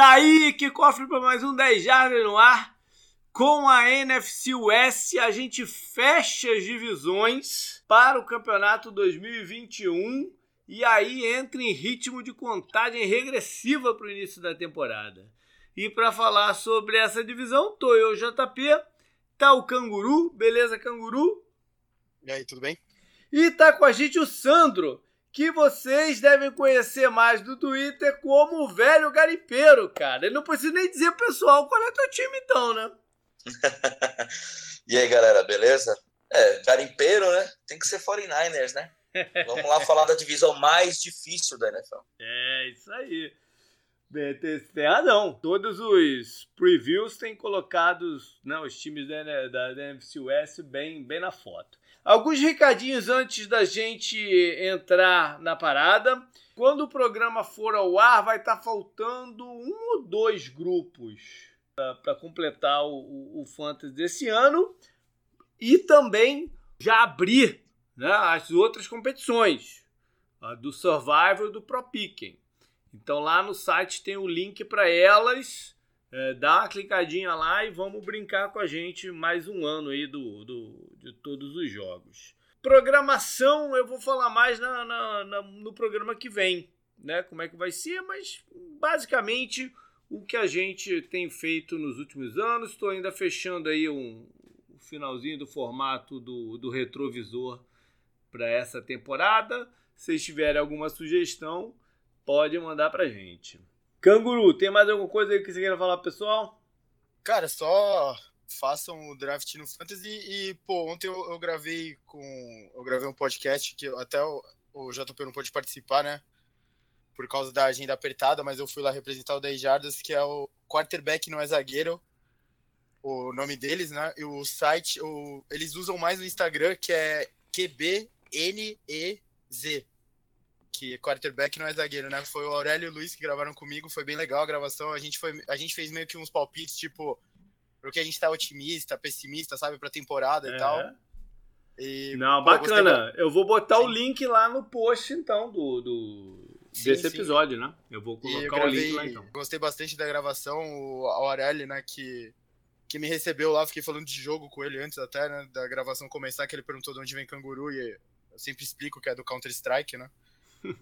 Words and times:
Tá 0.00 0.12
aí 0.12 0.54
que 0.54 0.70
cofre 0.70 1.06
para 1.06 1.20
mais 1.20 1.44
um 1.44 1.54
10 1.54 1.84
Jardas 1.84 2.24
no 2.24 2.38
ar. 2.38 2.74
Com 3.34 3.68
a 3.68 3.86
NFC 3.90 4.54
West, 4.54 5.14
a 5.18 5.30
gente 5.30 5.66
fecha 5.66 6.50
as 6.50 6.64
divisões 6.64 7.84
para 7.86 8.18
o 8.18 8.24
campeonato 8.24 8.90
2021 8.90 10.32
e 10.66 10.82
aí 10.86 11.26
entra 11.26 11.60
em 11.60 11.72
ritmo 11.72 12.22
de 12.22 12.32
contagem 12.32 13.04
regressiva 13.04 13.94
para 13.94 14.06
o 14.06 14.10
início 14.10 14.40
da 14.40 14.54
temporada. 14.54 15.30
E 15.76 15.90
para 15.90 16.10
falar 16.10 16.54
sobre 16.54 16.96
essa 16.96 17.22
divisão, 17.22 17.76
tô 17.76 17.94
eu, 17.94 18.16
JP, 18.16 18.82
tá 19.36 19.52
o 19.52 19.64
Canguru, 19.64 20.30
beleza, 20.30 20.78
Canguru? 20.78 21.44
E 22.22 22.32
aí, 22.32 22.42
tudo 22.46 22.62
bem? 22.62 22.78
E 23.30 23.50
tá 23.50 23.70
com 23.70 23.84
a 23.84 23.92
gente 23.92 24.18
o 24.18 24.24
Sandro, 24.24 25.04
que 25.32 25.50
vocês 25.52 26.20
devem 26.20 26.50
conhecer 26.50 27.08
mais 27.08 27.40
do 27.40 27.56
Twitter 27.56 28.20
como 28.20 28.64
o 28.64 28.74
velho 28.74 29.10
garimpeiro, 29.10 29.88
cara. 29.90 30.26
Ele 30.26 30.34
não 30.34 30.42
precisa 30.42 30.72
nem 30.72 30.90
dizer, 30.90 31.12
pessoal, 31.12 31.68
qual 31.68 31.82
é 31.82 31.92
teu 31.92 32.10
time 32.10 32.38
então, 32.38 32.74
né? 32.74 32.90
e 34.88 34.98
aí, 34.98 35.08
galera, 35.08 35.42
beleza? 35.44 35.96
É, 36.32 36.62
garimpeiro, 36.62 37.30
né? 37.30 37.52
Tem 37.66 37.78
que 37.78 37.86
ser 37.86 38.00
49ers, 38.00 38.74
né? 38.74 38.90
Vamos 39.46 39.68
lá 39.68 39.80
falar 39.80 40.04
da 40.04 40.14
divisão 40.14 40.54
mais 40.54 41.00
difícil 41.00 41.58
da 41.58 41.68
NFL. 41.68 41.98
É, 42.20 42.68
isso 42.70 42.92
aí. 42.92 43.32
Tem, 44.74 44.86
razão. 44.86 45.32
Todos 45.40 45.78
os 45.78 46.48
previews 46.56 47.16
têm 47.16 47.36
colocado 47.36 48.18
né, 48.44 48.58
os 48.58 48.78
times 48.78 49.08
da, 49.08 49.22
da, 49.22 49.72
da 49.74 49.90
NFC 49.90 50.18
West 50.18 50.60
bem, 50.62 51.04
bem 51.04 51.20
na 51.20 51.30
foto. 51.30 51.78
Alguns 52.10 52.40
recadinhos 52.40 53.08
antes 53.08 53.46
da 53.46 53.64
gente 53.64 54.18
entrar 54.58 55.38
na 55.38 55.54
parada. 55.54 56.20
Quando 56.56 56.80
o 56.80 56.88
programa 56.88 57.44
for 57.44 57.72
ao 57.76 57.96
ar, 58.00 58.24
vai 58.24 58.38
estar 58.38 58.56
tá 58.56 58.62
faltando 58.64 59.44
um 59.46 59.92
ou 59.92 60.02
dois 60.02 60.48
grupos 60.48 61.20
para 62.02 62.16
completar 62.16 62.84
o, 62.84 62.96
o, 62.96 63.42
o 63.42 63.46
Fantasy 63.46 63.94
desse 63.94 64.28
ano. 64.28 64.74
E 65.60 65.78
também 65.78 66.52
já 66.80 67.04
abrir 67.04 67.64
né, 67.96 68.10
as 68.10 68.50
outras 68.50 68.88
competições, 68.88 69.86
do 70.60 70.72
Survivor 70.72 71.46
e 71.46 71.52
do 71.52 71.62
Pro 71.62 71.84
Picking. 71.92 72.36
Então 72.92 73.20
lá 73.20 73.40
no 73.40 73.54
site 73.54 74.02
tem 74.02 74.16
o 74.16 74.26
link 74.26 74.64
para 74.64 74.90
elas. 74.90 75.76
É, 76.12 76.34
dá 76.34 76.60
uma 76.60 76.68
clicadinha 76.68 77.34
lá 77.34 77.64
e 77.64 77.70
vamos 77.70 78.04
brincar 78.04 78.52
com 78.52 78.58
a 78.58 78.66
gente 78.66 79.12
mais 79.12 79.46
um 79.46 79.64
ano 79.64 79.90
aí 79.90 80.08
do, 80.08 80.44
do 80.44 80.90
de 80.98 81.12
todos 81.12 81.54
os 81.56 81.70
jogos. 81.70 82.34
Programação 82.60 83.76
eu 83.76 83.86
vou 83.86 84.00
falar 84.00 84.28
mais 84.28 84.58
na, 84.58 84.84
na, 84.84 85.24
na, 85.24 85.42
no 85.42 85.72
programa 85.72 86.14
que 86.14 86.28
vem, 86.28 86.68
né? 86.98 87.22
Como 87.22 87.40
é 87.42 87.48
que 87.48 87.56
vai 87.56 87.70
ser, 87.70 88.00
mas 88.02 88.44
basicamente 88.80 89.72
o 90.10 90.20
que 90.24 90.36
a 90.36 90.46
gente 90.46 91.00
tem 91.02 91.30
feito 91.30 91.78
nos 91.78 91.98
últimos 91.98 92.36
anos. 92.36 92.72
Estou 92.72 92.90
ainda 92.90 93.12
fechando 93.12 93.68
aí 93.68 93.88
um, 93.88 94.28
um 94.68 94.78
finalzinho 94.80 95.38
do 95.38 95.46
formato 95.46 96.18
do, 96.18 96.58
do 96.58 96.70
retrovisor 96.70 97.64
para 98.32 98.48
essa 98.48 98.82
temporada. 98.82 99.70
Se 99.94 100.18
tiverem 100.18 100.60
alguma 100.60 100.88
sugestão, 100.88 101.72
pode 102.26 102.58
mandar 102.58 102.90
pra 102.90 103.08
gente. 103.08 103.60
Canguru, 104.00 104.56
tem 104.56 104.70
mais 104.70 104.88
alguma 104.88 105.08
coisa 105.08 105.38
que 105.38 105.52
você 105.52 105.60
queira 105.60 105.76
falar, 105.76 105.98
pessoal? 105.98 106.58
Cara, 107.22 107.48
só 107.48 108.16
façam 108.48 109.10
o 109.10 109.16
draft 109.16 109.54
no 109.56 109.66
Fantasy 109.66 110.08
e, 110.08 110.54
pô, 110.66 110.90
ontem 110.90 111.06
eu, 111.06 111.30
eu 111.30 111.38
gravei 111.38 111.98
com. 112.06 112.70
Eu 112.74 112.82
gravei 112.82 113.06
um 113.06 113.12
podcast 113.12 113.76
que 113.76 113.86
até 113.88 114.22
o, 114.22 114.42
o 114.72 114.90
JP 114.90 115.24
não 115.24 115.32
pôde 115.32 115.52
participar, 115.52 116.02
né? 116.02 116.22
Por 117.14 117.28
causa 117.28 117.52
da 117.52 117.66
agenda 117.66 117.92
apertada, 117.92 118.42
mas 118.42 118.58
eu 118.58 118.66
fui 118.66 118.82
lá 118.82 118.90
representar 118.90 119.36
o 119.36 119.40
10 119.40 119.60
Jardas, 119.60 120.00
que 120.00 120.14
é 120.14 120.22
o 120.22 120.48
quarterback 120.66 121.28
não 121.28 121.38
é 121.38 121.46
zagueiro. 121.46 122.00
O 123.02 123.34
nome 123.34 123.54
deles, 123.54 123.90
né? 123.90 124.14
E 124.16 124.24
o 124.24 124.42
site, 124.46 124.98
o, 125.02 125.44
eles 125.50 125.74
usam 125.74 125.98
mais 125.98 126.18
no 126.18 126.24
Instagram, 126.24 126.74
que 126.74 126.92
é 126.92 127.30
QBNEZ 127.52 128.78
que 130.72 130.98
quarterback 130.98 131.58
não 131.58 131.66
é 131.66 131.72
zagueiro, 131.72 132.08
né? 132.08 132.24
Foi 132.24 132.44
o 132.46 132.52
Aurélio 132.52 132.86
e 132.86 132.90
o 132.90 132.94
Luiz 132.94 133.14
que 133.14 133.22
gravaram 133.22 133.52
comigo, 133.52 133.90
foi 133.90 134.04
bem 134.04 134.16
legal 134.16 134.42
a 134.42 134.46
gravação. 134.46 134.92
A 134.92 134.98
gente, 134.98 135.18
foi, 135.18 135.42
a 135.48 135.56
gente 135.56 135.74
fez 135.74 135.90
meio 135.90 136.06
que 136.06 136.16
uns 136.16 136.30
palpites, 136.30 136.76
tipo, 136.76 137.18
porque 137.80 138.00
a 138.00 138.04
gente 138.04 138.18
tá 138.18 138.30
otimista, 138.30 138.96
pessimista, 138.96 139.56
sabe, 139.56 139.78
pra 139.78 139.90
temporada 139.90 140.50
é. 140.50 140.54
e 140.54 140.58
tal. 140.58 140.92
E, 141.78 142.16
não, 142.16 142.44
pô, 142.44 142.50
bacana. 142.50 143.12
Eu 143.16 143.30
vou 143.30 143.46
botar 143.46 143.76
sim. 143.76 143.84
o 143.84 143.88
link 143.88 144.26
lá 144.26 144.48
no 144.48 144.62
post, 144.64 145.12
então, 145.12 145.50
do, 145.50 145.80
do 145.80 146.58
sim, 146.72 146.90
desse 146.90 147.02
sim. 147.02 147.08
episódio, 147.08 147.58
né? 147.58 147.74
Eu 147.90 148.02
vou 148.02 148.18
colocar 148.18 148.44
eu 148.44 148.50
gravei, 148.50 148.78
o 148.78 148.82
link 148.82 148.92
lá, 148.92 149.06
então. 149.06 149.26
Gostei 149.32 149.58
bastante 149.58 149.96
da 149.96 150.06
gravação, 150.06 150.60
o 150.60 151.06
Aurélio, 151.06 151.66
né, 151.66 151.82
que, 151.82 152.34
que 152.86 152.98
me 152.98 153.08
recebeu 153.08 153.52
lá, 153.52 153.66
fiquei 153.66 153.82
falando 153.82 154.04
de 154.04 154.20
jogo 154.20 154.48
com 154.50 154.62
ele 154.62 154.82
antes 154.82 154.98
até, 154.98 155.28
né, 155.28 155.48
da 155.52 155.66
gravação 155.68 156.08
começar, 156.08 156.46
que 156.46 156.54
ele 156.54 156.62
perguntou 156.62 156.92
de 156.92 157.00
onde 157.00 157.14
vem 157.14 157.26
canguru, 157.26 157.72
e 157.72 157.98
eu 158.30 158.38
sempre 158.38 158.62
explico 158.62 159.00
que 159.00 159.08
é 159.08 159.14
do 159.14 159.24
Counter-Strike, 159.24 159.96
né? 159.96 160.10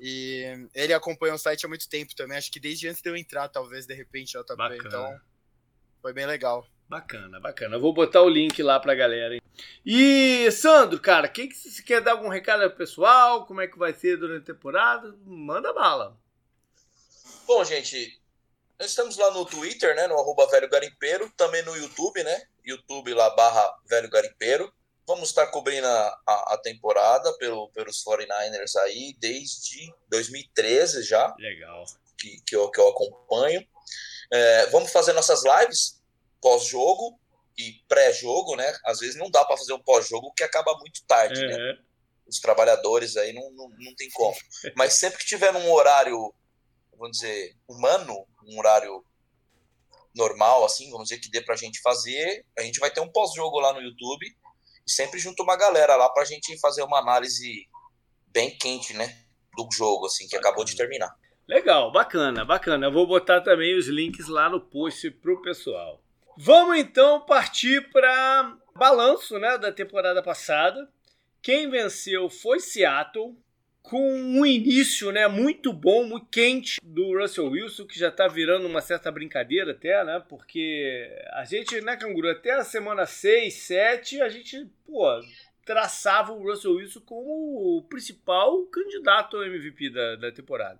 E 0.01 0.69
ele 0.75 0.93
acompanha 0.93 1.35
o 1.35 1.39
site 1.39 1.65
há 1.65 1.69
muito 1.69 1.89
tempo 1.89 2.15
também. 2.15 2.37
Acho 2.37 2.51
que 2.51 2.61
desde 2.61 2.89
antes 2.89 3.01
de 3.01 3.09
eu 3.09 3.17
entrar, 3.17 3.49
talvez, 3.49 3.87
de 3.87 3.95
repente, 3.95 4.33
JP. 4.33 4.57
Bacana. 4.57 4.83
Então, 4.85 5.21
foi 6.03 6.13
bem 6.13 6.27
legal. 6.27 6.67
Bacana, 6.89 7.39
bacana. 7.39 7.77
Eu 7.77 7.81
vou 7.81 7.93
botar 7.93 8.23
o 8.23 8.29
link 8.29 8.63
lá 8.63 8.81
pra 8.81 8.95
galera. 8.95 9.35
Hein? 9.35 9.43
E, 9.85 10.51
Sandro, 10.51 10.99
cara, 10.99 11.29
quem 11.29 11.49
que 11.49 11.55
você 11.55 11.83
quer 11.83 12.01
dar 12.01 12.13
algum 12.13 12.29
recado 12.29 12.69
pessoal? 12.77 13.47
Como 13.47 13.61
é 13.61 13.69
que 13.69 13.79
vai 13.79 13.93
ser 13.93 14.17
durante 14.17 14.51
a 14.51 14.55
temporada? 14.55 15.15
Manda 15.25 15.73
bala. 15.73 16.19
Bom, 17.47 17.63
gente, 17.65 18.21
nós 18.79 18.89
estamos 18.89 19.17
lá 19.17 19.31
no 19.33 19.45
Twitter, 19.45 19.95
né? 19.97 20.07
No 20.07 20.19
arroba 20.19 20.47
Velho 20.51 20.69
Garimpeiro, 20.69 21.31
também 21.37 21.63
no 21.65 21.77
YouTube, 21.77 22.23
né? 22.23 22.43
YouTube 22.65 23.13
lá 23.13 23.31
barra 23.35 23.65
Velho 23.87 24.09
Garimpeiro. 24.09 24.73
Vamos 25.09 25.31
estar 25.31 25.47
cobrindo 25.47 25.87
a, 25.87 26.21
a, 26.27 26.55
a, 26.55 26.59
temporada 26.59 27.33
pelo, 27.39 27.71
pelos 27.71 28.05
49ers 28.05 28.77
aí 28.83 29.17
desde 29.19 29.91
2013 30.11 31.03
já. 31.03 31.35
Legal. 31.39 31.87
Que, 32.19 32.43
que, 32.47 32.55
eu, 32.55 32.71
que 32.71 32.79
eu 32.79 32.89
acompanho. 32.89 33.67
É, 34.31 34.67
vamos 34.67 34.93
fazer 34.93 35.15
nossas 35.15 35.43
lives 35.45 35.99
pós-jogo 36.43 37.19
e 37.57 37.73
pré-jogo, 37.89 38.55
né? 38.55 38.71
Às 38.85 39.01
vezes 39.01 39.17
não 39.17 39.31
dá 39.31 39.43
para 39.47 39.57
fazer 39.57 39.73
um 39.73 39.83
pós-jogo 39.83 40.31
que 40.37 40.45
acaba 40.45 40.77
muito 40.79 41.03
tarde, 41.07 41.41
né? 41.41 41.55
uhum. 41.55 41.73
né? 41.73 41.79
Os 42.27 42.39
trabalhadores 42.39 43.17
aí 43.17 43.33
não, 43.33 43.51
não, 43.53 43.71
não 43.79 43.95
tem 43.97 44.11
como. 44.11 44.37
Mas 44.77 44.99
sempre 44.99 45.21
que 45.21 45.27
tiver 45.27 45.55
num 45.55 45.73
horário, 45.73 46.35
vamos 46.99 47.17
dizer, 47.17 47.57
humano, 47.67 48.27
um 48.47 48.59
horário 48.59 49.03
normal, 50.15 50.67
assim, 50.67 50.91
vamos 50.91 51.09
dizer, 51.09 51.21
que 51.21 51.31
dê 51.31 51.41
pra 51.41 51.57
gente 51.57 51.81
fazer, 51.81 52.45
a 52.59 52.63
gente 52.63 52.79
vai 52.79 52.91
ter 52.91 53.01
um 53.01 53.11
pós-jogo 53.11 53.59
lá 53.59 53.73
no 53.73 53.81
YouTube 53.81 54.37
sempre 54.89 55.19
junto 55.19 55.43
uma 55.43 55.57
galera 55.57 55.97
lá 55.97 56.09
para 56.09 56.23
a 56.23 56.27
gente 56.27 56.59
fazer 56.59 56.83
uma 56.83 56.99
análise 56.99 57.67
bem 58.27 58.57
quente, 58.57 58.95
né? 58.95 59.17
Do 59.57 59.69
jogo, 59.73 60.07
assim, 60.07 60.27
que 60.29 60.37
acabou 60.37 60.65
de 60.65 60.77
terminar. 60.77 61.15
Legal, 61.49 61.91
bacana, 61.91 62.45
bacana. 62.45 62.87
Eu 62.87 62.93
vou 62.93 63.07
botar 63.07 63.41
também 63.41 63.77
os 63.77 63.87
links 63.87 64.29
lá 64.29 64.51
no 64.51 64.61
post 64.61 65.11
pro 65.13 65.41
pessoal. 65.41 66.03
Vamos 66.37 66.79
então 66.79 67.25
partir 67.25 67.91
para 67.91 68.57
balanço, 68.77 69.39
né, 69.39 69.59
da 69.59 69.73
temporada 69.73 70.23
passada. 70.23 70.89
Quem 71.43 71.69
venceu 71.71 72.29
foi 72.29 72.61
Seattle, 72.61 73.37
com 73.89 74.13
um 74.13 74.45
início 74.45 75.11
né, 75.11 75.27
muito 75.27 75.73
bom, 75.73 76.05
muito 76.05 76.27
quente 76.27 76.79
do 76.85 77.19
Russell 77.19 77.49
Wilson, 77.49 77.87
que 77.87 77.99
já 77.99 78.09
está 78.09 78.29
virando 78.29 78.67
uma 78.67 78.83
certa 78.83 79.11
brincadeira 79.11 79.73
até, 79.73 80.05
né? 80.05 80.23
Porque 80.29 81.11
a 81.33 81.43
gente, 81.47 81.81
né, 81.81 81.97
Canguru, 81.97 82.29
até 82.29 82.53
a 82.53 82.65
semana 82.65 83.07
6, 83.07 83.55
7, 83.55 84.21
a 84.21 84.29
gente, 84.29 84.67
pô, 84.87 85.07
traçava 85.65 86.33
o 86.33 86.43
Russell 86.43 86.75
Wilson 86.75 87.01
como 87.01 87.79
o 87.79 87.83
principal 87.89 88.63
candidato 88.67 89.39
ao 89.39 89.45
MVP 89.45 89.89
da, 89.89 90.17
da 90.17 90.33
temporada. 90.33 90.79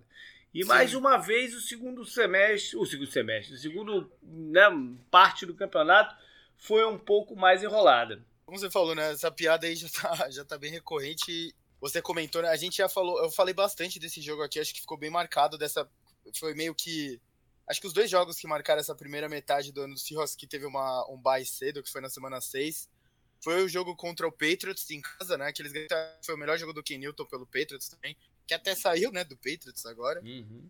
E 0.53 0.61
Sim. 0.61 0.69
mais 0.69 0.93
uma 0.93 1.17
vez 1.17 1.55
o 1.55 1.61
segundo 1.61 2.05
semestre, 2.05 2.77
o 2.77 2.85
segundo 2.85 3.09
semestre, 3.09 3.55
o 3.55 3.57
segundo 3.57 4.11
né, 4.21 4.65
parte 5.09 5.47
do 5.47 5.55
campeonato 5.55 6.15
foi 6.57 6.85
um 6.85 6.97
pouco 6.97 7.35
mais 7.35 7.63
enrolada. 7.63 8.21
Como 8.45 8.59
você 8.59 8.69
falou, 8.69 8.93
né? 8.93 9.11
Essa 9.11 9.31
piada 9.31 9.65
aí 9.65 9.75
já 9.75 9.87
tá, 9.89 10.29
já 10.29 10.45
tá 10.45 10.59
bem 10.59 10.71
recorrente 10.71 11.55
você 11.79 12.01
comentou, 12.01 12.41
né? 12.41 12.49
A 12.49 12.55
gente 12.57 12.77
já 12.77 12.89
falou, 12.89 13.23
eu 13.23 13.31
falei 13.31 13.53
bastante 13.53 13.99
desse 13.99 14.21
jogo 14.21 14.43
aqui, 14.43 14.59
acho 14.59 14.73
que 14.73 14.81
ficou 14.81 14.97
bem 14.97 15.09
marcado 15.09 15.57
dessa. 15.57 15.89
Foi 16.37 16.53
meio 16.53 16.75
que. 16.75 17.19
Acho 17.67 17.79
que 17.79 17.87
os 17.87 17.93
dois 17.93 18.09
jogos 18.09 18.37
que 18.37 18.47
marcaram 18.47 18.81
essa 18.81 18.95
primeira 18.95 19.29
metade 19.29 19.71
do 19.71 19.81
ano 19.81 19.93
do 19.93 19.99
Seahawks, 19.99 20.35
que 20.35 20.47
teve 20.47 20.65
uma, 20.65 21.07
um 21.09 21.17
bye 21.17 21.45
cedo, 21.45 21.83
que 21.83 21.91
foi 21.91 22.01
na 22.01 22.09
semana 22.09 22.41
6, 22.41 22.89
foi 23.41 23.63
o 23.63 23.69
jogo 23.69 23.95
contra 23.95 24.27
o 24.27 24.31
Patriots 24.31 24.89
em 24.89 25.01
casa, 25.01 25.37
né? 25.37 25.51
Que 25.53 25.61
eles 25.61 25.87
foi 26.25 26.35
o 26.35 26.37
melhor 26.37 26.57
jogo 26.57 26.73
do 26.73 26.83
Ken 26.83 26.97
Newton 26.97 27.25
pelo 27.25 27.45
Patriots 27.45 27.87
também, 27.87 28.17
que 28.47 28.53
até 28.53 28.75
saiu, 28.75 29.11
né, 29.11 29.23
do 29.23 29.37
Patriots 29.37 29.85
agora. 29.85 30.19
Uhum. 30.21 30.67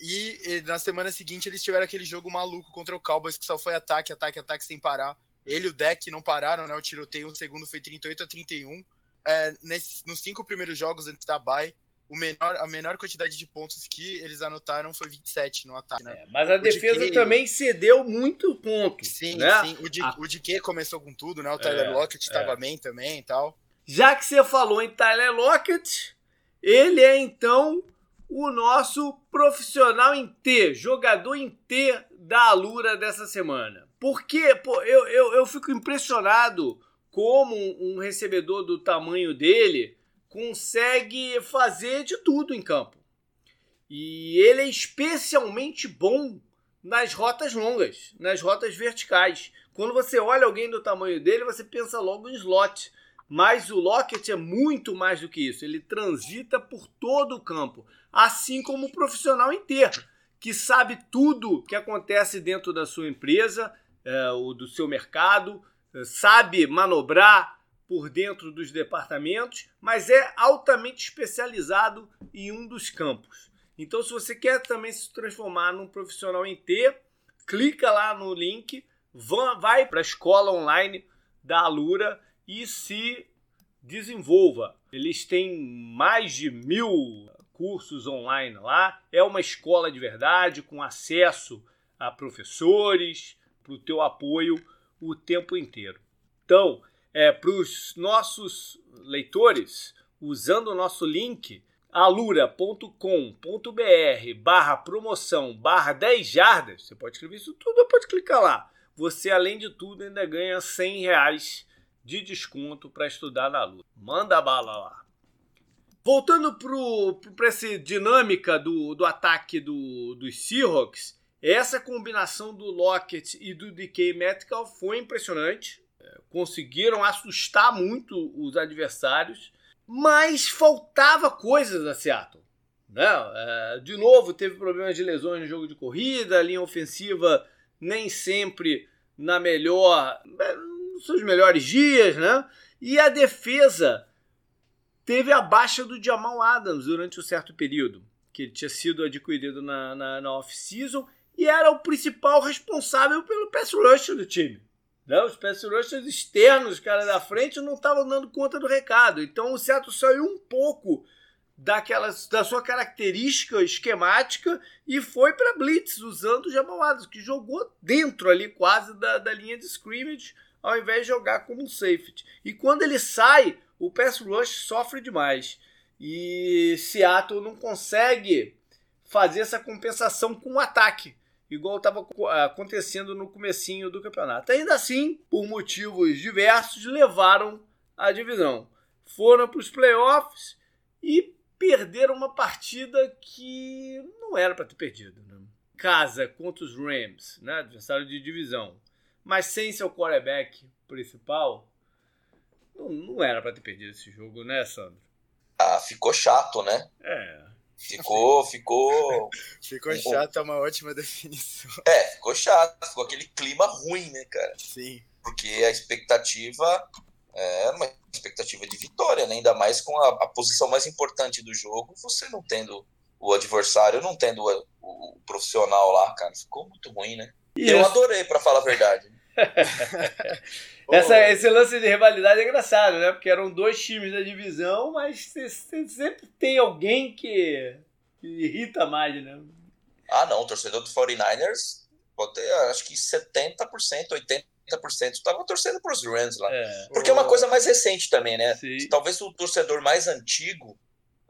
E, 0.00 0.40
e, 0.44 0.60
na 0.62 0.78
semana 0.78 1.12
seguinte 1.12 1.48
eles 1.48 1.62
tiveram 1.62 1.84
aquele 1.84 2.04
jogo 2.04 2.30
maluco 2.30 2.72
contra 2.72 2.96
o 2.96 3.00
Cowboys, 3.00 3.38
que 3.38 3.44
só 3.44 3.58
foi 3.58 3.74
ataque, 3.74 4.12
ataque, 4.12 4.38
ataque 4.38 4.64
sem 4.64 4.78
parar. 4.78 5.16
Ele 5.46 5.66
e 5.66 5.70
o 5.70 5.72
deck 5.72 6.10
não 6.10 6.20
pararam, 6.20 6.66
né? 6.66 6.74
O 6.74 6.82
tiroteio, 6.82 7.28
o 7.28 7.36
segundo 7.36 7.66
foi 7.66 7.80
38 7.80 8.22
a 8.22 8.26
31 8.26 8.84
é, 9.26 9.54
nesse, 9.62 10.06
nos 10.06 10.20
cinco 10.20 10.44
primeiros 10.44 10.78
jogos 10.78 11.06
antes 11.06 11.24
da 11.24 11.38
bye, 11.38 11.74
o 12.08 12.16
menor, 12.16 12.56
a 12.56 12.66
menor 12.66 12.98
quantidade 12.98 13.36
de 13.36 13.46
pontos 13.46 13.86
que 13.88 14.16
eles 14.16 14.42
anotaram 14.42 14.92
foi 14.92 15.08
27 15.08 15.68
no 15.68 15.76
ataque, 15.76 16.02
né? 16.02 16.12
É, 16.12 16.26
mas 16.28 16.50
a 16.50 16.56
o 16.56 16.58
defesa 16.58 17.10
também 17.12 17.46
cedeu 17.46 18.02
muito 18.02 18.52
ponto. 18.56 19.04
Sim, 19.04 19.36
né? 19.36 19.64
sim. 19.64 19.76
O, 19.80 19.88
D, 19.88 20.02
a... 20.02 20.16
o 20.18 20.26
DK 20.26 20.60
começou 20.60 21.00
com 21.00 21.14
tudo, 21.14 21.40
né? 21.40 21.50
O 21.52 21.58
Tyler 21.58 21.86
é, 21.86 21.90
Lockett 21.90 22.24
estava 22.24 22.52
é. 22.52 22.56
bem 22.56 22.76
também 22.76 23.20
e 23.20 23.22
tal. 23.22 23.56
Já 23.86 24.16
que 24.16 24.24
você 24.24 24.42
falou 24.42 24.82
em 24.82 24.90
Tyler 24.90 25.32
Lockett, 25.32 26.16
ele 26.60 27.00
é 27.00 27.16
então 27.16 27.80
o 28.28 28.50
nosso 28.50 29.12
profissional 29.30 30.12
em 30.12 30.26
T, 30.42 30.74
jogador 30.74 31.36
em 31.36 31.50
T 31.50 31.96
da 32.12 32.42
Alura 32.48 32.96
dessa 32.96 33.26
semana. 33.26 33.88
Porque 34.00 34.54
pô, 34.56 34.82
eu, 34.82 35.06
eu, 35.06 35.34
eu 35.34 35.46
fico 35.46 35.70
impressionado 35.70 36.80
como 37.10 37.56
um 37.56 37.98
recebedor 37.98 38.64
do 38.64 38.78
tamanho 38.78 39.34
dele 39.34 39.96
consegue 40.28 41.40
fazer 41.40 42.04
de 42.04 42.16
tudo 42.18 42.54
em 42.54 42.62
campo. 42.62 42.96
E 43.88 44.38
ele 44.38 44.62
é 44.62 44.68
especialmente 44.68 45.88
bom 45.88 46.40
nas 46.82 47.12
rotas 47.12 47.52
longas, 47.52 48.14
nas 48.18 48.40
rotas 48.40 48.76
verticais. 48.76 49.52
Quando 49.74 49.92
você 49.92 50.20
olha 50.20 50.46
alguém 50.46 50.70
do 50.70 50.82
tamanho 50.82 51.20
dele, 51.20 51.44
você 51.44 51.64
pensa 51.64 51.98
logo 51.98 52.28
em 52.28 52.34
slot. 52.34 52.92
Mas 53.28 53.70
o 53.70 53.78
Lockett 53.78 54.32
é 54.32 54.36
muito 54.36 54.92
mais 54.92 55.20
do 55.20 55.28
que 55.28 55.48
isso. 55.48 55.64
Ele 55.64 55.78
transita 55.78 56.58
por 56.58 56.88
todo 56.88 57.36
o 57.36 57.40
campo, 57.40 57.86
assim 58.12 58.60
como 58.60 58.86
o 58.86 58.92
profissional 58.92 59.52
inteiro, 59.52 60.02
que 60.40 60.52
sabe 60.52 60.98
tudo 61.12 61.62
que 61.62 61.76
acontece 61.76 62.40
dentro 62.40 62.72
da 62.72 62.84
sua 62.84 63.08
empresa, 63.08 63.72
é, 64.04 64.30
ou 64.32 64.52
do 64.52 64.66
seu 64.66 64.88
mercado, 64.88 65.62
sabe 66.04 66.66
manobrar 66.66 67.60
por 67.88 68.08
dentro 68.08 68.52
dos 68.52 68.70
departamentos, 68.70 69.68
mas 69.80 70.08
é 70.08 70.32
altamente 70.36 71.08
especializado 71.08 72.08
em 72.32 72.52
um 72.52 72.66
dos 72.66 72.88
campos. 72.88 73.50
Então, 73.76 74.02
se 74.02 74.12
você 74.12 74.34
quer 74.34 74.60
também 74.62 74.92
se 74.92 75.12
transformar 75.12 75.72
num 75.72 75.88
profissional 75.88 76.46
em 76.46 76.54
T, 76.54 76.94
clica 77.46 77.90
lá 77.90 78.14
no 78.14 78.32
link, 78.32 78.84
vai 79.12 79.86
para 79.86 79.98
a 79.98 80.02
escola 80.02 80.52
online 80.52 81.04
da 81.42 81.60
Alura 81.60 82.20
e 82.46 82.66
se 82.66 83.26
desenvolva. 83.82 84.76
Eles 84.92 85.24
têm 85.24 85.58
mais 85.58 86.34
de 86.34 86.50
mil 86.50 87.28
cursos 87.52 88.06
online 88.06 88.56
lá. 88.56 89.02
É 89.10 89.22
uma 89.22 89.40
escola 89.40 89.90
de 89.90 89.98
verdade, 89.98 90.62
com 90.62 90.82
acesso 90.82 91.64
a 91.98 92.10
professores, 92.10 93.36
para 93.62 93.72
o 93.72 93.78
teu 93.78 94.00
apoio 94.00 94.54
o 95.00 95.14
tempo 95.14 95.56
inteiro. 95.56 96.00
Então, 96.44 96.82
é, 97.12 97.32
para 97.32 97.50
os 97.50 97.94
nossos 97.96 98.80
leitores, 98.92 99.94
usando 100.20 100.68
o 100.68 100.74
nosso 100.74 101.06
link 101.06 101.62
alura.com.br 101.92 102.92
barra 104.36 104.76
promoção 104.76 105.56
barra 105.56 105.92
10 105.92 106.26
jardas, 106.26 106.86
você 106.86 106.94
pode 106.94 107.16
escrever 107.16 107.36
isso 107.36 107.54
tudo, 107.54 107.86
pode 107.86 108.06
clicar 108.06 108.40
lá. 108.40 108.70
Você, 108.96 109.30
além 109.30 109.58
de 109.58 109.70
tudo, 109.70 110.04
ainda 110.04 110.24
ganha 110.26 110.60
100 110.60 111.00
reais 111.00 111.66
de 112.04 112.20
desconto 112.22 112.90
para 112.90 113.06
estudar 113.06 113.50
na 113.50 113.64
luta. 113.64 113.88
Manda 113.96 114.40
bala 114.40 114.76
lá. 114.76 115.04
Voltando 116.04 116.56
para 117.36 117.48
essa 117.48 117.78
dinâmica 117.78 118.58
do, 118.58 118.94
do 118.94 119.04
ataque 119.04 119.60
do, 119.60 120.14
dos 120.14 120.46
Seahawks, 120.46 121.19
essa 121.42 121.80
combinação 121.80 122.54
do 122.54 122.66
Lockett 122.66 123.38
e 123.40 123.54
do 123.54 123.72
DK 123.72 124.12
Metcalf 124.14 124.78
foi 124.78 124.98
impressionante. 124.98 125.82
É, 126.00 126.18
conseguiram 126.28 127.02
assustar 127.02 127.72
muito 127.72 128.32
os 128.36 128.56
adversários, 128.56 129.52
mas 129.86 130.48
faltava 130.48 131.30
coisas 131.30 131.86
a 131.86 131.94
Seattle. 131.94 132.42
Né? 132.88 133.06
É, 133.06 133.80
de 133.82 133.96
novo, 133.96 134.34
teve 134.34 134.56
problemas 134.56 134.96
de 134.96 135.02
lesões 135.02 135.40
no 135.40 135.46
jogo 135.46 135.66
de 135.66 135.74
corrida, 135.74 136.38
a 136.38 136.42
linha 136.42 136.60
ofensiva 136.60 137.46
nem 137.80 138.08
sempre 138.08 138.88
na 139.16 139.40
melhor, 139.40 140.20
seus 141.04 141.22
melhores 141.22 141.62
dias, 141.64 142.16
né? 142.16 142.44
E 142.80 142.98
a 142.98 143.08
defesa 143.08 144.06
teve 145.04 145.32
a 145.32 145.40
baixa 145.40 145.84
do 145.84 146.02
Jamal 146.02 146.40
Adams 146.42 146.84
durante 146.84 147.20
um 147.20 147.22
certo 147.22 147.54
período, 147.54 148.02
que 148.32 148.44
ele 148.44 148.52
tinha 148.52 148.68
sido 148.68 149.04
adquirido 149.04 149.60
na, 149.62 149.94
na, 149.94 150.20
na 150.20 150.32
off-season 150.32 151.06
e 151.40 151.48
era 151.48 151.70
o 151.70 151.78
principal 151.78 152.42
responsável 152.42 153.22
pelo 153.22 153.50
pass 153.50 153.72
rush 153.72 154.08
do 154.08 154.26
time. 154.26 154.62
Né? 155.06 155.18
Os 155.22 155.36
pass 155.36 155.64
rushers 155.64 156.04
externos, 156.04 156.74
os 156.74 156.80
caras 156.80 157.06
da 157.06 157.18
frente, 157.18 157.62
não 157.62 157.72
estavam 157.72 158.06
dando 158.06 158.28
conta 158.28 158.60
do 158.60 158.66
recado. 158.66 159.22
Então 159.22 159.54
o 159.54 159.58
Seattle 159.58 159.90
saiu 159.90 160.22
um 160.22 160.38
pouco 160.38 161.02
daquelas, 161.56 162.28
da 162.28 162.44
sua 162.44 162.60
característica 162.60 163.62
esquemática 163.62 164.60
e 164.86 165.00
foi 165.00 165.32
para 165.32 165.56
blitz 165.56 165.96
usando 166.00 166.44
o 166.44 166.52
Jamal 166.52 166.82
Adams, 166.82 167.06
que 167.06 167.20
jogou 167.20 167.74
dentro 167.80 168.28
ali 168.28 168.50
quase 168.50 168.92
da, 169.00 169.16
da 169.16 169.32
linha 169.32 169.56
de 169.56 169.64
scrimmage 169.64 170.34
ao 170.62 170.76
invés 170.76 171.06
de 171.06 171.08
jogar 171.08 171.46
como 171.46 171.62
um 171.62 171.66
safety. 171.66 172.22
E 172.44 172.52
quando 172.52 172.82
ele 172.82 172.98
sai, 172.98 173.58
o 173.78 173.90
pass 173.90 174.20
rush 174.20 174.66
sofre 174.66 175.00
demais. 175.00 175.58
E 175.98 176.76
Seattle 176.76 177.40
não 177.40 177.56
consegue 177.56 178.54
fazer 179.06 179.40
essa 179.40 179.58
compensação 179.58 180.34
com 180.34 180.52
o 180.52 180.60
ataque, 180.60 181.16
igual 181.50 181.78
estava 181.78 182.06
acontecendo 182.44 183.14
no 183.14 183.28
comecinho 183.28 183.90
do 183.90 184.00
campeonato. 184.00 184.52
Ainda 184.52 184.74
assim, 184.74 185.14
por 185.28 185.46
motivos 185.46 186.18
diversos, 186.18 186.84
levaram 186.84 187.60
a 187.96 188.12
divisão. 188.12 188.68
Foram 189.04 189.48
para 189.48 189.58
os 189.58 189.68
playoffs 189.68 190.56
e 191.02 191.34
perderam 191.58 192.14
uma 192.14 192.34
partida 192.34 193.16
que 193.20 194.02
não 194.20 194.38
era 194.38 194.54
para 194.54 194.64
ter 194.64 194.76
perdido. 194.76 195.20
Né? 195.22 195.40
Casa 195.76 196.28
contra 196.28 196.64
os 196.64 196.76
Rams, 196.76 197.38
né? 197.42 197.54
adversário 197.54 198.06
de 198.06 198.20
divisão 198.20 198.76
mas 199.24 199.46
sem 199.46 199.72
seu 199.72 199.90
quarterback 199.90 200.68
principal, 200.88 201.68
não, 202.74 202.88
não 202.88 203.22
era 203.22 203.40
para 203.40 203.52
ter 203.52 203.60
perdido 203.60 203.90
esse 203.90 204.10
jogo, 204.10 204.44
né, 204.44 204.64
Sandro? 204.64 204.98
Ah, 205.58 205.78
ficou 205.78 206.12
chato, 206.12 206.62
né? 206.62 206.90
É. 207.00 207.46
Ficou, 207.90 208.44
ficou. 208.44 209.30
ficou 209.62 209.96
chato, 209.96 210.38
é 210.38 210.42
uma 210.42 210.58
ótima 210.58 210.92
definição. 210.94 211.70
É, 211.86 212.04
ficou 212.10 212.34
chato, 212.34 212.86
ficou 212.86 213.04
aquele 213.04 213.26
clima 213.28 213.66
ruim, 213.66 214.10
né, 214.10 214.24
cara? 214.26 214.54
Sim. 214.58 215.02
Porque 215.22 215.48
a 215.48 215.70
expectativa 215.70 216.88
é 217.34 217.70
uma 217.70 217.90
expectativa 218.12 218.66
de 218.66 218.76
vitória, 218.76 219.26
né? 219.26 219.36
Ainda 219.36 219.54
mais 219.54 219.80
com 219.80 219.96
a, 219.98 220.08
a 220.08 220.26
posição 220.28 220.68
mais 220.68 220.86
importante 220.86 221.42
do 221.42 221.54
jogo, 221.54 221.94
você 221.96 222.28
não 222.28 222.42
tendo 222.42 222.86
o 223.18 223.32
adversário, 223.32 224.02
não 224.02 224.14
tendo 224.14 224.42
o, 224.42 224.66
o, 224.82 225.16
o 225.16 225.20
profissional 225.26 225.90
lá, 225.92 226.14
cara. 226.14 226.34
Ficou 226.34 226.68
muito 226.68 226.92
ruim, 226.92 227.16
né? 227.16 227.32
Isso. 227.56 227.72
Eu 227.72 227.84
adorei, 227.84 228.24
para 228.24 228.40
falar 228.40 228.58
a 228.60 228.64
verdade. 228.64 229.10
Essa, 230.90 231.30
esse 231.30 231.48
lance 231.48 231.78
de 231.78 231.86
rivalidade 231.86 232.40
é 232.40 232.44
engraçado, 232.44 232.98
né? 232.98 233.12
Porque 233.12 233.30
eram 233.30 233.50
dois 233.50 233.80
times 233.80 234.12
da 234.12 234.20
divisão, 234.20 234.92
mas 234.92 235.32
sempre 235.88 236.26
tem 236.38 236.58
alguém 236.58 237.14
que, 237.14 237.76
que 238.20 238.26
irrita 238.26 238.86
mais, 238.86 239.24
né? 239.24 239.40
Ah, 240.10 240.26
não. 240.26 240.42
O 240.42 240.46
torcedor 240.46 240.82
do 240.82 240.90
49ers, 240.90 241.86
pode 242.16 242.34
ter, 242.34 242.52
acho 242.70 242.84
que 242.84 242.94
70%, 242.94 243.56
80% 244.68 245.12
estava 245.12 245.44
torcendo 245.46 245.80
para 245.80 245.92
os 245.92 246.04
Rams 246.04 246.38
lá. 246.38 246.52
É. 246.52 246.88
Porque 246.92 247.10
é 247.10 247.12
uma 247.12 247.24
coisa 247.24 247.46
mais 247.46 247.66
recente 247.66 248.10
também, 248.10 248.36
né? 248.36 248.56
Sim. 248.56 248.88
Talvez 248.88 249.20
o 249.20 249.32
torcedor 249.32 249.80
mais 249.80 250.08
antigo, 250.08 250.76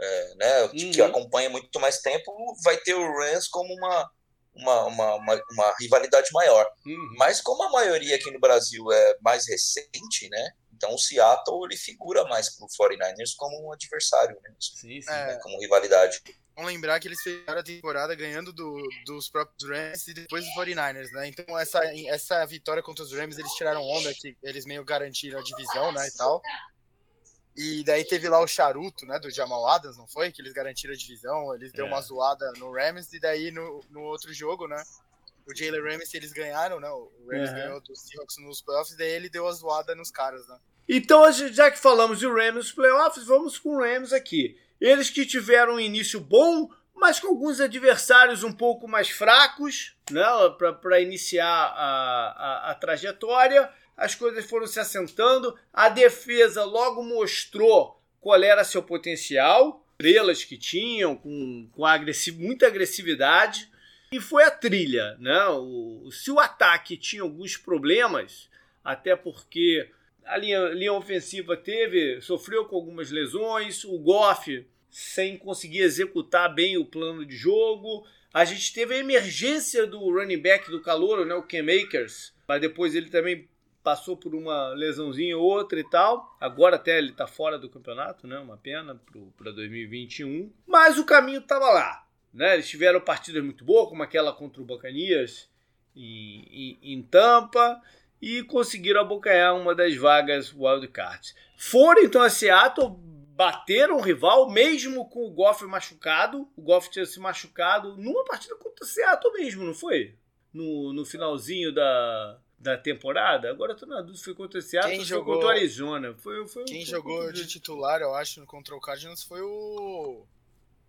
é, 0.01 0.35
né, 0.37 0.63
uhum. 0.63 0.91
que 0.91 1.03
acompanha 1.03 1.51
muito 1.51 1.79
mais 1.79 1.99
tempo, 1.99 2.33
vai 2.65 2.79
ter 2.79 2.95
o 2.95 3.19
Rams 3.19 3.47
como 3.47 3.75
uma 3.75 4.11
uma, 4.55 4.87
uma, 4.87 5.15
uma, 5.17 5.43
uma 5.53 5.75
rivalidade 5.81 6.29
maior. 6.33 6.67
Uhum. 6.87 7.15
Mas 7.17 7.41
como 7.41 7.63
a 7.65 7.71
maioria 7.71 8.17
aqui 8.17 8.31
no 8.31 8.41
Brasil 8.41 8.91
é 8.93 9.17
mais 9.21 9.49
recente, 9.49 10.29
né? 10.31 10.51
Então 10.75 10.95
o 10.95 10.99
Seattle 10.99 11.65
ele 11.65 11.77
figura 11.77 12.25
mais 12.25 12.57
para 12.57 12.65
o 12.65 12.69
49ers 12.69 13.35
como 13.37 13.69
um 13.69 13.73
adversário, 13.73 14.35
né? 14.43 14.55
Sim, 14.59 15.01
sim. 15.01 15.11
Né? 15.11 15.39
Como 15.43 15.61
rivalidade. 15.61 16.23
Vamos 16.57 16.73
lembrar 16.73 16.99
que 17.01 17.09
eles 17.09 17.23
fecharam 17.23 17.61
a 17.61 17.65
temporada 17.65 18.15
ganhando 18.15 18.53
do, 18.53 18.77
dos 19.07 19.31
próprios 19.31 19.69
Rams 19.69 20.07
e 20.09 20.15
depois 20.15 20.45
dos 20.45 20.55
49ers, 20.55 21.11
né? 21.13 21.29
Então 21.29 21.59
essa, 21.59 21.81
essa 22.09 22.45
vitória 22.47 22.83
contra 22.83 23.05
os 23.05 23.13
Rams 23.13 23.39
eles 23.39 23.53
tiraram 23.53 23.83
onda 23.83 24.13
que 24.15 24.37
eles 24.43 24.65
meio 24.67 24.85
garantiram 24.85 25.39
a 25.39 25.43
divisão, 25.43 25.93
né, 25.93 26.07
e 26.07 26.17
tal. 26.17 26.43
E 27.57 27.83
daí 27.85 28.05
teve 28.05 28.29
lá 28.29 28.41
o 28.41 28.47
charuto, 28.47 29.05
né, 29.05 29.19
do 29.19 29.31
Jamal 29.31 29.67
Adams, 29.69 29.99
não 29.99 30.07
foi? 30.07 30.31
Que 30.31 30.41
eles 30.41 30.53
garantiram 30.53 30.95
a 30.95 30.97
divisão, 30.97 31.55
eles 31.55 31.73
deu 31.73 31.87
é. 31.87 31.89
uma 31.89 32.01
zoada 32.01 32.51
no 32.59 32.73
Rams, 32.73 33.13
e 33.13 33.21
daí 33.21 33.51
no, 33.51 33.81
no 33.91 34.03
outro 34.03 34.33
jogo, 34.33 34.69
né, 34.69 34.83
o 35.47 35.55
Jalen 35.55 35.83
Ramsey 35.83 36.21
eles 36.21 36.33
ganharam, 36.33 36.79
né, 36.79 36.89
o 36.89 37.11
Rams 37.31 37.51
uhum. 37.51 37.57
ganhou 37.57 37.81
dos 37.81 38.01
Seahawks 38.03 38.37
nos 38.39 38.63
playoffs, 38.63 38.97
daí 38.97 39.11
ele 39.11 39.29
deu 39.29 39.47
a 39.49 39.53
zoada 39.53 39.95
nos 39.95 40.11
caras, 40.11 40.47
né. 40.47 40.57
Então, 40.89 41.31
já 41.33 41.71
que 41.71 41.79
falamos 41.79 42.19
de 42.19 42.27
Rams 42.27 42.55
nos 42.55 42.73
playoffs, 42.73 43.27
vamos 43.27 43.59
com 43.59 43.77
o 43.77 43.79
Rams 43.79 44.13
aqui. 44.13 44.59
Eles 44.81 45.09
que 45.09 45.25
tiveram 45.25 45.75
um 45.75 45.81
início 45.81 46.19
bom, 46.19 46.69
mas 46.95 47.21
com 47.21 47.29
alguns 47.29 47.61
adversários 47.61 48.43
um 48.43 48.53
pouco 48.53 48.89
mais 48.89 49.09
fracos, 49.09 49.97
né, 50.11 50.25
para 50.81 51.01
iniciar 51.01 51.47
a, 51.47 52.69
a, 52.69 52.71
a 52.71 52.75
trajetória 52.75 53.71
as 54.01 54.15
coisas 54.15 54.47
foram 54.47 54.67
se 54.67 54.81
assentando, 54.81 55.55
a 55.71 55.91
defesa 55.91 56.65
logo 56.65 57.03
mostrou 57.03 58.03
qual 58.19 58.43
era 58.43 58.65
seu 58.65 58.83
potencial, 58.83 59.87
estrelas 59.93 60.43
que 60.43 60.57
tinham, 60.57 61.15
com, 61.15 61.69
com 61.71 61.85
agressiv, 61.85 62.43
muita 62.43 62.67
agressividade. 62.67 63.69
E 64.11 64.19
foi 64.19 64.45
a 64.45 64.51
trilha, 64.51 65.19
né? 65.21 65.47
O, 65.49 66.09
se 66.11 66.31
o 66.31 66.41
ataque 66.41 66.97
tinha 66.97 67.21
alguns 67.21 67.59
problemas, 67.59 68.49
até 68.83 69.15
porque 69.15 69.87
a 70.25 70.39
linha, 70.39 70.69
linha 70.71 70.95
ofensiva 70.95 71.55
teve, 71.55 72.23
sofreu 72.23 72.65
com 72.65 72.77
algumas 72.77 73.11
lesões, 73.11 73.85
o 73.85 73.99
Goff 73.99 74.67
sem 74.91 75.37
conseguir 75.37 75.81
executar 75.81 76.55
bem 76.55 76.79
o 76.79 76.87
plano 76.87 77.25
de 77.27 77.37
jogo. 77.37 78.07
A 78.33 78.47
gente 78.47 78.73
teve 78.73 78.95
a 78.95 78.99
emergência 78.99 79.87
do 79.87 79.99
running 80.11 80.41
back 80.41 80.71
do 80.71 80.81
calor, 80.81 81.27
né, 81.27 81.35
o 81.35 81.43
Cam 81.43 81.67
Akers, 81.67 82.33
mas 82.49 82.63
depois 82.63 82.95
ele 82.95 83.11
também 83.11 83.50
passou 83.83 84.17
por 84.17 84.35
uma 84.35 84.69
lesãozinha 84.69 85.37
ou 85.37 85.45
outra 85.45 85.81
e 85.81 85.89
tal. 85.89 86.37
Agora 86.41 86.77
até 86.77 86.99
ele 86.99 87.11
está 87.11 87.27
fora 87.27 87.59
do 87.59 87.69
campeonato, 87.69 88.27
né? 88.27 88.39
Uma 88.39 88.57
pena 88.57 89.01
para 89.37 89.51
2021. 89.53 90.53
Mas 90.67 90.99
o 90.99 91.05
caminho 91.05 91.41
estava 91.41 91.71
lá. 91.71 92.07
Né? 92.33 92.55
Eles 92.55 92.69
tiveram 92.69 93.01
partidas 93.01 93.43
muito 93.43 93.65
boas, 93.65 93.89
como 93.89 94.03
aquela 94.03 94.33
contra 94.33 94.63
o 94.63 94.65
Bacanias 94.65 95.49
em, 95.97 96.79
em, 96.83 96.95
em 96.95 97.03
Tampa, 97.03 97.81
e 98.23 98.43
conseguiram 98.45 99.01
abocanhar 99.01 99.57
uma 99.57 99.75
das 99.75 99.97
vagas 99.97 100.53
wildcards. 100.55 101.35
Foram 101.57 102.03
então 102.03 102.23
a 102.23 102.31
Seattle, 102.31 102.97
bateram 103.41 103.97
o 103.97 104.03
rival, 104.03 104.51
mesmo 104.51 105.09
com 105.09 105.27
o 105.27 105.31
Goff 105.31 105.65
machucado. 105.65 106.47
O 106.57 106.63
Goff 106.63 106.91
tinha 106.91 107.07
se 107.07 107.19
machucado 107.19 107.97
numa 107.97 108.25
partida 108.25 108.55
contra 108.57 108.85
o 108.85 108.89
Seattle 108.89 109.33
mesmo, 109.33 109.65
não 109.65 109.75
foi? 109.75 110.15
No, 110.53 110.93
no 110.93 111.05
finalzinho 111.05 111.73
da, 111.73 112.39
da 112.61 112.77
temporada. 112.77 113.51
Agora 113.51 113.73
eu 113.73 113.77
tô 113.77 113.87
na 113.87 114.03
dúvida, 114.03 114.23
foi 114.23 114.35
contra 114.35 114.59
o 114.59 114.63
Seattle 114.63 114.93
quem 114.93 115.01
ou 115.01 115.07
jogou, 115.07 115.35
contra 115.35 115.49
o 115.49 115.51
Arizona. 115.51 116.15
Foi, 116.19 116.47
foi, 116.47 116.65
quem 116.65 116.85
foi, 116.85 116.91
jogou 116.91 117.23
foi, 117.23 117.33
de 117.33 117.47
titular, 117.47 118.03
eu 118.03 118.15
acho, 118.15 118.45
contra 118.45 118.77
o 118.77 118.81
Cardinals 118.81 119.23
foi 119.23 119.41
o, 119.41 120.27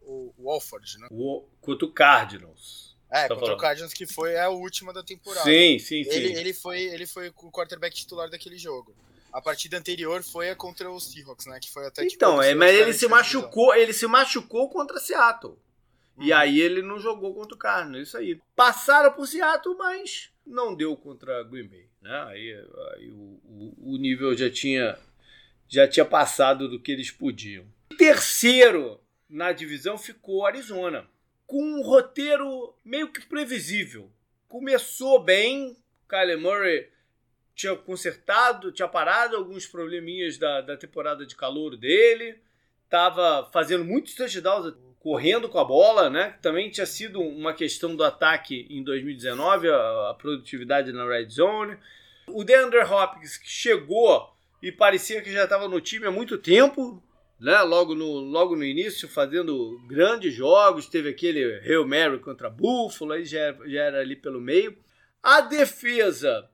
o 0.01 0.33
Walford, 0.37 0.99
né? 0.99 1.07
O, 1.09 1.47
contra 1.61 1.85
o 1.85 1.91
Cardinals. 1.91 2.97
É, 3.09 3.23
tá 3.23 3.29
contra 3.29 3.39
falando. 3.39 3.57
o 3.57 3.61
Cardinals, 3.61 3.93
que 3.93 4.05
foi 4.05 4.37
a 4.37 4.49
última 4.49 4.91
da 4.91 5.01
temporada. 5.01 5.43
Sim, 5.43 5.79
sim, 5.79 6.03
sim. 6.03 6.09
Ele, 6.09 6.33
ele, 6.37 6.53
foi, 6.53 6.81
ele 6.81 7.05
foi 7.07 7.29
o 7.29 7.51
quarterback 7.51 7.95
titular 7.95 8.29
daquele 8.29 8.57
jogo. 8.57 8.93
A 9.31 9.41
partida 9.41 9.77
anterior 9.77 10.21
foi 10.23 10.49
a 10.49 10.55
contra 10.57 10.91
os 10.91 11.09
Seahawks, 11.09 11.45
né? 11.45 11.57
Que 11.61 11.71
foi 11.71 11.87
até 11.87 12.03
Então, 12.05 12.33
é, 12.41 12.51
aconteceu 12.51 12.57
mas 12.57 12.69
ele 12.69 12.77
diferente 12.79 12.99
se 12.99 13.07
machucou, 13.07 13.73
ele 13.73 13.93
se 13.93 14.07
machucou 14.07 14.69
contra 14.69 14.99
Seattle. 14.99 15.57
E 16.19 16.31
Uhum. 16.31 16.37
aí 16.37 16.59
ele 16.59 16.81
não 16.81 16.99
jogou 16.99 17.33
contra 17.33 17.55
o 17.55 17.57
Cardinals, 17.57 18.09
isso 18.09 18.17
aí. 18.17 18.41
Passaram 18.55 19.13
por 19.13 19.25
Seattle, 19.25 19.77
mas 19.77 20.30
não 20.45 20.75
deu 20.75 20.95
contra 20.95 21.43
Green 21.43 21.67
Bay, 21.67 21.87
né? 22.01 22.23
Aí, 22.27 22.53
aí 22.95 23.11
o, 23.11 23.39
o, 23.45 23.93
o 23.93 23.97
nível 23.97 24.35
já 24.35 24.49
tinha 24.49 24.97
já 25.67 25.87
tinha 25.87 26.05
passado 26.05 26.67
do 26.67 26.79
que 26.79 26.91
eles 26.91 27.09
podiam. 27.09 27.65
Terceiro 27.97 28.99
na 29.29 29.53
divisão 29.53 29.97
ficou 29.97 30.45
Arizona, 30.45 31.07
com 31.47 31.63
um 31.63 31.81
roteiro 31.81 32.75
meio 32.83 33.07
que 33.07 33.25
previsível. 33.25 34.11
Começou 34.49 35.23
bem, 35.23 35.77
Kyler 36.09 36.37
Murray 36.37 36.89
tinha 37.55 37.75
consertado, 37.75 38.71
tinha 38.71 38.87
parado 38.87 39.37
alguns 39.37 39.65
probleminhas 39.65 40.37
da, 40.37 40.59
da 40.59 40.75
temporada 40.75 41.25
de 41.25 41.35
calor 41.35 41.77
dele, 41.77 42.37
estava 42.83 43.49
fazendo 43.51 43.85
muitos 43.85 44.15
touchdowns 44.15 44.73
correndo 45.01 45.49
com 45.49 45.57
a 45.57 45.65
bola, 45.65 46.09
né? 46.09 46.35
Também 46.41 46.69
tinha 46.69 46.85
sido 46.85 47.19
uma 47.19 47.53
questão 47.53 47.95
do 47.95 48.03
ataque 48.03 48.67
em 48.69 48.83
2019, 48.83 49.67
a, 49.67 50.09
a 50.11 50.13
produtividade 50.13 50.91
na 50.91 51.05
red 51.05 51.27
zone. 51.29 51.75
O 52.27 52.43
DeAndre 52.43 52.81
Hopkins 52.81 53.35
que 53.35 53.49
chegou 53.49 54.31
e 54.61 54.71
parecia 54.71 55.21
que 55.21 55.31
já 55.31 55.43
estava 55.43 55.67
no 55.67 55.81
time 55.81 56.05
há 56.05 56.11
muito 56.11 56.37
tempo, 56.37 57.03
né? 57.39 57.61
Logo 57.63 57.95
no, 57.95 58.05
logo 58.19 58.55
no 58.55 58.63
início, 58.63 59.07
fazendo 59.07 59.81
grandes 59.87 60.33
jogos, 60.33 60.87
teve 60.87 61.09
aquele 61.09 61.59
Hail 61.61 61.87
Mary 61.87 62.19
contra 62.19 62.49
Buffalo, 62.49 63.13
aí 63.13 63.25
já, 63.25 63.53
já 63.65 63.81
era 63.81 63.99
ali 64.01 64.15
pelo 64.15 64.39
meio. 64.39 64.77
A 65.23 65.41
defesa 65.41 66.47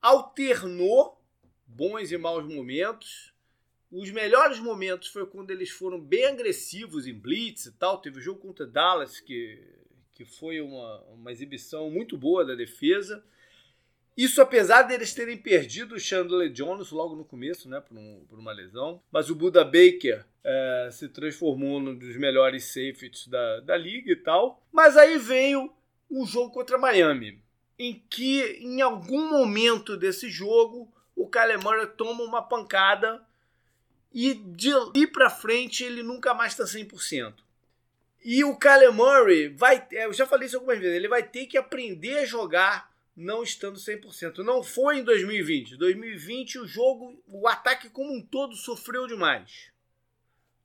alternou 0.00 1.18
bons 1.66 2.12
e 2.12 2.18
maus 2.18 2.44
momentos. 2.44 3.32
Os 3.96 4.10
melhores 4.10 4.58
momentos 4.58 5.06
foi 5.06 5.24
quando 5.24 5.52
eles 5.52 5.70
foram 5.70 6.00
bem 6.00 6.24
agressivos 6.24 7.06
em 7.06 7.14
blitz 7.14 7.66
e 7.66 7.72
tal. 7.72 7.98
Teve 7.98 8.18
o 8.18 8.20
jogo 8.20 8.40
contra 8.40 8.66
Dallas, 8.66 9.20
que, 9.20 9.62
que 10.12 10.24
foi 10.24 10.60
uma, 10.60 11.00
uma 11.02 11.30
exibição 11.30 11.88
muito 11.88 12.18
boa 12.18 12.44
da 12.44 12.56
defesa. 12.56 13.24
Isso 14.16 14.42
apesar 14.42 14.82
deles 14.82 15.14
terem 15.14 15.36
perdido 15.36 15.94
o 15.94 16.00
Chandler 16.00 16.50
Jones 16.50 16.90
logo 16.90 17.14
no 17.14 17.24
começo, 17.24 17.68
né, 17.68 17.80
por, 17.80 17.96
um, 17.96 18.24
por 18.28 18.36
uma 18.36 18.50
lesão. 18.50 19.00
Mas 19.12 19.30
o 19.30 19.34
Buda 19.36 19.64
Baker 19.64 20.24
é, 20.42 20.88
se 20.90 21.08
transformou 21.08 21.78
num 21.78 21.96
dos 21.96 22.16
melhores 22.16 22.64
safeties 22.64 23.28
da, 23.28 23.60
da 23.60 23.76
liga 23.76 24.10
e 24.10 24.16
tal. 24.16 24.60
Mas 24.72 24.96
aí 24.96 25.18
veio 25.18 25.72
o 26.10 26.26
jogo 26.26 26.50
contra 26.52 26.76
Miami, 26.76 27.40
em 27.78 28.02
que 28.10 28.58
em 28.60 28.82
algum 28.82 29.30
momento 29.30 29.96
desse 29.96 30.28
jogo 30.28 30.92
o 31.14 31.28
Kyler 31.28 31.62
Murray 31.62 31.86
toma 31.96 32.24
uma 32.24 32.42
pancada 32.42 33.24
e 34.14 34.32
de 34.32 34.70
ir 34.94 35.08
para 35.08 35.28
frente 35.28 35.82
ele 35.82 36.02
nunca 36.02 36.32
mais 36.32 36.52
está 36.52 36.64
100%. 36.64 37.34
E 38.24 38.44
o 38.44 38.56
Kyler 38.56 38.92
Murray 38.92 39.48
vai, 39.48 39.86
eu 39.90 40.12
já 40.12 40.24
falei 40.24 40.46
isso 40.46 40.56
algumas 40.56 40.78
vezes, 40.78 40.94
ele 40.94 41.08
vai 41.08 41.22
ter 41.22 41.46
que 41.46 41.58
aprender 41.58 42.18
a 42.18 42.24
jogar 42.24 42.94
não 43.16 43.42
estando 43.42 43.78
100%. 43.78 44.38
Não 44.38 44.62
foi 44.62 44.98
em 44.98 45.04
2020. 45.04 45.76
2020 45.76 46.60
o 46.60 46.66
jogo, 46.66 47.22
o 47.26 47.46
ataque 47.46 47.90
como 47.90 48.14
um 48.14 48.22
todo 48.22 48.56
sofreu 48.56 49.06
demais. 49.06 49.70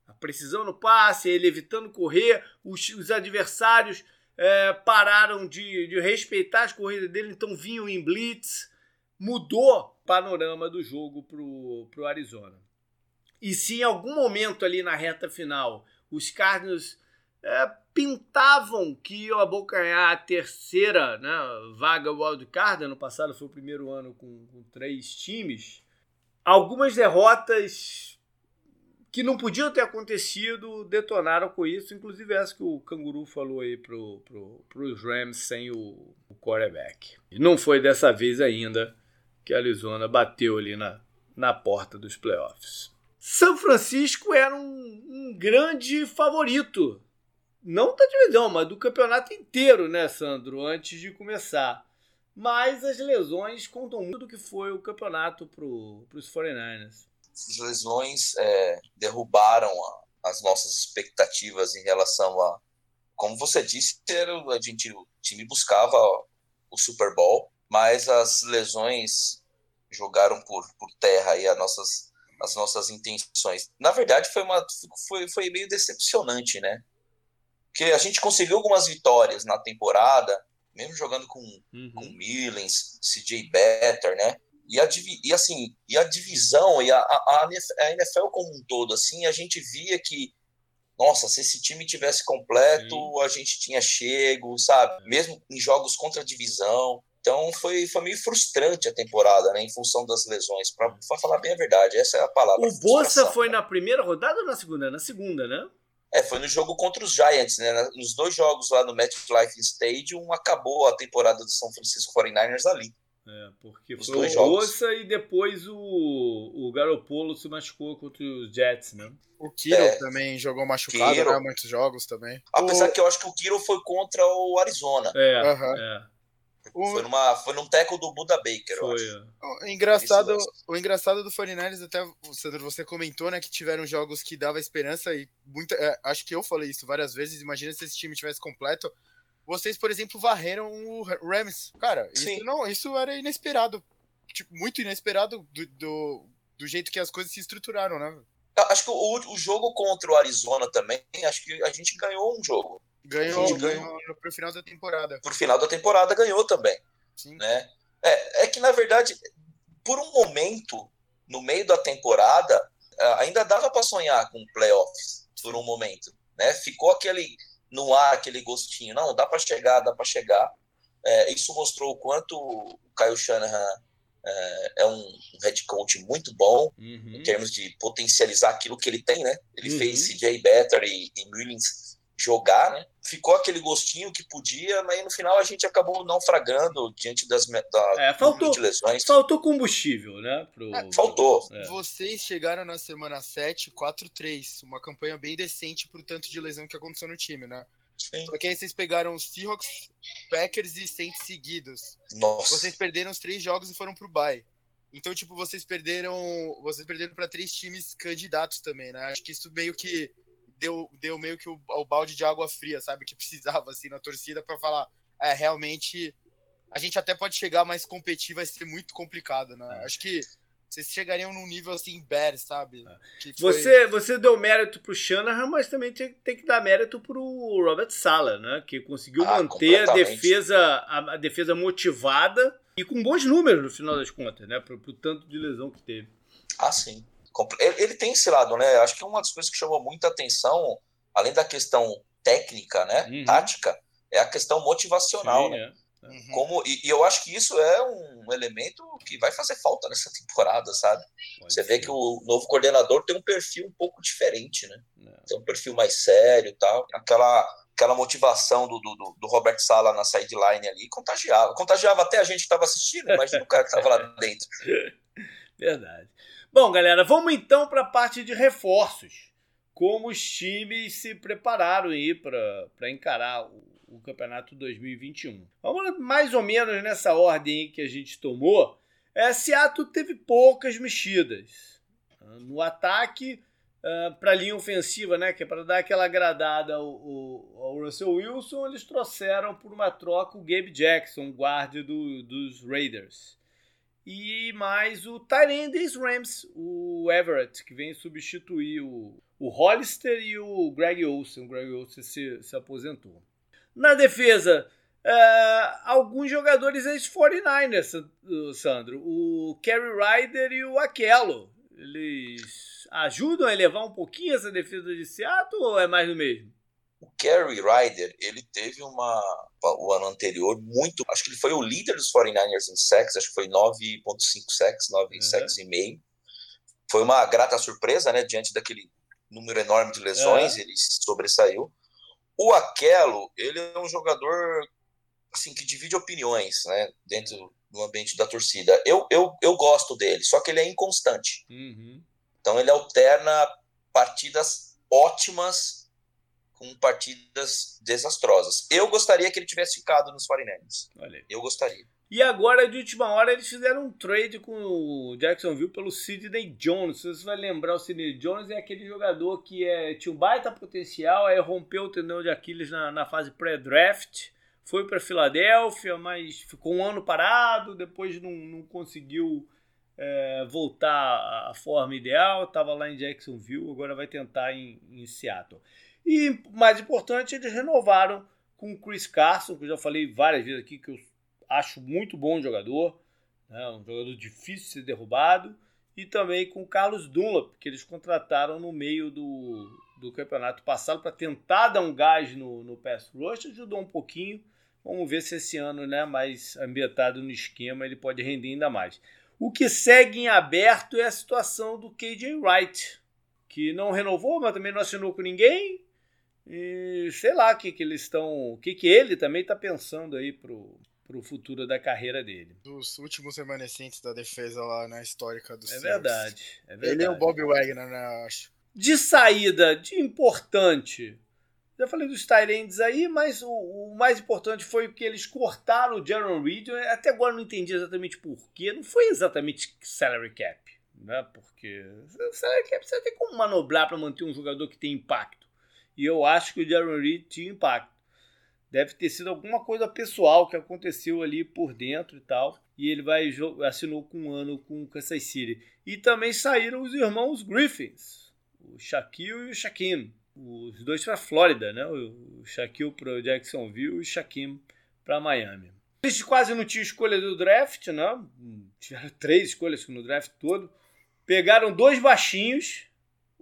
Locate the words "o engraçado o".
129.40-130.76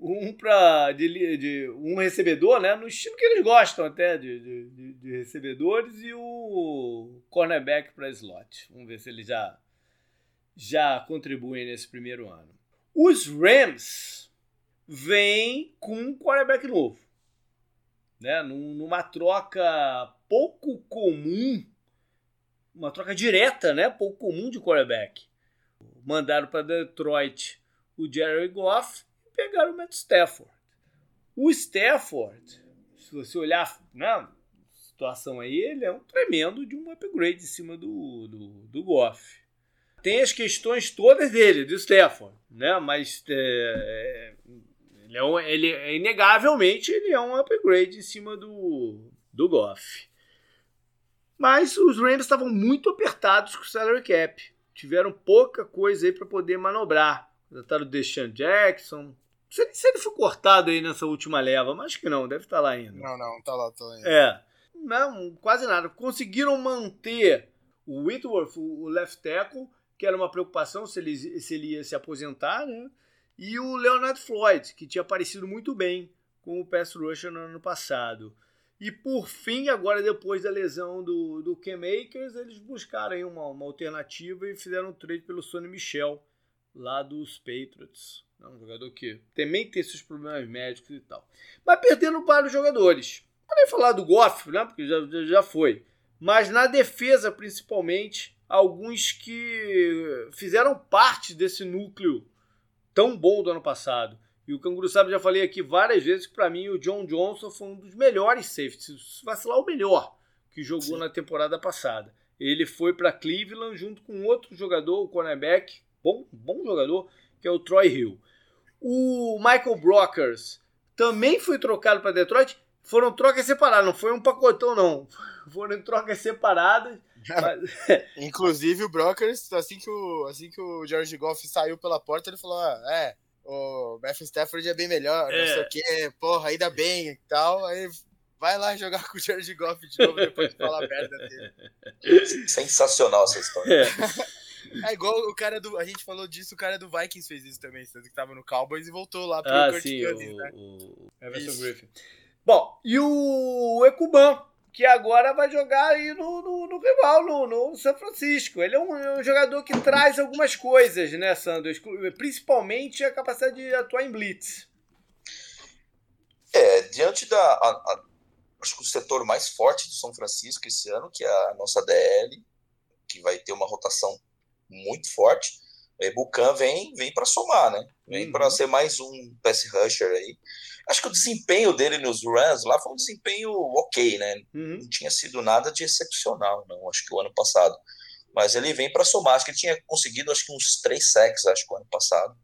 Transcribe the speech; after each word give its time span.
um 0.00 0.32
para 0.32 0.92
de, 0.92 1.36
de, 1.36 1.70
um 1.70 1.96
recebedor, 1.96 2.60
né? 2.60 2.74
No 2.76 2.86
estilo 2.86 3.16
que 3.16 3.24
eles 3.24 3.44
gostam 3.44 3.84
até 3.84 4.16
de, 4.16 4.40
de, 4.40 4.92
de 4.94 5.10
recebedores 5.10 6.00
e 6.02 6.12
o 6.14 7.20
cornerback 7.28 7.92
para 7.92 8.10
slot. 8.10 8.68
Vamos 8.70 8.88
ver 8.88 8.98
se 8.98 9.08
eles 9.10 9.26
já 9.26 9.58
já 10.56 10.98
contribuem 11.06 11.66
nesse 11.66 11.88
primeiro 11.88 12.28
ano. 12.28 12.52
Os 12.92 13.28
Rams 13.28 14.28
vem 14.86 15.72
com 15.78 15.94
um 15.94 16.18
quarterback 16.18 16.66
novo. 16.66 16.98
Né? 18.20 18.42
Numa 18.42 19.04
troca 19.04 20.12
pouco 20.28 20.78
comum, 20.88 21.64
uma 22.74 22.90
troca 22.90 23.14
direta, 23.14 23.72
né? 23.72 23.88
pouco 23.88 24.16
comum 24.16 24.50
de 24.50 24.58
quarterback. 24.58 25.22
Mandaram 26.04 26.48
para 26.48 26.62
Detroit 26.62 27.62
o 27.96 28.12
Jerry 28.12 28.48
Goff 28.48 29.04
pegaram 29.38 29.72
o 29.72 29.76
Matt 29.76 29.92
Stafford. 29.92 30.50
O 31.36 31.48
Stafford, 31.52 32.60
se 32.96 33.14
você 33.14 33.38
olhar 33.38 33.80
na 33.94 34.22
né, 34.22 34.28
situação 34.72 35.38
aí, 35.38 35.54
ele 35.54 35.84
é 35.84 35.92
um 35.92 36.00
tremendo 36.00 36.66
de 36.66 36.74
um 36.74 36.90
upgrade 36.90 37.36
em 37.36 37.46
cima 37.46 37.76
do, 37.76 38.26
do, 38.26 38.48
do 38.66 38.82
Goff. 38.82 39.38
Tem 40.02 40.20
as 40.20 40.32
questões 40.32 40.90
todas 40.90 41.30
dele, 41.30 41.64
do 41.64 41.74
Stafford, 41.76 42.34
né? 42.50 42.80
mas 42.80 43.24
é, 43.28 44.34
ele 45.04 45.16
é, 45.16 45.22
um, 45.22 45.38
ele, 45.38 45.70
é, 45.70 45.94
inegavelmente, 45.94 46.90
ele 46.90 47.12
é 47.12 47.20
um 47.20 47.36
upgrade 47.36 47.96
em 47.96 48.02
cima 48.02 48.36
do, 48.36 49.08
do 49.32 49.48
Goff. 49.48 50.08
Mas 51.36 51.76
os 51.76 51.98
Rams 51.98 52.22
estavam 52.22 52.48
muito 52.48 52.90
apertados 52.90 53.54
com 53.54 53.62
o 53.62 53.68
salary 53.68 54.02
cap. 54.02 54.42
Tiveram 54.74 55.12
pouca 55.12 55.64
coisa 55.64 56.06
aí 56.06 56.12
para 56.12 56.26
poder 56.26 56.56
manobrar. 56.56 57.32
Trataram 57.48 57.84
o 57.84 57.88
Deshaun 57.88 58.30
Jackson. 58.30 59.14
Não 59.48 59.52
sei 59.52 59.74
se 59.74 59.88
ele 59.88 59.98
foi 59.98 60.12
cortado 60.12 60.70
aí 60.70 60.82
nessa 60.82 61.06
última 61.06 61.40
leva, 61.40 61.74
mas 61.74 61.86
acho 61.86 62.00
que 62.00 62.08
não, 62.08 62.28
deve 62.28 62.44
estar 62.44 62.56
tá 62.56 62.62
lá 62.62 62.70
ainda. 62.70 62.92
Não, 62.92 63.16
não, 63.16 63.42
tá 63.42 63.54
lá, 63.54 63.72
tá 63.72 63.84
lá 63.84 63.94
ainda. 63.94 64.08
É. 64.08 64.44
Não, 64.74 65.34
quase 65.36 65.66
nada. 65.66 65.88
Conseguiram 65.88 66.56
manter 66.58 67.48
o 67.86 68.02
Whitworth, 68.02 68.56
o 68.56 68.88
left 68.88 69.22
tackle, 69.22 69.66
que 69.96 70.06
era 70.06 70.16
uma 70.16 70.30
preocupação 70.30 70.86
se 70.86 71.00
ele, 71.00 71.16
se 71.16 71.54
ele 71.54 71.72
ia 71.72 71.82
se 71.82 71.94
aposentar, 71.94 72.66
né? 72.66 72.90
E 73.38 73.58
o 73.58 73.76
Leonard 73.76 74.20
Floyd, 74.20 74.74
que 74.74 74.86
tinha 74.86 75.02
aparecido 75.02 75.48
muito 75.48 75.74
bem 75.74 76.12
com 76.42 76.60
o 76.60 76.66
pass 76.66 76.94
rusher 76.94 77.30
no 77.30 77.40
ano 77.40 77.60
passado. 77.60 78.36
E 78.80 78.92
por 78.92 79.28
fim, 79.28 79.68
agora 79.68 80.02
depois 80.02 80.42
da 80.42 80.50
lesão 80.50 81.02
do, 81.02 81.42
do 81.42 81.56
Cam 81.56 81.80
Akers, 81.80 82.36
eles 82.36 82.58
buscaram 82.58 83.28
uma, 83.28 83.46
uma 83.48 83.64
alternativa 83.64 84.48
e 84.48 84.56
fizeram 84.56 84.90
um 84.90 84.92
trade 84.92 85.22
pelo 85.22 85.42
Sonny 85.42 85.66
Michel, 85.66 86.22
lá 86.78 87.02
dos 87.02 87.38
Patriots. 87.38 88.24
É 88.40 88.46
um 88.46 88.58
jogador 88.58 88.90
que 88.92 89.20
também 89.34 89.68
tem 89.68 89.82
seus 89.82 90.02
problemas 90.02 90.48
médicos 90.48 90.90
e 90.90 91.00
tal. 91.00 91.26
Mas 91.66 91.80
perdendo 91.80 92.24
vários 92.24 92.52
jogadores. 92.52 93.24
Não 93.48 93.56
nem 93.56 93.66
falar 93.66 93.92
do 93.92 94.04
Goff, 94.04 94.50
né? 94.50 94.64
Porque 94.64 94.86
já, 94.86 95.00
já 95.26 95.42
foi. 95.42 95.84
Mas 96.20 96.48
na 96.48 96.66
defesa, 96.66 97.32
principalmente, 97.32 98.36
alguns 98.48 99.12
que 99.12 100.28
fizeram 100.32 100.78
parte 100.78 101.34
desse 101.34 101.64
núcleo 101.64 102.26
tão 102.94 103.16
bom 103.16 103.42
do 103.42 103.50
ano 103.50 103.62
passado. 103.62 104.18
E 104.46 104.54
o 104.54 104.58
Canguru 104.58 104.88
Sabe, 104.88 105.10
já 105.10 105.20
falei 105.20 105.42
aqui 105.42 105.62
várias 105.62 106.02
vezes 106.02 106.26
que 106.26 106.34
para 106.34 106.48
mim 106.48 106.68
o 106.68 106.78
John 106.78 107.04
Johnson 107.04 107.50
foi 107.50 107.68
um 107.68 107.76
dos 107.76 107.94
melhores 107.94 108.46
safeties, 108.46 109.20
vacilar 109.22 109.58
o 109.58 109.64
melhor 109.64 110.16
que 110.50 110.62
jogou 110.62 110.82
Sim. 110.82 110.98
na 110.98 111.08
temporada 111.08 111.58
passada. 111.58 112.14
Ele 112.40 112.64
foi 112.64 112.94
para 112.94 113.12
Cleveland 113.12 113.76
junto 113.76 114.00
com 114.02 114.24
outro 114.24 114.54
jogador, 114.56 115.02
o 115.02 115.08
cornerback, 115.08 115.80
bom, 116.08 116.24
bom 116.32 116.64
jogador, 116.64 117.08
que 117.40 117.48
é 117.48 117.50
o 117.50 117.58
Troy 117.58 117.88
Hill. 117.88 118.18
O 118.80 119.38
Michael 119.38 119.76
Brockers 119.76 120.60
também 120.96 121.38
foi 121.38 121.58
trocado 121.58 122.00
para 122.00 122.12
Detroit. 122.12 122.58
Foram 122.82 123.12
trocas 123.12 123.44
separadas, 123.44 123.84
não 123.84 123.94
foi 123.94 124.12
um 124.12 124.22
pacotão, 124.22 124.74
não. 124.74 125.06
Foram 125.52 125.80
trocas 125.82 126.18
separadas. 126.18 126.98
Inclusive 128.16 128.84
o 128.84 128.88
Brokers, 128.88 129.52
assim 129.52 129.78
que 129.78 129.90
o, 129.90 130.26
assim 130.26 130.50
que 130.50 130.60
o 130.60 130.86
George 130.86 131.16
Goff 131.16 131.46
saiu 131.46 131.76
pela 131.76 132.00
porta, 132.00 132.30
ele 132.30 132.38
falou: 132.38 132.58
ah, 132.58 132.82
é, 132.90 133.14
o 133.44 133.98
Matthew 134.02 134.24
Stafford 134.24 134.66
é 134.66 134.74
bem 134.74 134.88
melhor, 134.88 135.30
é. 135.32 135.38
não 135.38 135.54
sei 135.54 135.62
o 135.62 135.68
que, 135.68 136.12
porra, 136.18 136.48
ainda 136.48 136.70
bem 136.70 137.08
e 137.10 137.16
tal. 137.28 137.66
Aí 137.66 137.88
vai 138.40 138.56
lá 138.56 138.76
jogar 138.76 139.06
com 139.08 139.18
o 139.18 139.20
George 139.20 139.52
Goff 139.54 139.86
de 139.86 139.98
novo 139.98 140.16
depois 140.16 140.50
de 140.50 140.56
falar 140.56 140.86
merda 140.86 141.18
dele. 141.18 142.48
Sensacional 142.48 143.24
essa 143.24 143.40
história. 143.40 143.82
É. 143.82 143.88
é. 144.84 144.92
igual 144.92 145.16
o 145.28 145.34
cara 145.34 145.60
do. 145.60 145.76
A 145.78 145.84
gente 145.84 146.04
falou 146.04 146.26
disso, 146.26 146.54
o 146.54 146.58
cara 146.58 146.78
do 146.78 146.88
Vikings 146.88 147.26
fez 147.26 147.44
isso 147.44 147.60
também, 147.60 147.84
que 147.84 148.10
tava 148.10 148.34
no 148.34 148.44
Cowboys 148.44 148.86
e 148.86 148.90
voltou 148.90 149.26
lá 149.26 149.42
pro 149.42 149.52
ah, 149.52 149.70
Kurt 149.70 149.82
sim, 149.82 150.02
Cousins, 150.04 150.32
o, 150.32 150.36
né? 150.36 150.50
O 150.54 151.08
Everson 151.20 151.60
Griffin. 151.60 151.88
Bom, 152.44 152.80
e 152.84 152.98
o 152.98 153.84
Ecuban 153.86 154.42
que 154.78 154.84
agora 154.84 155.32
vai 155.32 155.50
jogar 155.50 155.88
aí 155.88 156.14
no, 156.14 156.40
no, 156.40 156.66
no 156.68 156.78
rival, 156.78 157.26
no, 157.26 157.46
no, 157.48 157.76
São 157.76 157.98
Francisco. 157.98 158.62
Ele 158.62 158.76
é 158.76 158.78
um, 158.78 158.96
é 158.96 159.18
um, 159.18 159.22
jogador 159.24 159.62
que 159.64 159.76
traz 159.80 160.20
algumas 160.20 160.54
coisas, 160.54 161.10
né, 161.12 161.34
Sandro? 161.34 161.72
Principalmente 162.16 163.02
a 163.02 163.12
capacidade 163.12 163.56
de 163.56 163.74
atuar 163.74 164.04
em 164.04 164.12
blitz. 164.12 164.68
É, 166.52 166.82
diante 166.82 167.26
da. 167.26 167.36
A, 167.36 167.70
a, 167.70 168.02
acho 168.62 168.76
que 168.76 168.82
o 168.82 168.86
setor 168.86 169.24
mais 169.24 169.48
forte 169.48 169.88
do 169.88 169.94
São 169.94 170.14
Francisco 170.14 170.68
esse 170.68 170.88
ano, 170.90 171.10
que 171.12 171.24
é 171.24 171.50
a 171.50 171.54
nossa 171.54 171.84
DL, 171.84 172.40
que 173.08 173.20
vai 173.20 173.36
ter 173.38 173.52
uma 173.52 173.66
rotação 173.66 174.16
muito 174.68 175.12
forte. 175.14 175.50
O 176.00 176.14
Bucan 176.14 176.54
vem, 176.54 176.92
vem 176.94 177.12
para 177.12 177.24
somar, 177.24 177.72
né? 177.72 177.84
Vem 178.06 178.26
uhum. 178.26 178.32
para 178.32 178.50
ser 178.50 178.66
mais 178.66 179.00
um 179.00 179.34
pass 179.42 179.64
rusher 179.72 180.08
aí. 180.08 180.38
Acho 180.88 181.02
que 181.02 181.08
o 181.08 181.12
desempenho 181.12 181.72
dele 181.72 181.98
nos 181.98 182.22
runs 182.24 182.64
lá 182.64 182.78
foi 182.80 182.92
um 182.92 182.96
desempenho 182.96 183.50
ok, 183.52 184.16
né? 184.16 184.34
Uhum. 184.54 184.78
Não 184.80 184.88
tinha 184.88 185.10
sido 185.10 185.42
nada 185.42 185.72
de 185.72 185.84
excepcional, 185.84 186.64
não, 186.68 186.88
acho 186.88 187.04
que 187.04 187.14
o 187.14 187.20
ano 187.20 187.32
passado. 187.34 187.76
Mas 188.34 188.54
ele 188.54 188.72
vem 188.72 188.92
para 188.92 189.04
somar. 189.04 189.34
Acho 189.34 189.44
que 189.44 189.50
ele 189.50 189.58
tinha 189.58 189.82
conseguido 189.86 190.30
acho 190.30 190.46
que 190.46 190.52
uns 190.52 190.80
três 190.80 191.10
sacks, 191.10 191.44
acho 191.46 191.66
que 191.66 191.74
o 191.74 191.76
ano 191.76 191.86
passado. 191.90 192.36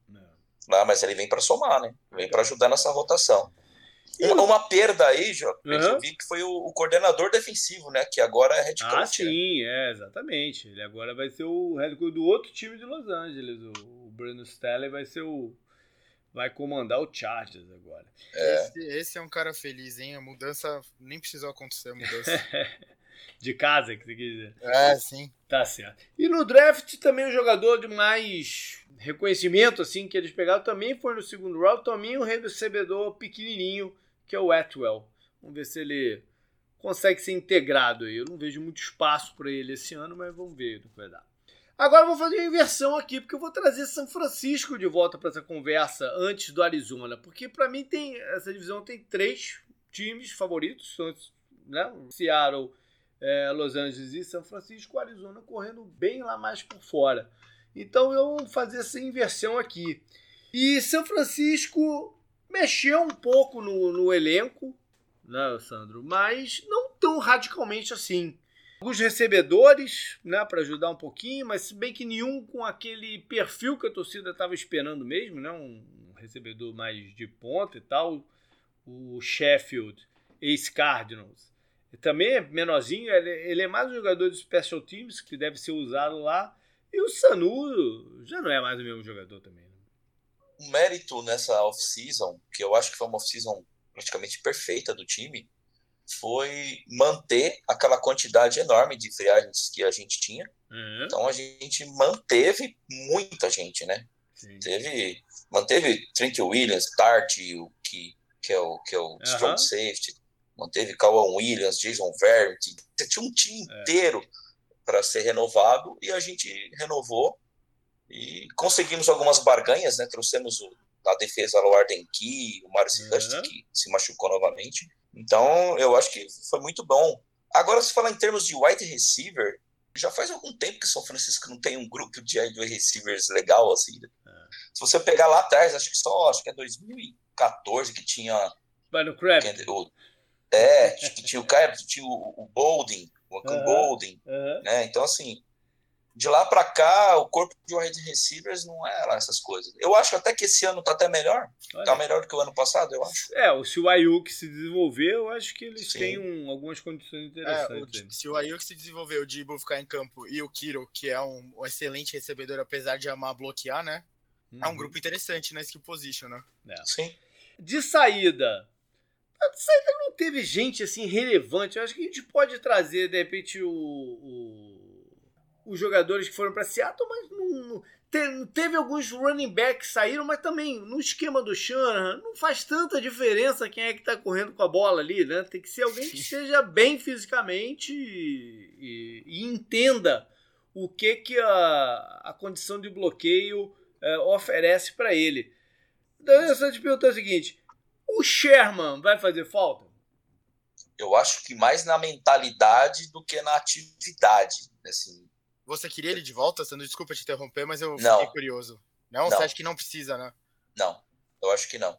Lá, 0.69 0.81
ah, 0.81 0.85
mas 0.85 1.03
ele 1.03 1.15
vem 1.15 1.29
para 1.29 1.41
somar, 1.41 1.81
né? 1.81 1.95
Vem 2.13 2.29
para 2.29 2.41
ajudar 2.41 2.69
nessa 2.69 2.91
rotação. 2.91 3.53
Uma, 4.21 4.43
uma, 4.43 4.69
perda 4.69 5.07
aí, 5.07 5.33
Jô, 5.33 5.49
uhum. 5.65 5.73
eu 5.73 6.01
vi 6.01 6.17
que 6.17 6.25
foi 6.27 6.43
o, 6.43 6.51
o, 6.51 6.73
coordenador 6.73 7.31
defensivo, 7.31 7.91
né? 7.91 8.05
Que 8.05 8.21
agora 8.21 8.55
é 8.55 8.63
head 8.63 8.83
coach. 8.83 8.95
Ah, 8.95 9.07
sim, 9.07 9.63
né? 9.63 9.89
é, 9.89 9.91
exatamente. 9.91 10.69
Ele 10.69 10.83
agora 10.83 11.15
vai 11.15 11.31
ser 11.31 11.45
o 11.45 11.77
head 11.77 11.97
coach 11.97 12.15
do 12.15 12.25
outro 12.25 12.53
time 12.53 12.77
de 12.77 12.85
Los 12.85 13.09
Angeles. 13.09 13.61
O, 13.61 14.07
o 14.07 14.11
Bruno 14.11 14.45
Stelly 14.45 14.89
vai 14.89 15.05
ser 15.05 15.23
o, 15.23 15.55
vai 16.33 16.51
comandar 16.51 17.01
o 17.01 17.09
Chargers 17.13 17.71
agora. 17.71 18.07
É. 18.35 18.55
Esse, 18.55 18.81
esse, 18.81 19.19
é 19.19 19.21
um 19.21 19.29
cara 19.29 19.55
feliz, 19.55 19.99
hein? 19.99 20.17
A 20.17 20.21
mudança 20.21 20.81
nem 21.01 21.19
precisou 21.21 21.51
acontecer 21.51 21.91
a 21.91 21.95
mudança. 21.95 22.33
de 23.41 23.55
casa, 23.55 23.97
que 23.97 24.05
você 24.05 24.15
quer 24.15 24.23
dizer. 24.23 24.55
É, 24.63 24.97
sim. 24.97 25.31
Tá 25.49 25.65
certo. 25.65 26.03
E 26.19 26.29
no 26.29 26.45
draft 26.45 26.97
também 26.97 27.27
o 27.27 27.33
jogador 27.33 27.79
de 27.79 27.89
mais 27.89 28.79
reconhecimento, 28.99 29.83
assim, 29.83 30.09
que 30.09 30.17
eles 30.17 30.33
pegaram 30.33 30.63
também 30.63 30.99
foi 30.99 31.15
no 31.15 31.23
segundo 31.23 31.61
round, 31.61 31.85
também 31.85 32.17
um 32.17 32.23
recebedor 32.23 33.15
pequenininho, 33.15 33.95
que 34.27 34.37
é 34.37 34.41
o 34.41 34.53
Atwell. 34.53 35.09
Vamos 35.41 35.55
ver 35.55 35.65
se 35.65 35.81
ele 35.81 36.23
consegue 36.79 37.21
ser 37.21 37.33
integrado 37.33 38.05
aí. 38.05 38.17
Eu 38.17 38.25
não 38.25 38.37
vejo 38.37 38.61
muito 38.61 38.81
espaço 38.81 39.35
para 39.37 39.51
ele 39.51 39.73
esse 39.73 39.95
ano, 39.95 40.17
mas 40.17 40.35
vamos 40.35 40.55
ver 40.55 40.79
o 40.79 40.83
que 40.83 40.97
vai 40.97 41.09
dar. 41.09 41.27
Agora 41.77 42.03
eu 42.03 42.09
vou 42.09 42.17
fazer 42.17 42.37
uma 42.37 42.47
inversão 42.47 42.97
aqui, 42.97 43.21
porque 43.21 43.35
eu 43.35 43.41
vou 43.41 43.51
trazer 43.51 43.87
São 43.87 44.07
Francisco 44.07 44.79
de 44.79 44.87
volta 44.87 45.19
para 45.19 45.31
essa 45.31 45.43
conversa 45.43 46.09
antes 46.17 46.51
do 46.51 46.63
Arizona, 46.63 47.17
porque 47.17 47.49
para 47.49 47.69
mim 47.69 47.83
tem 47.83 48.17
essa 48.17 48.53
divisão 48.53 48.85
tem 48.85 49.03
três 49.03 49.61
times 49.91 50.31
favoritos, 50.31 50.95
são 50.95 51.13
né? 51.67 51.93
Seattle, 52.11 52.73
é, 53.21 53.51
Los 53.51 53.75
Angeles 53.75 54.13
e 54.13 54.23
São 54.23 54.45
Francisco, 54.45 54.99
Arizona 54.99 55.41
correndo 55.41 55.85
bem 55.85 56.23
lá 56.23 56.39
mais 56.39 56.63
por 56.63 56.81
fora. 56.81 57.29
Então 57.75 58.13
eu 58.13 58.37
vou 58.37 58.47
fazer 58.47 58.79
essa 58.79 59.01
inversão 59.01 59.59
aqui. 59.59 60.01
E 60.53 60.81
São 60.81 61.05
Francisco 61.05 62.14
mexeu 62.55 63.03
um 63.03 63.09
pouco 63.09 63.61
no, 63.61 63.93
no 63.93 64.13
elenco, 64.13 64.79
né, 65.25 65.59
Sandro? 65.59 66.05
Mas 66.05 66.65
não 66.69 66.91
tão 67.01 67.19
radicalmente 67.19 67.93
assim. 67.93 68.39
Alguns 68.81 69.01
recebedores, 69.01 70.19
né, 70.25 70.45
para 70.45 70.61
ajudar 70.61 70.91
um 70.91 70.97
pouquinho, 70.97 71.47
mas 71.47 71.73
bem 71.73 71.93
que 71.93 72.05
nenhum 72.05 72.47
com 72.47 72.65
aquele 72.65 73.19
perfil 73.19 73.77
que 73.77 73.89
a 73.89 73.91
torcida 73.91 74.31
estava 74.31 74.55
esperando 74.55 75.05
mesmo, 75.05 75.41
né? 75.41 75.51
Um 75.51 76.13
recebedor 76.17 76.73
mais 76.75 77.15
de 77.17 77.27
ponta 77.27 77.79
e 77.79 77.81
tal. 77.81 78.25
O 78.87 79.21
Sheffield, 79.21 80.07
ex-Cardinals. 80.41 81.53
Também 82.01 82.35
é 82.35 82.41
menorzinho, 82.41 83.11
ele, 83.11 83.31
ele 83.31 83.63
é 83.63 83.69
mais 83.69 83.91
um 83.91 83.95
jogador 83.95 84.29
de 84.29 84.37
special 84.37 84.81
teams 84.81 85.21
que 85.21 85.37
deve 85.37 85.57
ser 85.57 85.73
usado 85.73 86.19
lá. 86.19 86.55
E 86.93 87.01
o 87.01 87.09
Sanu 87.09 88.25
já 88.25 88.43
não 88.43 88.51
é 88.51 88.61
mais 88.61 88.79
o 88.79 88.85
mesmo 88.85 89.03
jogador 89.03 89.41
também. 89.41 89.64
O 90.65 90.71
mérito 90.71 91.23
nessa 91.23 91.63
off-season, 91.63 92.41
que 92.53 92.65
eu 92.65 92.75
acho 92.75 92.91
que 92.91 92.97
foi 92.97 93.07
uma 93.07 93.17
off-season 93.17 93.65
praticamente 93.93 94.41
perfeita 94.43 94.95
do 94.95 95.05
time, 95.05 95.49
foi 96.21 96.79
manter 96.89 97.59
aquela 97.69 97.99
quantidade 97.99 98.61
enorme 98.61 98.97
de 98.97 99.15
free 99.15 99.29
agents 99.29 99.71
que 99.73 99.83
a 99.83 99.91
gente 99.91 100.21
tinha. 100.21 100.45
Uhum. 100.71 101.05
Então 101.05 101.27
a 101.27 101.33
gente 101.33 101.85
manteve 101.87 102.77
muita 102.91 103.49
gente, 103.49 103.87
né? 103.87 104.07
Sim. 104.35 104.59
Teve, 104.59 105.23
manteve 105.51 106.07
Trent 106.13 106.39
Williams, 106.39 106.91
Tart, 106.97 107.39
o 107.57 107.73
que, 107.83 108.15
que 108.43 108.53
é 108.53 108.59
o, 108.59 108.79
que 108.83 108.95
é 108.95 108.99
o 108.99 109.13
uhum. 109.13 109.23
strong 109.23 109.61
safety, 109.61 110.15
manteve 110.57 110.97
Calvin 110.97 111.35
Williams, 111.37 111.79
Jason 111.79 112.13
Verrett, 112.21 112.77
tinha 113.09 113.25
um 113.25 113.33
time 113.33 113.67
é. 113.71 113.81
inteiro 113.81 114.23
para 114.85 115.03
ser 115.03 115.23
renovado 115.23 115.97
e 116.03 116.11
a 116.11 116.21
gente 116.21 116.53
renovou 116.79 117.39
e 118.09 118.47
conseguimos 118.57 119.09
algumas 119.09 119.39
barganhas, 119.39 119.99
né? 119.99 120.07
Trouxemos 120.07 120.61
o, 120.61 120.71
a 121.07 121.17
defesa 121.17 121.61
o 121.61 121.75
Arden 121.75 122.07
Key, 122.13 122.63
o 122.65 122.73
Mário 122.73 122.91
uhum. 123.11 123.43
que 123.43 123.67
se 123.73 123.91
machucou 123.91 124.31
novamente. 124.31 124.89
Então, 125.15 125.79
eu 125.79 125.97
acho 125.97 126.11
que 126.13 126.27
foi 126.51 126.61
muito 126.61 126.85
bom. 126.85 127.21
Agora, 127.53 127.81
se 127.81 127.93
falar 127.93 128.11
em 128.11 128.17
termos 128.17 128.47
de 128.47 128.55
wide 128.57 128.85
receiver, 128.85 129.61
já 129.95 130.11
faz 130.11 130.31
algum 130.31 130.53
tempo 130.57 130.81
que 130.81 130.89
São 130.89 131.05
Francisco 131.05 131.49
não 131.49 131.61
tem 131.61 131.77
um 131.77 131.89
grupo 131.89 132.21
de 132.21 132.41
wide 132.41 132.67
receivers 132.67 133.29
legal 133.29 133.73
assim. 133.73 133.99
Né? 134.01 134.09
É. 134.27 134.31
Se 134.75 134.81
você 134.81 134.99
pegar 134.99 135.29
lá 135.29 135.41
atrás, 135.41 135.75
acho 135.75 135.91
que 135.91 135.97
só 135.97 136.31
acho 136.31 136.43
que 136.43 136.51
é 136.51 136.55
2014 136.55 137.93
que 137.93 138.05
tinha. 138.05 138.53
Vai 138.91 139.05
no 139.05 139.17
Crab. 139.17 139.45
É, 140.51 140.91
que 141.15 141.23
tinha 141.23 141.41
o 141.41 141.47
Crab, 141.47 141.77
tinha 141.87 142.05
o, 142.05 142.35
o 142.37 142.49
Bolden, 142.53 143.11
o 143.31 143.39
Uncle 143.39 143.57
uhum. 143.57 143.65
Bolden. 143.65 144.21
Uhum. 144.27 144.63
Né? 144.63 144.85
Então, 144.85 145.05
assim, 145.05 145.43
de 146.15 146.29
lá 146.29 146.47
para 146.47 146.63
cá, 146.63 147.17
o 147.19 147.29
corpo 147.29 147.55
de 147.67 147.75
wide 147.75 148.01
receivers 148.03 148.65
não 148.65 148.87
é 148.87 149.07
lá 149.07 149.17
essas 149.17 149.41
coisas. 149.41 149.75
Eu 149.81 149.95
acho 149.97 150.15
até 150.15 150.33
que 150.33 150.45
esse 150.45 150.65
ano 150.65 150.83
tá 150.83 150.93
até 150.93 151.09
melhor. 151.09 151.51
Olha. 151.75 151.85
Tá 151.85 151.97
melhor 151.97 152.23
do 152.23 152.29
que 152.29 152.37
o 152.37 152.41
ano 152.41 152.55
passado, 152.55 152.95
eu 152.95 153.03
acho. 153.03 153.35
É, 153.35 153.65
se 153.65 153.81
o 153.81 153.89
Ayuk 153.89 154.33
se 154.33 154.47
desenvolver, 154.47 155.15
eu 155.15 155.29
acho 155.31 155.53
que 155.55 155.65
eles 155.65 155.91
Sim. 155.91 155.99
têm 155.99 156.19
um, 156.19 156.49
algumas 156.49 156.79
condições 156.79 157.31
interessantes. 157.31 158.01
É, 158.01 158.05
o, 158.05 158.11
se 158.11 158.29
o 158.29 158.37
Ayuk 158.37 158.63
se 158.63 158.77
desenvolver, 158.77 159.19
o 159.19 159.27
Dibo 159.27 159.59
ficar 159.59 159.81
em 159.81 159.87
campo 159.87 160.27
e 160.29 160.41
o 160.41 160.49
Kiro, 160.49 160.89
que 160.93 161.11
é 161.11 161.21
um, 161.21 161.53
um 161.57 161.67
excelente 161.67 162.13
recebedor, 162.13 162.61
apesar 162.61 162.97
de 162.97 163.09
amar 163.09 163.35
bloquear, 163.35 163.83
né? 163.83 164.05
Uhum. 164.53 164.61
É 164.63 164.67
um 164.67 164.71
uhum. 164.71 164.77
grupo 164.77 164.97
interessante 164.97 165.53
na 165.53 165.63
skill 165.63 165.81
position, 165.81 166.29
né? 166.29 166.43
É. 166.69 166.83
Sim. 166.85 167.13
De 167.59 167.83
saída, 167.83 168.69
de 169.51 169.63
saída 169.63 169.93
não 170.01 170.13
teve 170.13 170.43
gente 170.43 170.83
assim 170.83 171.07
relevante. 171.07 171.77
Eu 171.77 171.85
acho 171.85 171.95
que 171.95 172.03
a 172.03 172.05
gente 172.05 172.23
pode 172.23 172.59
trazer, 172.61 173.09
de 173.09 173.17
repente, 173.17 173.63
o, 173.63 173.71
o 173.71 174.74
os 175.65 175.79
jogadores 175.79 176.29
que 176.29 176.35
foram 176.35 176.53
para 176.53 176.65
Seattle, 176.65 177.09
mas 177.09 177.31
não, 177.31 177.49
não, 177.49 177.83
teve, 178.11 178.47
teve 178.47 178.77
alguns 178.77 179.11
running 179.11 179.53
backs 179.53 179.89
que 179.89 179.93
saíram, 179.93 180.25
mas 180.25 180.41
também 180.41 180.79
no 180.81 181.01
esquema 181.01 181.43
do 181.43 181.55
Shanahan 181.55 182.19
não 182.19 182.37
faz 182.37 182.63
tanta 182.65 183.01
diferença 183.01 183.69
quem 183.69 183.85
é 183.85 183.93
que 183.93 184.01
está 184.01 184.17
correndo 184.17 184.53
com 184.53 184.63
a 184.63 184.69
bola 184.69 185.01
ali, 185.01 185.25
né? 185.25 185.43
Tem 185.43 185.61
que 185.61 185.69
ser 185.69 185.83
alguém 185.83 186.09
que 186.09 186.21
esteja 186.21 186.63
bem 186.63 186.99
fisicamente 186.99 187.93
e, 187.93 188.75
e, 188.79 189.25
e 189.27 189.45
entenda 189.45 190.29
o 190.73 190.89
que, 190.89 191.17
que 191.17 191.39
a, 191.39 192.21
a 192.25 192.33
condição 192.33 192.81
de 192.81 192.91
bloqueio 192.91 193.75
é, 194.03 194.19
oferece 194.19 194.93
para 194.93 195.15
ele. 195.15 195.53
Então, 196.21 196.35
eu 196.43 196.55
só 196.55 196.71
te 196.71 196.81
perguntar 196.81 197.09
o 197.09 197.13
seguinte: 197.13 197.59
o 198.09 198.23
Sherman 198.23 199.01
vai 199.01 199.19
fazer 199.19 199.45
falta? 199.45 199.93
Eu 200.97 201.15
acho 201.17 201.45
que 201.45 201.55
mais 201.55 201.85
na 201.85 201.99
mentalidade 201.99 203.11
do 203.11 203.25
que 203.25 203.41
na 203.43 203.57
atividade. 203.57 204.71
Assim, 204.87 205.24
você 205.67 205.89
queria 205.89 206.11
ele 206.11 206.23
de 206.23 206.33
volta? 206.33 206.65
Sandro, 206.65 206.87
desculpa 206.87 207.15
te 207.15 207.23
interromper, 207.23 207.67
mas 207.67 207.81
eu 207.81 207.97
não. 207.97 208.19
fiquei 208.19 208.33
curioso. 208.33 208.81
Não? 209.11 209.29
não? 209.29 209.31
Você 209.31 209.45
acha 209.45 209.55
que 209.55 209.63
não 209.63 209.75
precisa, 209.75 210.19
né? 210.19 210.33
Não, 210.77 211.01
eu 211.43 211.51
acho 211.51 211.69
que 211.69 211.79
não. 211.79 211.97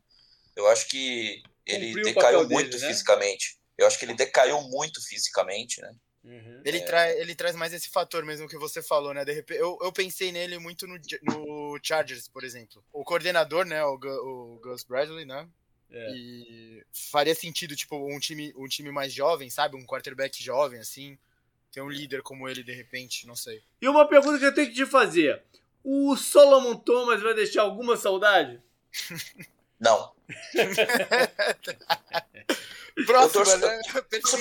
Eu 0.56 0.68
acho 0.68 0.88
que 0.88 1.42
ele 1.66 1.88
Cumpriu 1.88 2.14
decaiu 2.14 2.50
muito 2.50 2.70
dele, 2.70 2.82
né? 2.82 2.88
fisicamente. 2.88 3.60
Eu 3.78 3.88
acho 3.88 3.98
que 3.98 4.06
ele 4.06 4.14
decaiu 4.14 4.62
muito 4.62 5.02
fisicamente, 5.06 5.82
né? 5.82 5.96
Uhum. 6.24 6.62
Ele, 6.66 6.80
é... 6.80 6.86
traz, 6.86 7.18
ele 7.18 7.36
traz 7.36 7.56
mais 7.56 7.74
esse 7.74 7.90
fator 7.90 8.24
mesmo 8.24 8.48
que 8.48 8.58
você 8.58 8.82
falou, 8.82 9.14
né? 9.14 9.26
De 9.26 9.34
repente, 9.34 9.60
eu, 9.60 9.78
eu 9.82 9.92
pensei 9.92 10.32
nele 10.32 10.58
muito 10.58 10.88
no, 10.88 10.98
no 11.24 11.80
Chargers, 11.84 12.28
por 12.28 12.44
exemplo. 12.44 12.84
O 12.94 13.04
coordenador, 13.04 13.66
né? 13.66 13.84
O, 13.84 13.96
o 13.96 14.60
Gus 14.62 14.84
Bradley, 14.84 15.26
né? 15.26 15.48
É. 15.92 16.12
E 16.16 16.86
faria 17.12 17.36
sentido, 17.36 17.76
tipo, 17.76 17.96
um 17.96 18.20
time, 18.20 18.54
um 18.58 18.68
time 18.68 18.92
mais 18.92 19.14
jovem, 19.14 19.50
sabe? 19.50 19.76
Um 19.76 19.86
quarterback 19.86 20.42
jovem, 20.44 20.80
assim 20.80 21.18
ter 21.76 21.82
um 21.82 21.90
líder 21.90 22.22
como 22.22 22.48
ele 22.48 22.64
de 22.64 22.72
repente, 22.72 23.28
não 23.28 23.36
sei. 23.36 23.62
E 23.82 23.90
uma 23.90 24.08
pergunta 24.08 24.40
que 24.40 24.46
eu 24.46 24.56
tenho 24.56 24.70
que 24.70 24.76
te 24.76 24.86
fazer: 24.86 25.44
o 25.84 26.16
Solomon 26.16 26.76
Thomas 26.76 27.22
vai 27.22 27.34
deixar 27.34 27.64
alguma 27.64 27.98
saudade? 27.98 28.62
Não. 29.78 30.16
Próximo, 33.06 33.44
torço, 33.44 33.58
né? 33.58 33.82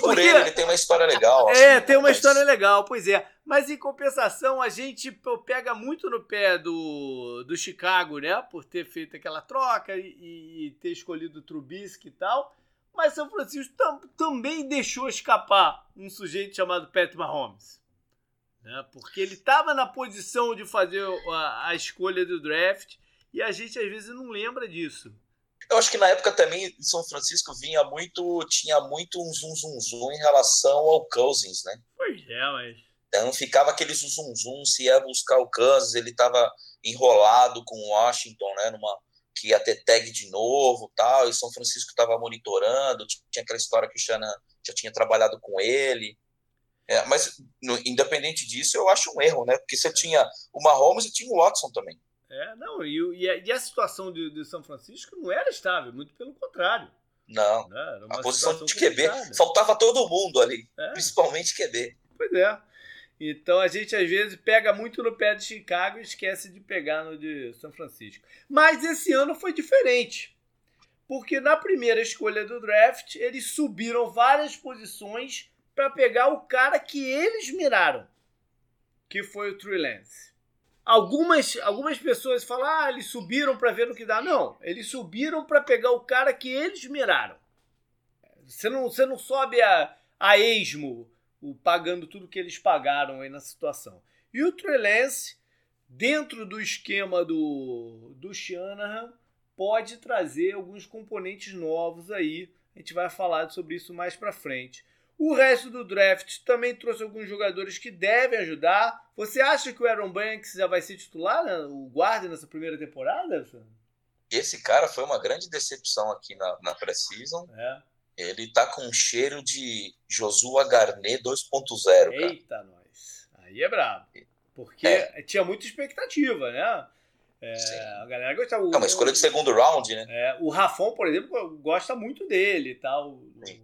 por 0.00 0.16
ele, 0.16 0.38
ele 0.38 0.52
tem 0.52 0.62
uma 0.62 0.74
história 0.74 1.04
legal. 1.06 1.50
É, 1.50 1.74
assim, 1.74 1.86
tem 1.86 1.96
uma 1.96 2.06
mas... 2.06 2.16
história 2.16 2.44
legal, 2.44 2.84
pois 2.84 3.08
é. 3.08 3.28
Mas 3.44 3.68
em 3.68 3.76
compensação, 3.76 4.62
a 4.62 4.68
gente 4.68 5.10
pega 5.44 5.74
muito 5.74 6.08
no 6.08 6.22
pé 6.22 6.56
do, 6.56 7.42
do 7.48 7.56
Chicago, 7.56 8.20
né? 8.20 8.40
Por 8.42 8.64
ter 8.64 8.86
feito 8.86 9.16
aquela 9.16 9.40
troca 9.40 9.96
e, 9.96 10.66
e 10.66 10.70
ter 10.80 10.92
escolhido 10.92 11.40
o 11.40 11.42
Trubisky 11.42 12.06
e 12.06 12.12
tal. 12.12 12.54
Mas 12.94 13.14
São 13.14 13.28
Francisco 13.28 13.74
tam, 13.76 14.00
também 14.16 14.68
deixou 14.68 15.08
escapar 15.08 15.90
um 15.96 16.08
sujeito 16.08 16.54
chamado 16.54 16.92
Pat 16.92 17.12
Mahomes. 17.14 17.82
Né? 18.62 18.86
Porque 18.92 19.20
ele 19.20 19.34
estava 19.34 19.74
na 19.74 19.86
posição 19.86 20.54
de 20.54 20.64
fazer 20.64 21.04
a, 21.30 21.68
a, 21.68 21.74
escolha 21.74 22.24
do 22.24 22.40
draft 22.40 22.96
e 23.32 23.42
a 23.42 23.52
gente 23.52 23.78
às 23.78 23.88
vezes 23.88 24.08
não 24.08 24.30
lembra 24.30 24.68
disso. 24.68 25.12
Eu 25.70 25.78
acho 25.78 25.90
que 25.90 25.98
na 25.98 26.08
época 26.08 26.30
também 26.32 26.74
São 26.80 27.02
Francisco 27.04 27.54
vinha 27.54 27.82
muito, 27.84 28.40
tinha 28.48 28.80
muito 28.82 29.20
um 29.20 29.32
zum 29.32 29.54
zum 29.54 29.80
zum 29.80 30.12
em 30.12 30.18
relação 30.18 30.78
ao 30.78 31.06
Cousins, 31.08 31.62
né? 31.64 31.76
Pois 31.96 32.20
é, 32.28 32.52
mas. 32.52 32.76
Então 33.08 33.32
ficava 33.32 33.70
aquele 33.70 33.94
zum 33.94 34.08
zum 34.08 34.34
zum, 34.34 34.64
se 34.64 34.84
ia 34.84 35.00
buscar 35.00 35.38
o 35.38 35.50
Cousins, 35.50 35.94
ele 35.94 36.10
estava 36.10 36.50
enrolado 36.82 37.62
com 37.64 37.76
o 37.76 37.88
Washington, 37.90 38.54
né? 38.56 38.70
Numa, 38.70 38.98
que 39.34 39.48
ia 39.48 39.60
ter 39.60 39.82
tag 39.84 40.10
de 40.10 40.30
novo 40.30 40.90
tal, 40.94 41.28
e 41.28 41.34
São 41.34 41.52
Francisco 41.52 41.90
estava 41.90 42.18
monitorando, 42.18 43.06
tinha 43.06 43.42
aquela 43.42 43.56
história 43.56 43.88
que 43.88 43.98
o 43.98 44.00
Shannon 44.00 44.32
já 44.66 44.74
tinha 44.74 44.92
trabalhado 44.92 45.38
com 45.40 45.60
ele. 45.60 46.16
É, 46.86 47.04
mas, 47.06 47.42
no, 47.62 47.78
independente 47.86 48.46
disso, 48.46 48.76
eu 48.76 48.88
acho 48.88 49.10
um 49.16 49.22
erro, 49.22 49.44
né? 49.44 49.56
Porque 49.56 49.76
você 49.76 49.88
é. 49.88 49.92
tinha 49.92 50.28
o 50.52 50.62
Mahomes 50.62 51.06
e 51.06 51.12
tinha 51.12 51.30
o 51.30 51.38
Watson 51.38 51.70
também. 51.72 51.98
É, 52.30 52.56
não, 52.56 52.84
e, 52.84 52.98
e, 53.16 53.30
a, 53.30 53.36
e 53.36 53.52
a 53.52 53.58
situação 53.58 54.12
de, 54.12 54.30
de, 54.30 54.44
São 54.44 54.62
Francisco 54.62 55.16
não 55.16 55.30
era 55.30 55.48
estável, 55.48 55.92
muito 55.92 56.12
pelo 56.14 56.34
contrário. 56.34 56.90
Não, 57.26 57.68
né? 57.68 58.06
a 58.10 58.20
posição 58.20 58.64
de 58.64 58.74
QB, 58.74 59.34
faltava 59.36 59.76
todo 59.76 60.08
mundo 60.08 60.40
ali, 60.42 60.68
é. 60.78 60.90
principalmente 60.92 61.54
QB. 61.54 61.96
Pois 62.18 62.32
é. 62.34 62.60
Então 63.18 63.60
a 63.60 63.68
gente 63.68 63.94
às 63.94 64.08
vezes 64.08 64.36
pega 64.36 64.72
muito 64.72 65.02
no 65.02 65.16
pé 65.16 65.34
de 65.34 65.44
Chicago 65.44 65.98
e 65.98 66.02
esquece 66.02 66.50
de 66.50 66.60
pegar 66.60 67.04
no 67.04 67.16
de 67.16 67.52
São 67.54 67.72
Francisco. 67.72 68.24
Mas 68.48 68.84
esse 68.84 69.12
ano 69.12 69.34
foi 69.34 69.52
diferente. 69.52 70.36
Porque 71.06 71.38
na 71.38 71.56
primeira 71.56 72.00
escolha 72.00 72.44
do 72.44 72.60
draft, 72.60 73.16
eles 73.16 73.52
subiram 73.52 74.10
várias 74.10 74.56
posições 74.56 75.50
para 75.74 75.90
pegar 75.90 76.28
o 76.28 76.40
cara 76.42 76.78
que 76.78 77.04
eles 77.04 77.50
miraram, 77.50 78.06
que 79.08 79.22
foi 79.22 79.50
o 79.50 79.58
Trey 79.58 79.78
Lance. 79.78 80.32
Algumas, 80.84 81.56
algumas 81.62 81.98
pessoas 81.98 82.44
falam, 82.44 82.66
ah, 82.66 82.90
eles 82.90 83.06
subiram 83.06 83.56
para 83.56 83.72
ver 83.72 83.90
o 83.90 83.94
que 83.94 84.04
dá. 84.04 84.20
Não, 84.20 84.56
eles 84.60 84.88
subiram 84.88 85.44
para 85.44 85.60
pegar 85.60 85.90
o 85.92 86.00
cara 86.00 86.32
que 86.32 86.48
eles 86.48 86.84
miraram. 86.86 87.36
Você 88.46 88.68
não, 88.68 88.84
você 88.84 89.06
não 89.06 89.18
sobe 89.18 89.60
a, 89.62 89.96
a 90.20 90.38
esmo 90.38 91.10
o, 91.44 91.54
pagando 91.54 92.06
tudo 92.06 92.28
que 92.28 92.38
eles 92.38 92.58
pagaram 92.58 93.20
aí 93.20 93.28
na 93.28 93.40
situação. 93.40 94.02
E 94.32 94.42
o 94.42 94.50
Trey 94.50 94.78
Lance, 94.78 95.36
dentro 95.88 96.46
do 96.46 96.60
esquema 96.60 97.24
do, 97.24 98.14
do 98.16 98.32
Shanahan, 98.32 99.12
pode 99.54 99.98
trazer 99.98 100.52
alguns 100.52 100.86
componentes 100.86 101.52
novos 101.52 102.10
aí. 102.10 102.50
A 102.74 102.78
gente 102.78 102.94
vai 102.94 103.10
falar 103.10 103.50
sobre 103.50 103.76
isso 103.76 103.92
mais 103.92 104.16
para 104.16 104.32
frente. 104.32 104.84
O 105.16 105.34
resto 105.34 105.70
do 105.70 105.84
draft 105.84 106.40
também 106.44 106.74
trouxe 106.74 107.02
alguns 107.02 107.28
jogadores 107.28 107.78
que 107.78 107.90
devem 107.90 108.40
ajudar. 108.40 109.08
Você 109.16 109.40
acha 109.40 109.72
que 109.72 109.82
o 109.82 109.86
Aaron 109.86 110.10
Banks 110.10 110.54
já 110.54 110.66
vai 110.66 110.82
ser 110.82 110.96
titular, 110.96 111.44
né? 111.44 111.56
o 111.58 111.88
guarda 111.92 112.26
nessa 112.26 112.46
primeira 112.46 112.76
temporada? 112.76 113.46
Esse 114.30 114.60
cara 114.62 114.88
foi 114.88 115.04
uma 115.04 115.20
grande 115.20 115.48
decepção 115.48 116.10
aqui 116.10 116.34
na, 116.34 116.58
na 116.62 116.74
pré-season. 116.74 117.48
É. 117.54 117.82
Ele 118.16 118.52
tá 118.52 118.66
com 118.66 118.82
um 118.82 118.92
cheiro 118.92 119.42
de 119.42 119.92
Josua 120.08 120.68
Garnet 120.68 121.22
2.0. 121.22 122.12
Eita, 122.12 122.62
nós. 122.62 123.28
Aí 123.38 123.62
é 123.62 123.68
brabo. 123.68 124.06
Porque 124.54 124.86
é. 124.86 125.22
tinha 125.22 125.44
muita 125.44 125.66
expectativa, 125.66 126.52
né? 126.52 126.86
É, 127.40 127.54
a 128.00 128.06
galera 128.06 128.34
gostava. 128.34 128.62
É 128.72 128.76
uma 128.76 128.86
escolha 128.86 129.12
de 129.12 129.18
segundo 129.18 129.52
round, 129.52 129.94
né? 129.94 130.06
É, 130.08 130.38
o 130.40 130.48
Rafon, 130.48 130.92
por 130.92 131.06
exemplo, 131.06 131.58
gosta 131.58 131.94
muito 131.94 132.26
dele 132.26 132.70
e 132.70 132.74
tal. 132.76 133.20
Sim. 133.44 133.62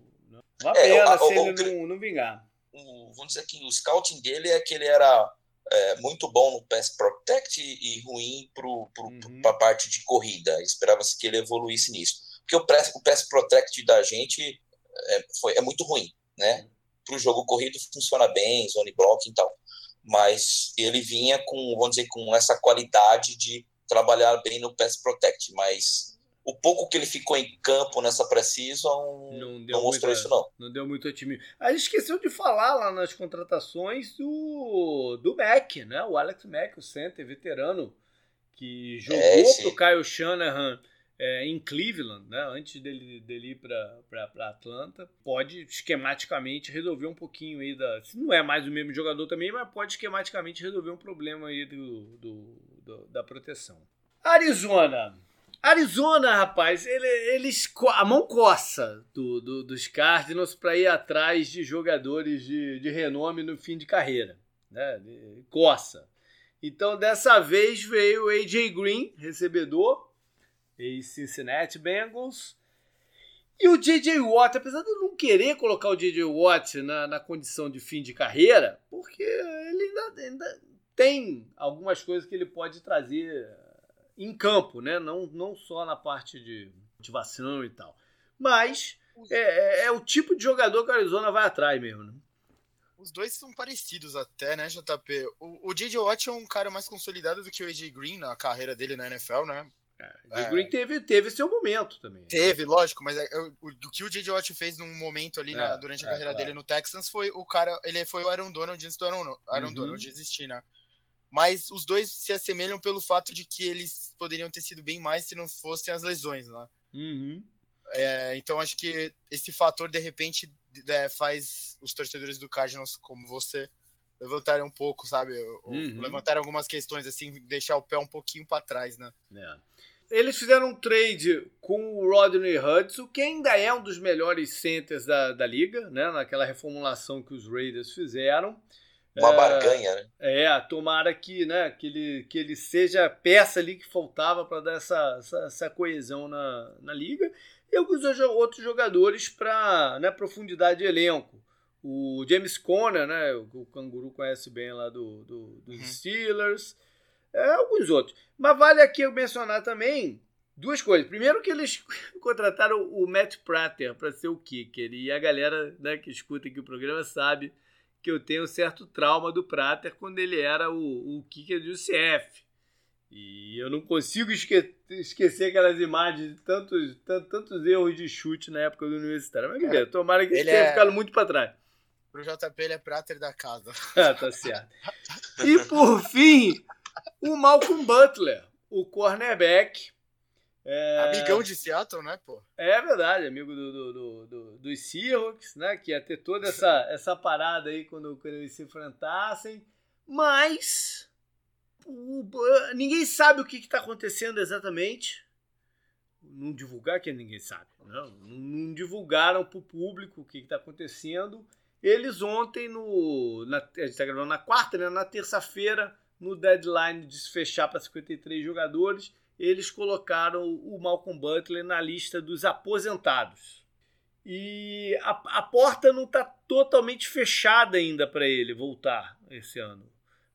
Uma 0.63 0.73
é, 0.73 0.83
pena 0.83 1.19
se 1.19 1.25
o, 1.25 1.33
ele 1.33 1.63
o, 1.63 1.81
não, 1.81 1.87
não 1.89 1.99
vingar. 1.99 2.45
Vamos 2.73 3.29
dizer 3.29 3.47
que 3.47 3.65
o 3.65 3.71
scouting 3.71 4.21
dele 4.21 4.51
é 4.51 4.61
que 4.61 4.75
ele 4.75 4.85
era 4.85 5.33
é, 5.73 5.97
muito 5.97 6.31
bom 6.31 6.53
no 6.53 6.63
pass 6.65 6.95
protect 6.97 7.61
e, 7.61 7.99
e 7.99 8.01
ruim 8.03 8.51
para 8.55 8.67
uhum. 8.67 9.43
a 9.47 9.53
parte 9.55 9.89
de 9.89 10.05
corrida. 10.05 10.61
Esperava-se 10.63 11.19
que 11.19 11.27
ele 11.27 11.39
evoluísse 11.39 11.91
nisso. 11.93 12.21
Porque 12.41 12.57
o 12.57 12.67
pass, 12.67 12.93
o 12.95 13.03
pass 13.03 13.29
protect 13.29 13.85
da 13.85 14.03
gente 14.03 14.61
é, 15.09 15.27
foi, 15.41 15.55
é 15.57 15.61
muito 15.61 15.85
ruim, 15.85 16.13
né? 16.39 16.69
Para 17.05 17.17
o 17.17 17.19
jogo 17.19 17.45
corrido 17.45 17.79
funciona 17.93 18.29
bem, 18.29 18.69
zone 18.69 18.93
blocking 18.97 19.31
e 19.31 19.35
tal. 19.35 19.53
Mas 20.05 20.73
ele 20.77 21.01
vinha 21.01 21.43
com, 21.45 21.75
vamos 21.77 21.97
dizer, 21.97 22.09
com 22.09 22.35
essa 22.35 22.59
qualidade 22.59 23.37
de 23.37 23.67
trabalhar 23.89 24.37
bem 24.39 24.61
no 24.61 24.75
pass 24.75 24.97
protect, 24.97 25.53
mas 25.53 26.19
o 26.45 26.55
pouco 26.55 26.89
que 26.89 26.97
ele 26.97 27.07
ficou 27.07 27.37
em 27.37 27.59
campo 27.63 28.01
nessa 28.01 28.27
pré-season 28.27 29.31
não, 29.33 29.59
não, 29.59 29.83
mostrou 29.83 30.13
isso, 30.13 30.29
não. 30.29 30.49
Não 30.59 30.73
deu 30.73 30.87
muito 30.87 31.07
otimismo. 31.07 31.45
A 31.59 31.71
gente 31.71 31.83
esqueceu 31.83 32.19
de 32.19 32.31
falar 32.31 32.75
lá 32.75 32.93
nas 32.93 33.13
contratações 33.13 34.17
do, 34.17 35.19
do 35.23 35.37
Mac, 35.37 35.77
né? 35.87 36.03
O 36.05 36.17
Alex 36.17 36.45
Mack, 36.45 36.79
o 36.79 36.83
center 36.83 37.27
veterano, 37.27 37.95
que 38.57 38.99
jogou 39.01 39.21
é, 39.21 39.63
pro 39.63 39.77
Kyle 39.77 40.05
Shanahan 40.05 40.81
é, 41.23 41.45
em 41.47 41.59
Cleveland, 41.59 42.27
né? 42.31 42.43
Antes 42.49 42.81
dele, 42.81 43.21
dele 43.21 43.51
ir 43.51 43.57
para 43.57 44.49
Atlanta. 44.49 45.07
Pode 45.23 45.61
esquematicamente 45.65 46.73
resolver 46.73 47.07
um 47.07 47.15
pouquinho 47.15 47.61
aí 47.61 47.77
da. 47.77 48.03
Não 48.15 48.33
é 48.33 48.43
mais 48.43 48.67
o 48.67 48.71
mesmo 48.71 48.91
jogador 48.91 49.27
também, 49.27 49.53
mas 49.53 49.69
pode 49.69 49.93
esquematicamente 49.93 50.63
resolver 50.63 50.91
um 50.91 50.97
problema 50.97 51.49
aí 51.49 51.67
do, 51.67 52.17
do, 52.17 52.63
do 52.87 53.07
da 53.09 53.23
proteção. 53.23 53.79
Arizona. 54.25 55.15
Arizona, 55.63 56.37
rapaz, 56.37 56.87
ele, 56.87 57.07
eles 57.35 57.71
a 57.89 58.03
mão 58.03 58.27
coça 58.27 59.05
do, 59.13 59.43
do, 59.43 59.63
dos 59.63 59.87
Cardinals 59.89 60.55
para 60.55 60.75
ir 60.75 60.87
atrás 60.87 61.49
de 61.49 61.63
jogadores 61.63 62.47
de, 62.47 62.81
de 62.81 62.89
renome 62.89 63.43
no 63.43 63.59
fim 63.59 63.77
de 63.77 63.85
carreira, 63.85 64.39
né? 64.71 65.03
Coça. 65.51 66.09
Então 66.63 66.99
dessa 66.99 67.41
vez 67.41 67.85
veio 67.85 68.25
o 68.25 68.29
AJ 68.31 68.71
Green, 68.71 69.13
recebedor, 69.19 70.10
ex-Cincinnati 70.81 71.79
Bengals, 71.79 72.57
e 73.61 73.69
o 73.69 73.77
J.J. 73.77 74.21
Watt, 74.21 74.57
apesar 74.57 74.83
de 74.83 74.89
eu 74.89 75.01
não 75.01 75.15
querer 75.15 75.55
colocar 75.57 75.91
o 75.91 75.97
J.J. 75.97 76.25
Watt 76.25 76.81
na, 76.81 77.07
na 77.07 77.21
condição 77.21 77.69
de 77.69 77.79
fim 77.79 78.03
de 78.03 78.15
carreira, 78.15 78.81
porque 78.89 79.23
ele 79.23 79.85
ainda, 79.85 80.23
ainda 80.23 80.61
tem 80.97 81.47
algumas 81.57 82.03
coisas 82.03 82.27
que 82.27 82.35
ele 82.35 82.47
pode 82.47 82.81
trazer 82.81 83.49
em 84.17 84.35
campo, 84.35 84.81
né? 84.81 84.99
Não, 84.99 85.27
não 85.27 85.55
só 85.55 85.85
na 85.85 85.95
parte 85.95 86.43
de 86.43 86.73
motivação 86.99 87.63
e 87.63 87.69
tal. 87.69 87.95
Mas 88.39 88.99
é, 89.31 89.83
é, 89.83 89.85
é 89.85 89.91
o 89.91 90.01
tipo 90.01 90.35
de 90.35 90.43
jogador 90.43 90.85
que 90.87 90.93
a 90.93 90.95
Arizona 90.95 91.31
vai 91.31 91.45
atrás 91.45 91.79
mesmo, 91.79 92.03
né? 92.03 92.15
Os 92.97 93.11
dois 93.11 93.35
são 93.35 93.53
parecidos 93.53 94.17
até, 94.17 94.57
né, 94.57 94.69
JP? 94.69 95.27
O, 95.39 95.71
o 95.71 95.75
J.J. 95.75 95.99
Watt 95.99 96.29
é 96.29 96.33
um 96.33 96.47
cara 96.47 96.71
mais 96.71 96.89
consolidado 96.89 97.43
do 97.43 97.51
que 97.51 97.63
o 97.63 97.67
A.J. 97.67 97.91
Green 97.91 98.19
na 98.19 98.35
carreira 98.37 98.75
dele 98.75 98.97
na 98.97 99.07
NFL, 99.07 99.45
né? 99.45 99.71
É, 100.31 100.43
o 100.43 100.51
Green 100.51 100.69
teve, 100.69 101.01
teve 101.01 101.31
seu 101.31 101.49
momento 101.49 102.01
também. 102.01 102.25
Teve, 102.25 102.65
lógico, 102.65 103.05
mas 103.05 103.17
é, 103.17 103.29
o, 103.61 103.69
o, 103.69 103.91
que 103.91 104.05
o 104.05 104.11
J.J. 104.11 104.31
Watt 104.33 104.55
fez 104.55 104.79
num 104.79 104.95
momento 104.95 105.41
ali 105.41 105.55
na, 105.55 105.75
é, 105.75 105.79
durante 105.79 106.05
a 106.05 106.09
é, 106.09 106.11
carreira 106.13 106.35
dele 106.35 106.55
no 106.55 106.65
Texans 106.65 107.09
foi 107.09 107.31
o 107.31 107.45
cara, 107.45 107.79
ele 107.85 108.05
foi 108.05 108.25
o 108.25 108.29
Aaron 108.29 108.51
Donald 108.51 108.85
antes 108.85 108.97
do 108.97 109.05
Aaron, 109.05 109.39
Aaron 109.49 109.69
uhum. 109.69 109.75
Donald 109.75 110.09
existir, 110.09 110.47
né? 110.47 110.63
mas 111.31 111.71
os 111.71 111.85
dois 111.85 112.11
se 112.11 112.33
assemelham 112.33 112.79
pelo 112.79 113.01
fato 113.01 113.33
de 113.33 113.45
que 113.45 113.65
eles 113.65 114.15
poderiam 114.19 114.51
ter 114.51 114.61
sido 114.61 114.83
bem 114.83 114.99
mais 114.99 115.27
se 115.27 115.37
não 115.37 115.49
fossem 115.49 115.95
as 115.95 116.03
lesões, 116.03 116.49
né? 116.49 116.69
Uhum. 116.93 117.43
É, 117.93 118.37
então 118.37 118.61
acho 118.61 118.77
que 118.77 119.15
esse 119.31 119.53
fator 119.53 119.89
de 119.89 119.99
repente 119.99 120.53
é, 120.89 121.09
faz 121.09 121.79
os 121.81 121.95
torcedores 121.95 122.37
do 122.37 122.49
Cardinals, 122.49 122.97
como 122.97 123.27
você, 123.27 123.71
levantarem 124.21 124.65
um 124.65 124.71
pouco, 124.71 125.07
sabe? 125.07 125.33
Uhum. 125.65 126.01
Levantar 126.01 126.37
algumas 126.37 126.67
questões 126.67 127.07
assim, 127.07 127.41
deixar 127.43 127.77
o 127.77 127.83
pé 127.83 127.97
um 127.97 128.07
pouquinho 128.07 128.47
para 128.47 128.63
trás, 128.63 128.99
né? 128.99 129.13
É. 129.35 129.57
Eles 130.11 130.37
fizeram 130.37 130.71
um 130.71 130.75
trade 130.75 131.47
com 131.61 131.95
o 131.95 132.11
Rodney 132.11 132.59
Hudson, 132.59 133.07
que 133.07 133.21
ainda 133.21 133.57
é 133.57 133.73
um 133.73 133.83
dos 133.83 133.99
melhores 133.99 134.55
centers 134.55 135.07
da, 135.07 135.33
da 135.33 135.47
liga, 135.47 135.89
né? 135.91 136.11
Naquela 136.11 136.45
reformulação 136.45 137.23
que 137.23 137.33
os 137.33 137.47
Raiders 137.47 137.93
fizeram. 137.93 138.61
Uma 139.17 139.33
é, 139.33 139.37
barganha, 139.37 139.95
né? 139.95 140.07
É, 140.19 140.61
tomara 140.61 141.13
que, 141.13 141.45
né, 141.45 141.71
que, 141.71 141.87
ele, 141.87 142.27
que 142.29 142.39
ele 142.39 142.55
seja 142.57 143.07
a 143.07 143.11
peça 143.11 143.61
ali 143.61 143.77
que 143.77 143.87
faltava 143.87 144.45
para 144.45 144.61
dar 144.61 144.73
essa, 144.75 145.17
essa, 145.19 145.39
essa, 145.47 145.71
coesão 145.71 146.29
na, 146.29 146.75
na 146.81 146.95
liga. 146.95 147.31
E 147.73 147.77
alguns 147.77 148.05
outros 148.21 148.63
jogadores 148.63 149.29
para 149.29 149.99
né, 150.01 150.11
profundidade 150.11 150.81
de 150.81 150.87
elenco. 150.87 151.41
O 151.83 152.25
James 152.29 152.59
Conner, 152.59 153.07
né, 153.07 153.33
o, 153.35 153.49
o 153.55 153.67
Canguru 153.67 154.11
conhece 154.11 154.51
bem 154.51 154.73
lá 154.73 154.89
do, 154.89 155.25
do 155.25 155.63
dos 155.67 155.79
uhum. 155.79 155.85
Steelers. 155.85 156.77
É, 157.33 157.51
alguns 157.53 157.91
outros. 157.91 158.17
Mas 158.39 158.59
vale 158.59 158.81
aqui 158.81 159.03
eu 159.03 159.13
mencionar 159.13 159.63
também 159.63 160.21
duas 160.57 160.83
coisas. 160.83 161.09
Primeiro 161.09 161.41
que 161.41 161.51
eles 161.51 161.85
contrataram 162.21 162.83
o 162.91 163.07
Matt 163.07 163.37
Prater 163.39 163.95
para 163.95 164.13
ser 164.13 164.29
o 164.29 164.37
kicker. 164.37 164.93
E 164.93 165.11
a 165.11 165.19
galera 165.19 165.75
né, 165.79 165.97
que 165.97 166.11
escuta 166.11 166.49
aqui 166.49 166.61
o 166.61 166.65
programa 166.65 167.03
sabe 167.05 167.53
que 168.03 168.11
eu 168.11 168.19
tenho 168.19 168.45
um 168.45 168.47
certo 168.47 168.87
trauma 168.87 169.33
do 169.33 169.45
Prater 169.45 169.95
quando 169.95 170.19
ele 170.19 170.41
era 170.41 170.71
o, 170.71 171.19
o 171.19 171.25
kicker 171.29 171.63
do 171.63 171.71
UCF. 171.71 172.45
E 173.11 173.59
eu 173.59 173.69
não 173.69 173.81
consigo 173.81 174.31
esque 174.31 174.75
esquecer 174.89 175.47
aquelas 175.47 175.81
imagens 175.81 176.37
de 176.37 176.41
tantos, 176.43 176.97
tantos, 177.29 177.67
erros 177.67 177.97
de 177.97 178.09
chute 178.09 178.51
na 178.51 178.61
época 178.61 178.87
do 178.87 178.97
universitário. 178.97 179.49
Mas 179.49 179.61
beleza, 179.61 179.83
é, 179.83 179.87
tomara 179.87 180.27
que 180.27 180.33
ele 180.33 180.45
tenha 180.45 180.59
é... 180.59 180.69
ficado 180.69 180.93
muito 180.93 181.13
para 181.13 181.27
trás. 181.27 181.51
Pro 182.13 182.23
JP 182.23 182.55
ele 182.59 182.75
é 182.75 182.79
Prater 182.79 183.19
da 183.19 183.33
casa. 183.33 183.73
Ah, 183.97 184.15
tá 184.15 184.31
certo. 184.31 184.69
E 185.45 185.59
por 185.67 186.03
fim, 186.09 186.65
o 187.21 187.37
Malcolm 187.37 187.85
Butler, 187.85 188.45
o 188.69 188.85
cornerback, 188.85 189.93
é... 190.65 190.99
Amigão 191.09 191.43
de 191.43 191.57
Seattle, 191.57 192.03
né, 192.03 192.19
pô? 192.25 192.43
É 192.57 192.81
verdade, 192.83 193.27
amigo 193.27 193.55
do, 193.55 193.73
do, 193.73 193.93
do, 193.93 194.27
do, 194.27 194.59
dos 194.59 194.81
Seahawks, 194.81 195.57
né? 195.57 195.77
Que 195.77 195.93
ia 195.93 196.01
ter 196.01 196.19
toda 196.19 196.49
essa, 196.49 196.87
essa 196.91 197.17
parada 197.17 197.71
aí 197.71 197.85
quando, 197.85 198.17
quando 198.17 198.35
eles 198.35 198.53
se 198.53 198.63
enfrentassem. 198.63 199.65
Mas 200.07 201.09
o, 201.87 202.25
ninguém 202.75 203.07
sabe 203.07 203.41
o 203.41 203.45
que 203.45 203.57
está 203.57 203.79
acontecendo 203.79 204.39
exatamente. 204.39 205.25
Não 206.23 206.53
divulgar 206.53 207.01
que 207.01 207.13
ninguém 207.13 207.41
sabe. 207.41 207.67
Não, 207.87 208.11
não 208.11 208.75
divulgaram 208.75 209.45
para 209.45 209.59
o 209.59 209.63
público 209.63 210.21
o 210.21 210.25
que 210.25 210.39
está 210.39 210.57
acontecendo. 210.57 211.45
Eles 211.83 212.21
ontem, 212.21 212.69
no, 212.69 213.47
na, 213.47 213.59
a 213.59 213.81
gente 213.81 213.91
está 213.91 214.05
gravando 214.05 214.27
na 214.27 214.37
quarta, 214.37 214.77
né, 214.77 214.91
na 214.91 215.05
terça-feira, 215.05 215.97
no 216.21 216.37
deadline 216.37 217.07
de 217.07 217.19
se 217.19 217.31
fechar 217.33 217.67
para 217.69 217.81
53 217.81 218.45
jogadores, 218.45 219.13
eles 219.39 219.71
colocaram 219.71 220.45
o 220.45 220.79
Malcolm 220.79 221.19
Butler 221.19 221.65
na 221.65 221.81
lista 221.81 222.21
dos 222.21 222.45
aposentados. 222.45 223.65
E 224.25 224.95
a, 225.03 225.39
a 225.39 225.43
porta 225.43 225.93
não 225.95 226.05
está 226.05 226.23
totalmente 226.23 227.09
fechada 227.09 227.79
ainda 227.79 228.07
para 228.07 228.29
ele 228.29 228.53
voltar 228.53 229.19
esse 229.31 229.59
ano. 229.59 229.91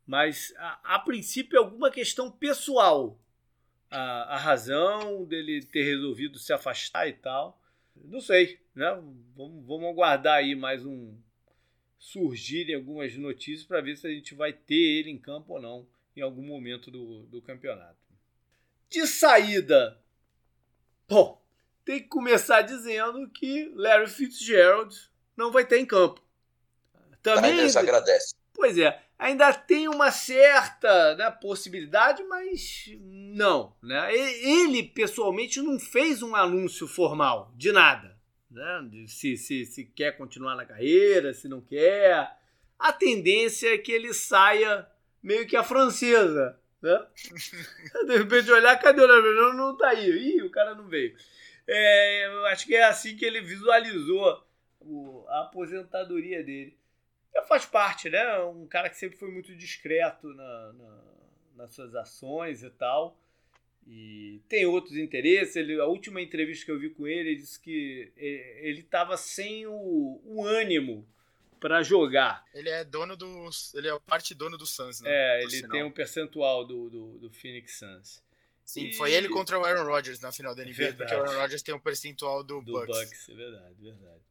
Mas 0.07 0.53
a, 0.57 0.95
a, 0.95 0.99
princípio 0.99 1.57
é 1.57 1.59
alguma 1.59 1.91
questão 1.91 2.31
pessoal. 2.31 3.19
A, 3.91 4.35
a 4.35 4.37
razão 4.37 5.23
dele 5.23 5.63
ter 5.63 5.83
resolvido 5.83 6.39
se 6.39 6.51
afastar 6.51 7.07
e 7.07 7.13
tal. 7.13 7.61
Não 7.95 8.19
sei, 8.19 8.59
né? 8.73 8.91
Vamos, 9.35 9.65
vamos 9.65 9.89
aguardar 9.89 10.37
aí 10.37 10.55
mais 10.55 10.83
um 10.83 11.15
surgirem 12.05 12.75
algumas 12.75 13.15
notícias 13.17 13.65
para 13.65 13.81
ver 13.81 13.97
se 13.97 14.05
a 14.05 14.11
gente 14.11 14.35
vai 14.35 14.53
ter 14.53 14.75
ele 14.75 15.09
em 15.09 15.17
campo 15.17 15.53
ou 15.53 15.61
não 15.61 15.87
em 16.15 16.21
algum 16.21 16.43
momento 16.43 16.91
do, 16.91 17.23
do 17.23 17.41
campeonato. 17.41 17.97
De 18.87 19.07
saída, 19.07 19.99
bom, 21.09 21.43
tem 21.83 21.99
que 21.99 22.07
começar 22.07 22.61
dizendo 22.61 23.27
que 23.29 23.71
Larry 23.73 24.07
Fitzgerald 24.07 24.95
não 25.35 25.51
vai 25.51 25.65
ter 25.65 25.79
em 25.79 25.85
campo. 25.85 26.21
Também 27.23 27.55
Deus 27.55 27.75
agradece. 27.75 28.35
Pois 28.53 28.77
é, 28.77 29.01
ainda 29.17 29.51
tem 29.51 29.87
uma 29.87 30.11
certa 30.11 31.15
né, 31.15 31.31
possibilidade, 31.31 32.23
mas 32.25 32.85
não. 32.99 33.75
Né? 33.81 34.15
Ele, 34.15 34.83
pessoalmente, 34.83 35.59
não 35.59 35.79
fez 35.79 36.21
um 36.21 36.35
anúncio 36.35 36.87
formal 36.87 37.51
de 37.55 37.71
nada. 37.71 38.14
Né? 38.55 38.89
Se, 39.07 39.35
se, 39.37 39.65
se 39.65 39.85
quer 39.85 40.17
continuar 40.17 40.55
na 40.55 40.65
carreira, 40.65 41.33
se 41.33 41.47
não 41.47 41.61
quer. 41.61 42.37
A 42.79 42.91
tendência 42.91 43.73
é 43.73 43.77
que 43.77 43.91
ele 43.91 44.13
saia 44.13 44.87
meio 45.21 45.45
que 45.45 45.55
a 45.55 45.63
francesa, 45.63 46.59
né? 46.81 47.05
De 48.07 48.17
repente 48.17 48.51
olhar, 48.51 48.79
cadê 48.79 49.01
o 49.01 49.07
Larry? 49.07 49.55
Não, 49.55 49.77
tá 49.77 49.89
aí. 49.89 50.09
Ih, 50.09 50.41
o 50.43 50.51
cara 50.51 50.73
não 50.73 50.87
veio. 50.87 51.15
É, 51.67 52.27
eu 52.27 52.45
acho 52.47 52.65
que 52.65 52.75
é 52.75 52.83
assim 52.83 53.15
que 53.15 53.25
ele 53.25 53.41
visualizou 53.41 54.45
o, 54.79 55.25
a 55.27 55.41
aposentadoria 55.41 56.43
dele. 56.43 56.77
Já 57.33 57.41
faz 57.43 57.65
parte, 57.65 58.09
né? 58.09 58.39
Um 58.43 58.65
cara 58.67 58.89
que 58.89 58.97
sempre 58.97 59.17
foi 59.17 59.29
muito 59.29 59.53
discreto 59.55 60.27
na, 60.33 60.73
na, 60.73 61.03
nas 61.55 61.71
suas 61.73 61.95
ações 61.95 62.63
e 62.63 62.69
tal. 62.69 63.19
E 63.87 64.41
tem 64.49 64.65
outros 64.65 64.97
interesses. 64.97 65.55
Ele, 65.55 65.79
a 65.79 65.85
última 65.85 66.21
entrevista 66.21 66.65
que 66.65 66.71
eu 66.71 66.79
vi 66.79 66.89
com 66.89 67.07
ele, 67.07 67.29
ele 67.29 67.35
disse 67.35 67.59
que 67.59 68.11
ele 68.15 68.79
estava 68.79 69.15
sem 69.15 69.67
o, 69.67 70.21
o 70.23 70.43
ânimo 70.43 71.07
para 71.59 71.83
jogar. 71.83 72.43
Ele 72.53 72.69
é 72.69 72.83
dono 72.83 73.15
do. 73.15 73.49
Ele 73.73 73.87
é 73.87 73.99
parte 73.99 74.33
dono 74.33 74.57
do 74.57 74.65
Suns, 74.65 75.01
né? 75.01 75.09
É, 75.11 75.43
ele 75.43 75.51
sinal. 75.51 75.71
tem 75.71 75.83
um 75.83 75.91
percentual 75.91 76.65
do, 76.65 76.89
do, 76.89 77.19
do 77.19 77.29
Phoenix 77.31 77.77
Suns. 77.77 78.23
Sim, 78.63 78.87
e... 78.87 78.93
foi 78.93 79.13
ele 79.13 79.29
contra 79.29 79.59
o 79.59 79.63
Aaron 79.63 79.85
Rodgers 79.85 80.19
na 80.19 80.31
final 80.31 80.55
da 80.55 80.63
NBA, 80.63 80.73
verdade. 80.73 80.97
porque 80.97 81.15
o 81.15 81.19
Aaron 81.23 81.41
Rodgers 81.41 81.61
tem 81.61 81.75
um 81.75 81.79
percentual 81.79 82.43
do, 82.43 82.61
do 82.61 82.73
Bucks. 82.73 82.97
Bucks. 82.97 83.29
É 83.29 83.33
verdade, 83.33 83.75
verdade. 83.79 84.21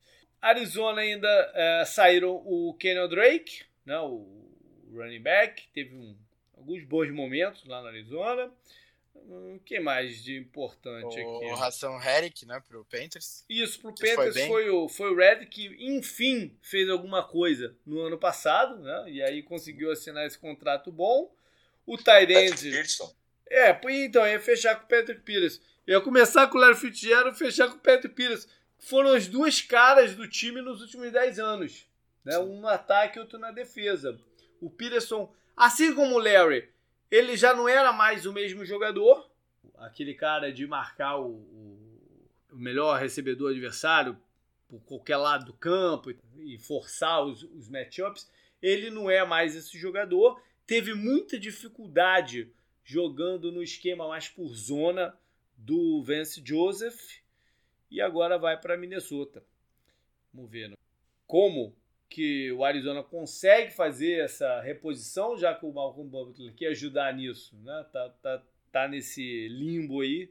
Arizona 0.43 1.01
ainda 1.01 1.53
é, 1.55 1.85
saíram 1.87 2.43
o 2.45 2.75
Kenyon 2.75 3.09
Drake, 3.09 3.63
né, 3.87 3.99
o 4.01 4.45
running 4.93 5.23
back, 5.23 5.67
teve 5.73 5.95
um, 5.95 6.15
alguns 6.57 6.85
bons 6.85 7.11
momentos 7.11 7.65
lá 7.65 7.81
na 7.81 7.89
Arizona. 7.89 8.53
O 9.15 9.61
que 9.65 9.81
mais 9.81 10.23
de 10.23 10.37
importante 10.37 11.19
o, 11.21 11.37
aqui? 11.37 11.47
O 11.47 11.55
Ração 11.55 12.01
Herrick, 12.03 12.45
né, 12.45 12.61
pro 12.69 12.85
Panthers. 12.85 13.45
Isso, 13.49 13.81
pro 13.81 13.95
Panthers 13.95 14.35
foi, 14.35 14.47
foi, 14.47 14.71
o, 14.71 14.89
foi 14.89 15.13
o 15.13 15.17
Red 15.17 15.47
que, 15.47 15.75
enfim, 15.79 16.57
fez 16.61 16.89
alguma 16.91 17.23
coisa 17.23 17.75
no 17.87 18.01
ano 18.01 18.19
passado, 18.19 18.77
né? 18.81 19.05
E 19.09 19.23
aí 19.23 19.43
conseguiu 19.43 19.91
assinar 19.91 20.27
esse 20.27 20.39
contrato 20.39 20.93
bom. 20.93 21.35
O 21.87 21.97
Tyrande. 21.97 22.73
É, 23.49 23.79
então, 23.91 24.27
ia 24.27 24.41
fechar 24.41 24.77
com 24.77 24.85
o 24.85 24.89
Patrick 24.89 25.23
Pires. 25.23 25.61
Ia 25.87 26.01
começar 26.01 26.47
com 26.49 26.59
o 26.59 26.61
Larry 26.61 26.77
Fitzgerald 26.77 27.37
e 27.37 27.39
fechar 27.39 27.69
com 27.69 27.77
o 27.77 27.81
Patrick 27.81 28.15
Pires. 28.15 28.49
Foram 28.79 29.15
as 29.15 29.29
duas 29.29 29.61
caras 29.63 30.15
do 30.15 30.29
time 30.29 30.61
nos 30.61 30.81
últimos 30.81 31.13
10 31.13 31.39
anos. 31.39 31.87
Né? 32.25 32.39
Um 32.39 32.61
no 32.61 32.69
ataque 32.69 33.19
e 33.19 33.21
outro 33.21 33.39
na 33.39 33.51
defesa. 33.51 34.19
O 34.61 34.71
Peterson, 34.71 35.33
assim 35.57 35.95
como 35.95 36.17
o 36.17 36.19
Larry, 36.19 36.69
ele 37.11 37.37
já 37.37 37.55
não 37.55 37.69
era 37.69 37.93
mais 37.93 38.27
o 38.27 38.33
mesmo 38.33 38.65
jogador, 38.65 39.31
aquele 39.77 40.15
cara 40.15 40.53
de 40.53 40.67
marcar 40.67 41.19
o, 41.19 41.31
o 42.51 42.57
melhor 42.57 42.99
recebedor 42.99 43.51
adversário 43.51 44.19
por 44.69 44.81
qualquer 44.81 45.17
lado 45.17 45.47
do 45.47 45.53
campo 45.53 46.15
e 46.39 46.59
forçar 46.59 47.25
os, 47.25 47.43
os 47.43 47.69
matchups. 47.69 48.31
Ele 48.61 48.91
não 48.91 49.11
é 49.11 49.25
mais 49.25 49.55
esse 49.55 49.79
jogador. 49.79 50.41
Teve 50.67 50.95
muita 50.95 51.39
dificuldade 51.39 52.51
jogando 52.85 53.53
no 53.53 53.63
esquema 53.63 54.09
mais 54.09 54.29
por 54.29 54.55
zona 54.55 55.17
do 55.57 56.03
Vance 56.03 56.43
Joseph 56.45 57.19
e 57.91 58.01
agora 58.01 58.39
vai 58.39 58.61
para 58.61 58.77
Minnesota. 58.77 59.45
Vamos 60.33 60.51
ver 60.51 60.69
né? 60.69 60.77
como 61.27 61.77
que 62.15 62.53
o 62.53 62.65
Arizona 62.65 63.03
consegue 63.03 63.73
fazer 63.73 64.21
essa 64.21 64.61
reposição, 64.61 65.37
já 65.37 65.53
que 65.53 65.67
o 65.67 65.73
Malcolm 65.73 66.09
Butler 66.09 66.55
quer 66.55 66.69
ajudar 66.69 67.13
nisso, 67.13 67.59
né? 67.65 67.85
Tá, 67.93 68.09
tá, 68.23 68.43
tá 68.71 68.87
nesse 68.87 69.49
limbo 69.49 70.01
aí. 70.01 70.31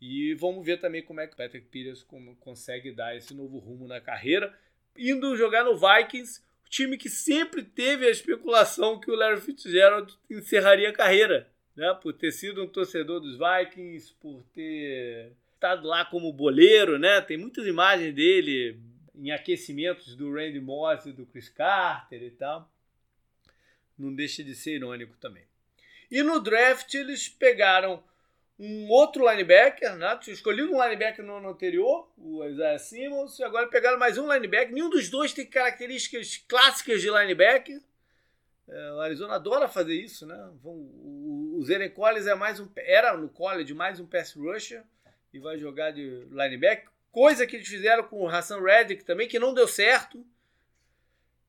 E 0.00 0.34
vamos 0.34 0.64
ver 0.64 0.78
também 0.78 1.02
como 1.02 1.20
é 1.20 1.26
que 1.26 1.34
o 1.34 1.36
Patrick 1.36 1.66
Pires 1.66 2.06
consegue 2.38 2.92
dar 2.92 3.16
esse 3.16 3.34
novo 3.34 3.58
rumo 3.58 3.88
na 3.88 4.00
carreira. 4.00 4.56
Indo 4.96 5.36
jogar 5.36 5.64
no 5.64 5.76
Vikings, 5.76 6.40
o 6.64 6.70
time 6.70 6.96
que 6.96 7.10
sempre 7.10 7.64
teve 7.64 8.06
a 8.06 8.10
especulação 8.10 9.00
que 9.00 9.10
o 9.10 9.16
Larry 9.16 9.40
Fitzgerald 9.40 10.16
encerraria 10.30 10.90
a 10.90 10.92
carreira. 10.92 11.50
Né? 11.74 11.92
Por 12.00 12.12
ter 12.12 12.30
sido 12.30 12.62
um 12.62 12.68
torcedor 12.68 13.18
dos 13.18 13.36
Vikings, 13.36 14.14
por 14.20 14.44
ter 14.54 15.32
estado 15.54 15.88
lá 15.88 16.04
como 16.04 16.32
boleiro, 16.32 17.00
né? 17.00 17.20
Tem 17.20 17.36
muitas 17.36 17.66
imagens 17.66 18.14
dele 18.14 18.78
em 19.18 19.30
aquecimentos 19.30 20.14
do 20.14 20.32
Randy 20.32 20.60
Moss 20.60 21.06
e 21.06 21.12
do 21.12 21.26
Chris 21.26 21.48
Carter 21.48 22.22
e 22.22 22.30
tal. 22.30 22.70
Não 23.98 24.14
deixa 24.14 24.44
de 24.44 24.54
ser 24.54 24.76
irônico 24.76 25.16
também. 25.16 25.42
E 26.10 26.22
no 26.22 26.40
draft 26.40 26.94
eles 26.94 27.28
pegaram 27.28 28.02
um 28.58 28.88
outro 28.88 29.28
linebacker, 29.28 29.96
né? 29.96 30.18
Escolhido 30.28 30.72
um 30.72 30.82
linebacker 30.82 31.24
no 31.24 31.36
ano 31.36 31.50
anterior, 31.50 32.10
o 32.16 32.44
Isaiah 32.44 32.78
Simmons, 32.78 33.38
e 33.38 33.44
agora 33.44 33.68
pegaram 33.68 33.98
mais 33.98 34.18
um 34.18 34.32
linebacker. 34.32 34.72
Nenhum 34.72 34.90
dos 34.90 35.08
dois 35.08 35.32
tem 35.32 35.46
características 35.46 36.38
clássicas 36.48 37.00
de 37.00 37.10
linebacker. 37.10 37.80
É, 38.68 38.92
o 38.92 39.00
Arizona 39.00 39.34
adora 39.34 39.68
fazer 39.68 39.94
isso, 39.94 40.26
né? 40.26 40.50
O 40.64 41.62
Zeren 41.64 41.90
Collins 41.90 42.26
é 42.26 42.34
mais 42.34 42.60
um, 42.60 42.68
era 42.76 43.16
no 43.16 43.28
college 43.28 43.72
mais 43.74 43.98
um 43.98 44.06
pass 44.06 44.32
rusher 44.34 44.82
e 45.32 45.38
vai 45.38 45.58
jogar 45.58 45.90
de 45.90 46.26
linebacker. 46.30 46.88
Coisa 47.18 47.48
que 47.48 47.56
eles 47.56 47.66
fizeram 47.66 48.04
com 48.04 48.20
o 48.20 48.28
Hassan 48.28 48.60
Reddick 48.62 49.02
também, 49.02 49.26
que 49.26 49.40
não 49.40 49.52
deu 49.52 49.66
certo. 49.66 50.24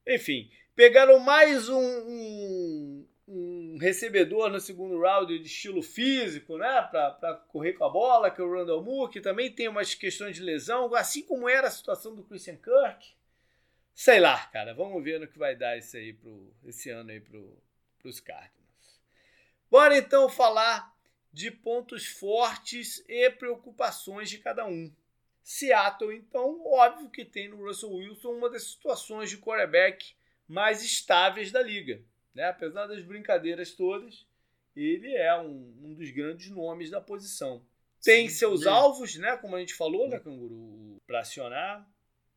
Enfim, 0.03 0.49
pegaram 0.75 1.19
mais 1.19 1.69
um, 1.69 1.77
um, 1.79 3.07
um 3.27 3.77
recebedor 3.79 4.49
no 4.49 4.59
segundo 4.59 4.99
round 4.99 5.37
de 5.37 5.45
estilo 5.45 5.83
físico, 5.83 6.57
né? 6.57 6.81
Para 6.89 7.35
correr 7.49 7.73
com 7.73 7.83
a 7.83 7.89
bola, 7.89 8.31
que 8.31 8.41
é 8.41 8.43
o 8.43 8.51
Randall 8.51 8.83
Moore, 8.83 9.11
que 9.13 9.21
também 9.21 9.51
tem 9.51 9.67
umas 9.67 9.93
questões 9.93 10.35
de 10.35 10.41
lesão, 10.41 10.91
assim 10.95 11.21
como 11.21 11.47
era 11.47 11.67
a 11.67 11.71
situação 11.71 12.15
do 12.15 12.23
Christian 12.23 12.55
Kirk. 12.55 13.13
Sei 13.93 14.19
lá, 14.19 14.47
cara, 14.47 14.73
vamos 14.73 15.03
ver 15.03 15.19
no 15.19 15.27
que 15.27 15.37
vai 15.37 15.55
dar 15.55 15.77
isso 15.77 15.95
aí 15.95 16.13
pro, 16.13 16.51
esse 16.65 16.89
ano 16.89 17.11
aí 17.11 17.21
pro, 17.21 17.55
pros 17.99 18.19
Cardinals. 18.19 18.99
Bora 19.69 19.95
então 19.95 20.29
falar 20.29 20.91
de 21.31 21.51
pontos 21.51 22.07
fortes 22.07 23.03
e 23.07 23.29
preocupações 23.29 24.31
de 24.31 24.39
cada 24.39 24.65
um. 24.65 24.91
Seattle, 25.43 26.15
então, 26.15 26.61
óbvio 26.65 27.09
que 27.09 27.25
tem 27.25 27.49
no 27.49 27.65
Russell 27.65 27.91
Wilson 27.91 28.33
uma 28.33 28.49
das 28.49 28.71
situações 28.71 29.29
de 29.29 29.37
quarterback 29.37 30.13
mais 30.47 30.83
estáveis 30.83 31.51
da 31.51 31.61
liga. 31.61 32.03
Né? 32.33 32.45
Apesar 32.45 32.87
das 32.87 33.03
brincadeiras 33.03 33.71
todas, 33.71 34.27
ele 34.75 35.13
é 35.15 35.39
um, 35.39 35.75
um 35.83 35.93
dos 35.93 36.09
grandes 36.11 36.49
nomes 36.49 36.89
da 36.89 37.01
posição. 37.01 37.65
Tem 38.01 38.29
Sim, 38.29 38.35
seus 38.35 38.65
alvos, 38.65 39.15
né? 39.15 39.35
Como 39.37 39.55
a 39.55 39.59
gente 39.59 39.73
falou, 39.73 40.07
né, 40.07 40.19
Canguru? 40.19 41.01
Para 41.05 41.19
acionar. 41.19 41.85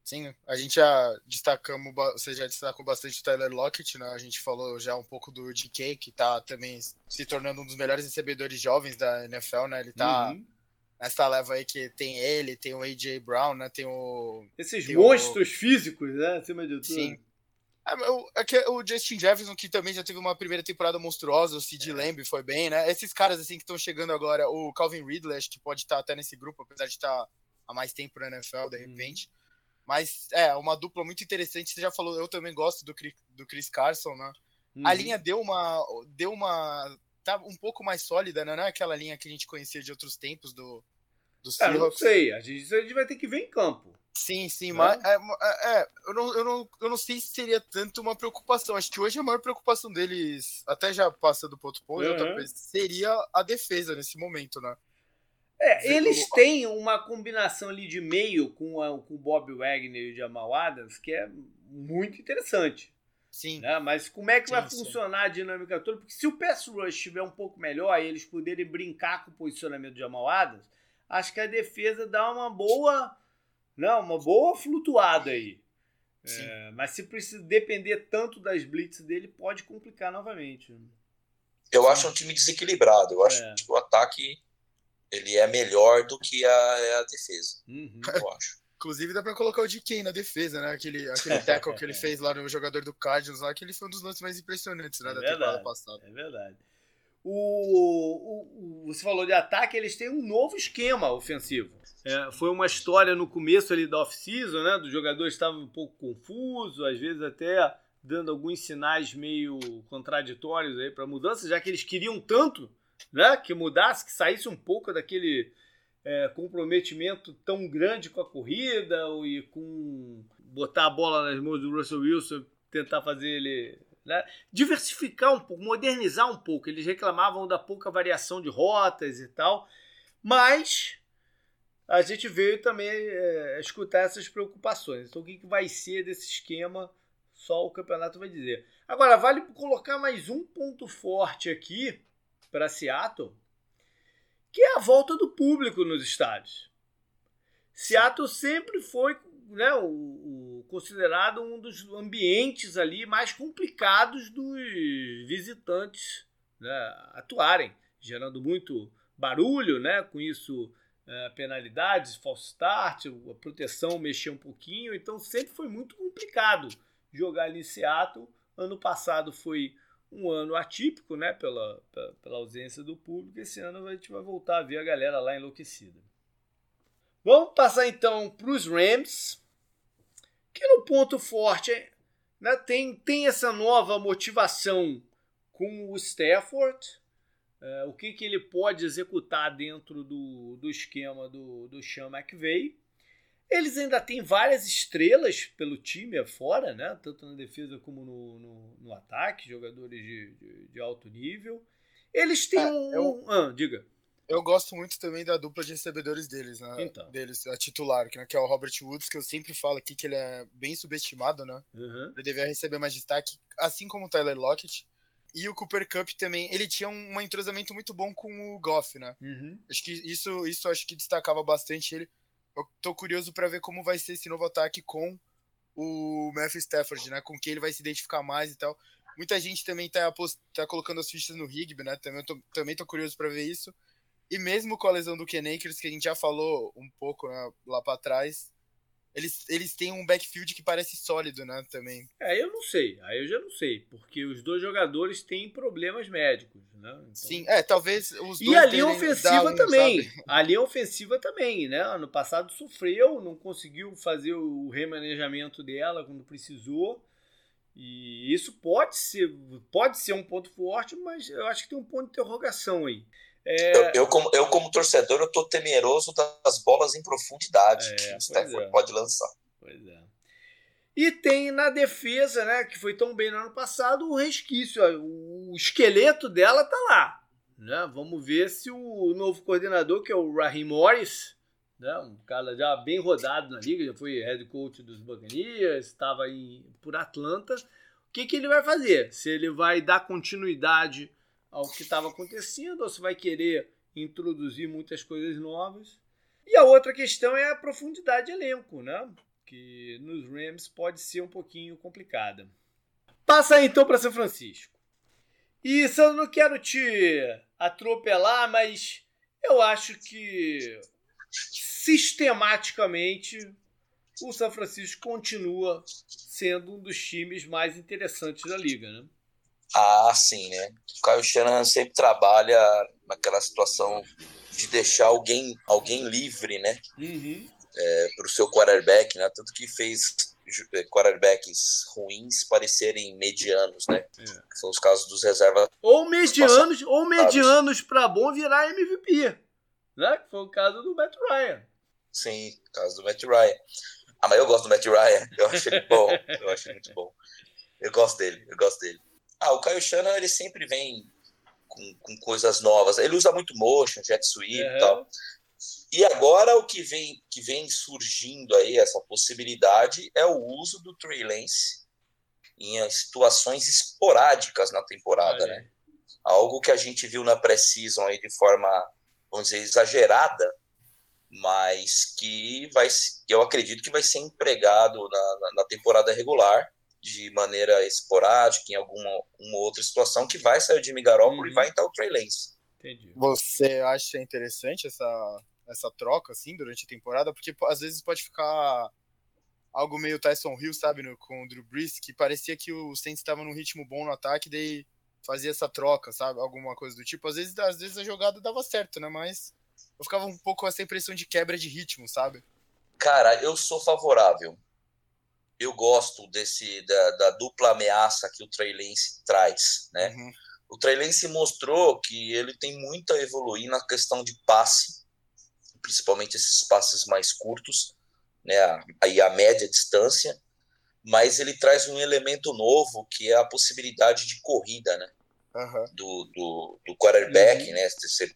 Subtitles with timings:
[0.05, 4.07] Sim, a gente já destacamos, você já destacou bastante o Tyler Lockett, né?
[4.09, 7.77] A gente falou já um pouco do DK, que tá também se tornando um dos
[7.77, 9.81] melhores recebedores jovens da NFL, né?
[9.81, 10.45] Ele tá uhum
[11.03, 13.69] nessa leva aí que tem ele, tem o AJ Brown, né?
[13.69, 14.47] Tem o.
[14.57, 15.53] Esses tem monstros o...
[15.53, 16.37] físicos, né?
[16.37, 16.87] Acima de tudo.
[16.87, 17.19] Sim.
[17.85, 21.61] É, o, é o Justin Jefferson, que também já teve uma primeira temporada monstruosa, o
[21.61, 21.93] Sid é.
[21.93, 22.89] Lamb foi bem, né?
[22.89, 26.15] Esses caras assim que estão chegando agora, o Calvin Ridley, acho que pode estar até
[26.15, 27.27] nesse grupo, apesar de estar
[27.67, 28.89] há mais tempo na NFL, de uhum.
[28.89, 29.27] repente.
[29.27, 29.43] Uhum.
[29.85, 31.73] Mas é, uma dupla muito interessante.
[31.73, 32.95] Você já falou, eu também gosto do,
[33.31, 34.33] do Chris Carson, né?
[34.77, 34.87] Uhum.
[34.87, 35.85] A linha deu uma.
[36.11, 36.97] Deu uma.
[37.25, 38.57] Tá um pouco mais sólida, né?
[38.57, 40.83] Não é aquela linha que a gente conhecia de outros tempos do,
[41.43, 41.77] do Seahawks.
[41.77, 43.95] É, não sei, a gente, a gente vai ter que ver em campo.
[44.15, 44.79] Sim, sim, né?
[44.79, 48.15] mas é, é, é, eu, não, eu, não, eu não sei se seria tanto uma
[48.15, 48.77] preocupação.
[48.77, 52.47] Acho que hoje a maior preocupação deles, até já passa do ponto ponto, uhum.
[52.47, 54.77] seria a defesa nesse momento, né?
[55.61, 60.13] É, eles têm uma combinação ali de meio com, a, com o Bob Wagner e
[60.13, 61.31] o Jamal Adams que é
[61.69, 62.92] muito interessante.
[63.33, 63.61] Sim.
[63.61, 63.79] Né?
[63.79, 65.25] Mas como é que sim, vai funcionar sim.
[65.25, 65.97] a dinâmica toda?
[65.97, 69.35] Porque se o pass rush estiver um pouco melhor e eles poderem brincar com o
[69.35, 70.69] posicionamento do Jamal Adams,
[71.09, 73.17] acho que a defesa dá uma boa,
[73.75, 75.59] não, uma boa flutuada aí.
[76.25, 80.77] É, mas se precisa depender tanto das blitz dele, pode complicar novamente.
[81.73, 83.15] Eu acho um time desequilibrado.
[83.15, 83.55] Eu acho é.
[83.57, 84.39] que o ataque
[85.11, 87.57] ele é melhor do que a, a defesa.
[87.67, 88.01] Uhum.
[88.15, 88.62] Eu acho.
[88.83, 90.73] Inclusive dá pra colocar o DK na defesa, né?
[90.73, 93.87] Aquele, aquele tackle que ele fez lá no jogador do Cardinals lá, que ele foi
[93.87, 96.03] um dos lances mais impressionantes né, é da verdade, temporada passada.
[96.05, 96.57] É verdade.
[97.23, 101.71] O, o, o, você falou de ataque, eles têm um novo esquema ofensivo.
[102.05, 104.79] É, foi uma história no começo ali da off-season, né?
[104.79, 107.73] Dos jogadores estavam um pouco confusos, às vezes até
[108.03, 112.69] dando alguns sinais meio contraditórios aí para mudança, já que eles queriam tanto,
[113.13, 113.37] né?
[113.37, 115.53] Que mudasse, que saísse um pouco daquele
[116.05, 121.71] é, comprometimento tão grande com a corrida e com botar a bola nas mãos do
[121.71, 124.25] Russell Wilson, tentar fazer ele né?
[124.53, 126.69] diversificar um pouco, modernizar um pouco.
[126.69, 129.69] Eles reclamavam da pouca variação de rotas e tal,
[130.23, 130.99] mas
[131.87, 135.09] a gente veio também é, escutar essas preocupações.
[135.09, 136.91] Então, o que, que vai ser desse esquema?
[137.35, 138.65] Só o campeonato vai dizer.
[138.87, 142.01] Agora, vale colocar mais um ponto forte aqui
[142.51, 143.35] para Seattle,
[144.53, 146.71] que é a volta do público nos estádios.
[147.73, 149.17] Seattle sempre foi
[149.49, 154.61] né, o, o, considerado um dos ambientes ali mais complicados dos
[155.27, 156.27] visitantes
[156.61, 160.73] né, atuarem, gerando muito barulho, né, com isso
[161.07, 166.69] é, penalidades, false start, a proteção mexer um pouquinho, então sempre foi muito complicado
[167.13, 168.29] jogar ali em Seattle.
[168.57, 169.75] Ano passado foi
[170.13, 171.83] um ano atípico, né, pela,
[172.23, 173.41] pela ausência do público.
[173.41, 175.99] Esse ano a gente vai voltar a ver a galera lá enlouquecida.
[177.25, 179.43] Vamos passar então para os Rams,
[180.53, 181.73] que no ponto forte
[182.41, 185.03] né, tem, tem essa nova motivação
[185.53, 187.01] com o Stafford.
[187.61, 192.77] É, o que, que ele pode executar dentro do, do esquema do, do Sean McVay.
[193.53, 196.99] Eles ainda têm várias estrelas pelo time afora, né?
[197.03, 201.63] tanto na defesa como no, no, no ataque, jogadores de, de, de, alto nível.
[202.15, 202.95] Eles têm é, um.
[202.95, 203.85] Eu, ah, diga.
[204.27, 206.77] Eu gosto muito também da dupla de recebedores deles, né?
[206.79, 207.11] Então.
[207.11, 208.25] Deles, a titular, que, né?
[208.25, 211.45] que é o Robert Woods, que eu sempre falo aqui que ele é bem subestimado,
[211.45, 211.63] né?
[211.75, 212.13] Uhum.
[212.15, 214.87] Ele deveria receber mais destaque, assim como o Tyler Lockett.
[215.35, 219.15] E o Cooper Cup também, ele tinha um entrosamento muito bom com o Goff, né?
[219.21, 219.59] Uhum.
[219.71, 222.09] Acho que isso, isso acho que destacava bastante ele
[222.57, 225.19] eu tô curioso para ver como vai ser esse novo ataque com
[225.75, 227.21] o Matthew Stafford, né?
[227.21, 228.79] Com quem ele vai se identificar mais e tal.
[229.17, 230.13] Muita gente também tá,
[230.55, 231.97] tá colocando as fichas no Rigby, né?
[231.97, 233.75] Também tô, também tô curioso para ver isso.
[234.31, 237.29] E mesmo com a lesão do Ken Akers, que a gente já falou um pouco
[237.29, 238.51] né, lá para trás,
[239.15, 242.09] eles, eles têm um backfield que parece sólido, né, também.
[242.21, 242.99] É, eu não sei.
[243.03, 246.91] Aí eu já não sei, porque os dois jogadores têm problemas médicos, né?
[246.91, 247.15] Então...
[247.15, 250.03] Sim, é, talvez os dois E a linha ofensiva um, também.
[250.03, 250.25] Sabe?
[250.27, 251.81] A linha ofensiva também, né?
[251.83, 257.03] Ano passado sofreu, não conseguiu fazer o remanejamento dela quando precisou.
[257.75, 259.35] E isso pode ser,
[259.71, 263.03] pode ser um ponto forte, mas eu acho que tem um ponto de interrogação aí.
[263.45, 263.77] É...
[263.77, 268.15] Eu, eu, como, eu, como torcedor, eu tô temeroso das bolas em profundidade é, que
[268.15, 268.71] o Stafford é.
[268.71, 269.29] pode lançar.
[269.61, 270.03] Pois é.
[270.95, 274.83] E tem na defesa, né, que foi tão bem no ano passado, o resquício.
[275.03, 277.21] O esqueleto dela tá lá.
[277.59, 277.91] Né?
[277.95, 281.35] Vamos ver se o novo coordenador, que é o Raheem Morris,
[281.79, 286.25] né, um cara já bem rodado na liga, já foi head coach dos Buccaneers, estava
[286.81, 287.55] por Atlanta.
[287.55, 289.13] O que, que ele vai fazer?
[289.13, 291.11] Se ele vai dar continuidade
[291.53, 296.01] ao que estava acontecendo ou se vai querer introduzir muitas coisas novas.
[296.47, 299.09] E a outra questão é a profundidade de elenco, né?
[299.47, 302.49] Que nos Rams pode ser um pouquinho complicada.
[303.27, 304.77] Passa então para São Francisco.
[305.63, 307.21] E eu não quero te
[307.59, 309.05] atropelar, mas
[309.45, 310.81] eu acho que
[311.31, 313.55] sistematicamente
[314.23, 319.07] o São Francisco continua sendo um dos times mais interessantes da liga, né?
[319.75, 320.69] Ah, sim, né?
[320.99, 322.59] O Caio Shanahan sempre trabalha
[323.07, 324.03] naquela situação
[324.53, 326.79] de deixar alguém, alguém livre, né?
[326.99, 327.49] Uhum.
[327.75, 329.31] É, para o seu quarterback, né?
[329.35, 330.15] Tanto que fez
[330.75, 334.05] é, quarterbacks ruins parecerem medianos, né?
[334.19, 334.25] É.
[334.55, 335.69] São os casos dos reservas.
[335.81, 339.39] Ou medianos, ou medianos para bom virar MVP,
[339.97, 340.17] né?
[340.19, 341.63] Que foi o caso do Matt Ryan.
[342.13, 343.55] Sim, o caso do Matt Ryan.
[344.21, 345.29] Ah, mas eu gosto do Matt Ryan.
[345.39, 346.09] Eu acho ele bom.
[346.41, 347.13] eu acho muito bom.
[347.81, 348.45] Eu gosto dele.
[348.49, 349.01] Eu gosto dele.
[349.43, 351.11] Ah, o Caio Shanahan, ele sempre vem
[351.67, 352.99] com, com, coisas novas.
[352.99, 354.77] Ele usa muito motion, jet sweep uhum.
[354.77, 355.09] e tal.
[355.93, 360.97] E agora o que vem, que vem surgindo aí, essa possibilidade, é o uso do
[360.97, 361.83] Trey Lance
[362.59, 365.69] em situações esporádicas na temporada, né?
[366.25, 368.69] Algo que a gente viu na pré-season aí de forma,
[369.31, 370.55] vamos dizer, exagerada,
[371.29, 372.87] mas que vai,
[373.29, 376.73] eu acredito que vai ser empregado na, na, na temporada regular
[377.03, 381.49] de maneira esporádica, em alguma uma outra situação, que vai sair o Jimmy Garoppolo uhum.
[381.49, 382.57] e vai entrar o Trey Lance.
[382.79, 383.13] Entendi.
[383.17, 388.91] Você acha interessante essa, essa troca, assim, durante a temporada, porque às vezes pode ficar
[389.73, 393.21] algo meio Tyson Hill, sabe, no, com o Drew Brees, que parecia que o Saints
[393.21, 394.87] estava num ritmo bom no ataque, daí
[395.27, 397.27] fazia essa troca, sabe, alguma coisa do tipo.
[397.27, 399.53] Às vezes, às vezes a jogada dava certo, né, mas
[399.99, 402.45] eu ficava um pouco com essa impressão de quebra de ritmo, sabe?
[402.99, 404.57] Cara, eu sou favorável.
[405.63, 410.09] Eu gosto desse da, da dupla ameaça que o Trey Lance traz, né?
[410.09, 410.33] Uhum.
[410.71, 415.03] O Trey Lance mostrou que ele tem muito a evoluir na questão de passe,
[415.83, 417.95] principalmente esses passes mais curtos
[418.45, 418.57] né,
[419.01, 420.37] aí a média distância,
[421.05, 425.11] mas ele traz um elemento novo que é a possibilidade de corrida, né?
[425.55, 425.85] Uhum.
[425.93, 427.73] Do, do, do quarterback, uhum.
[427.73, 427.89] né?
[427.89, 428.35] Você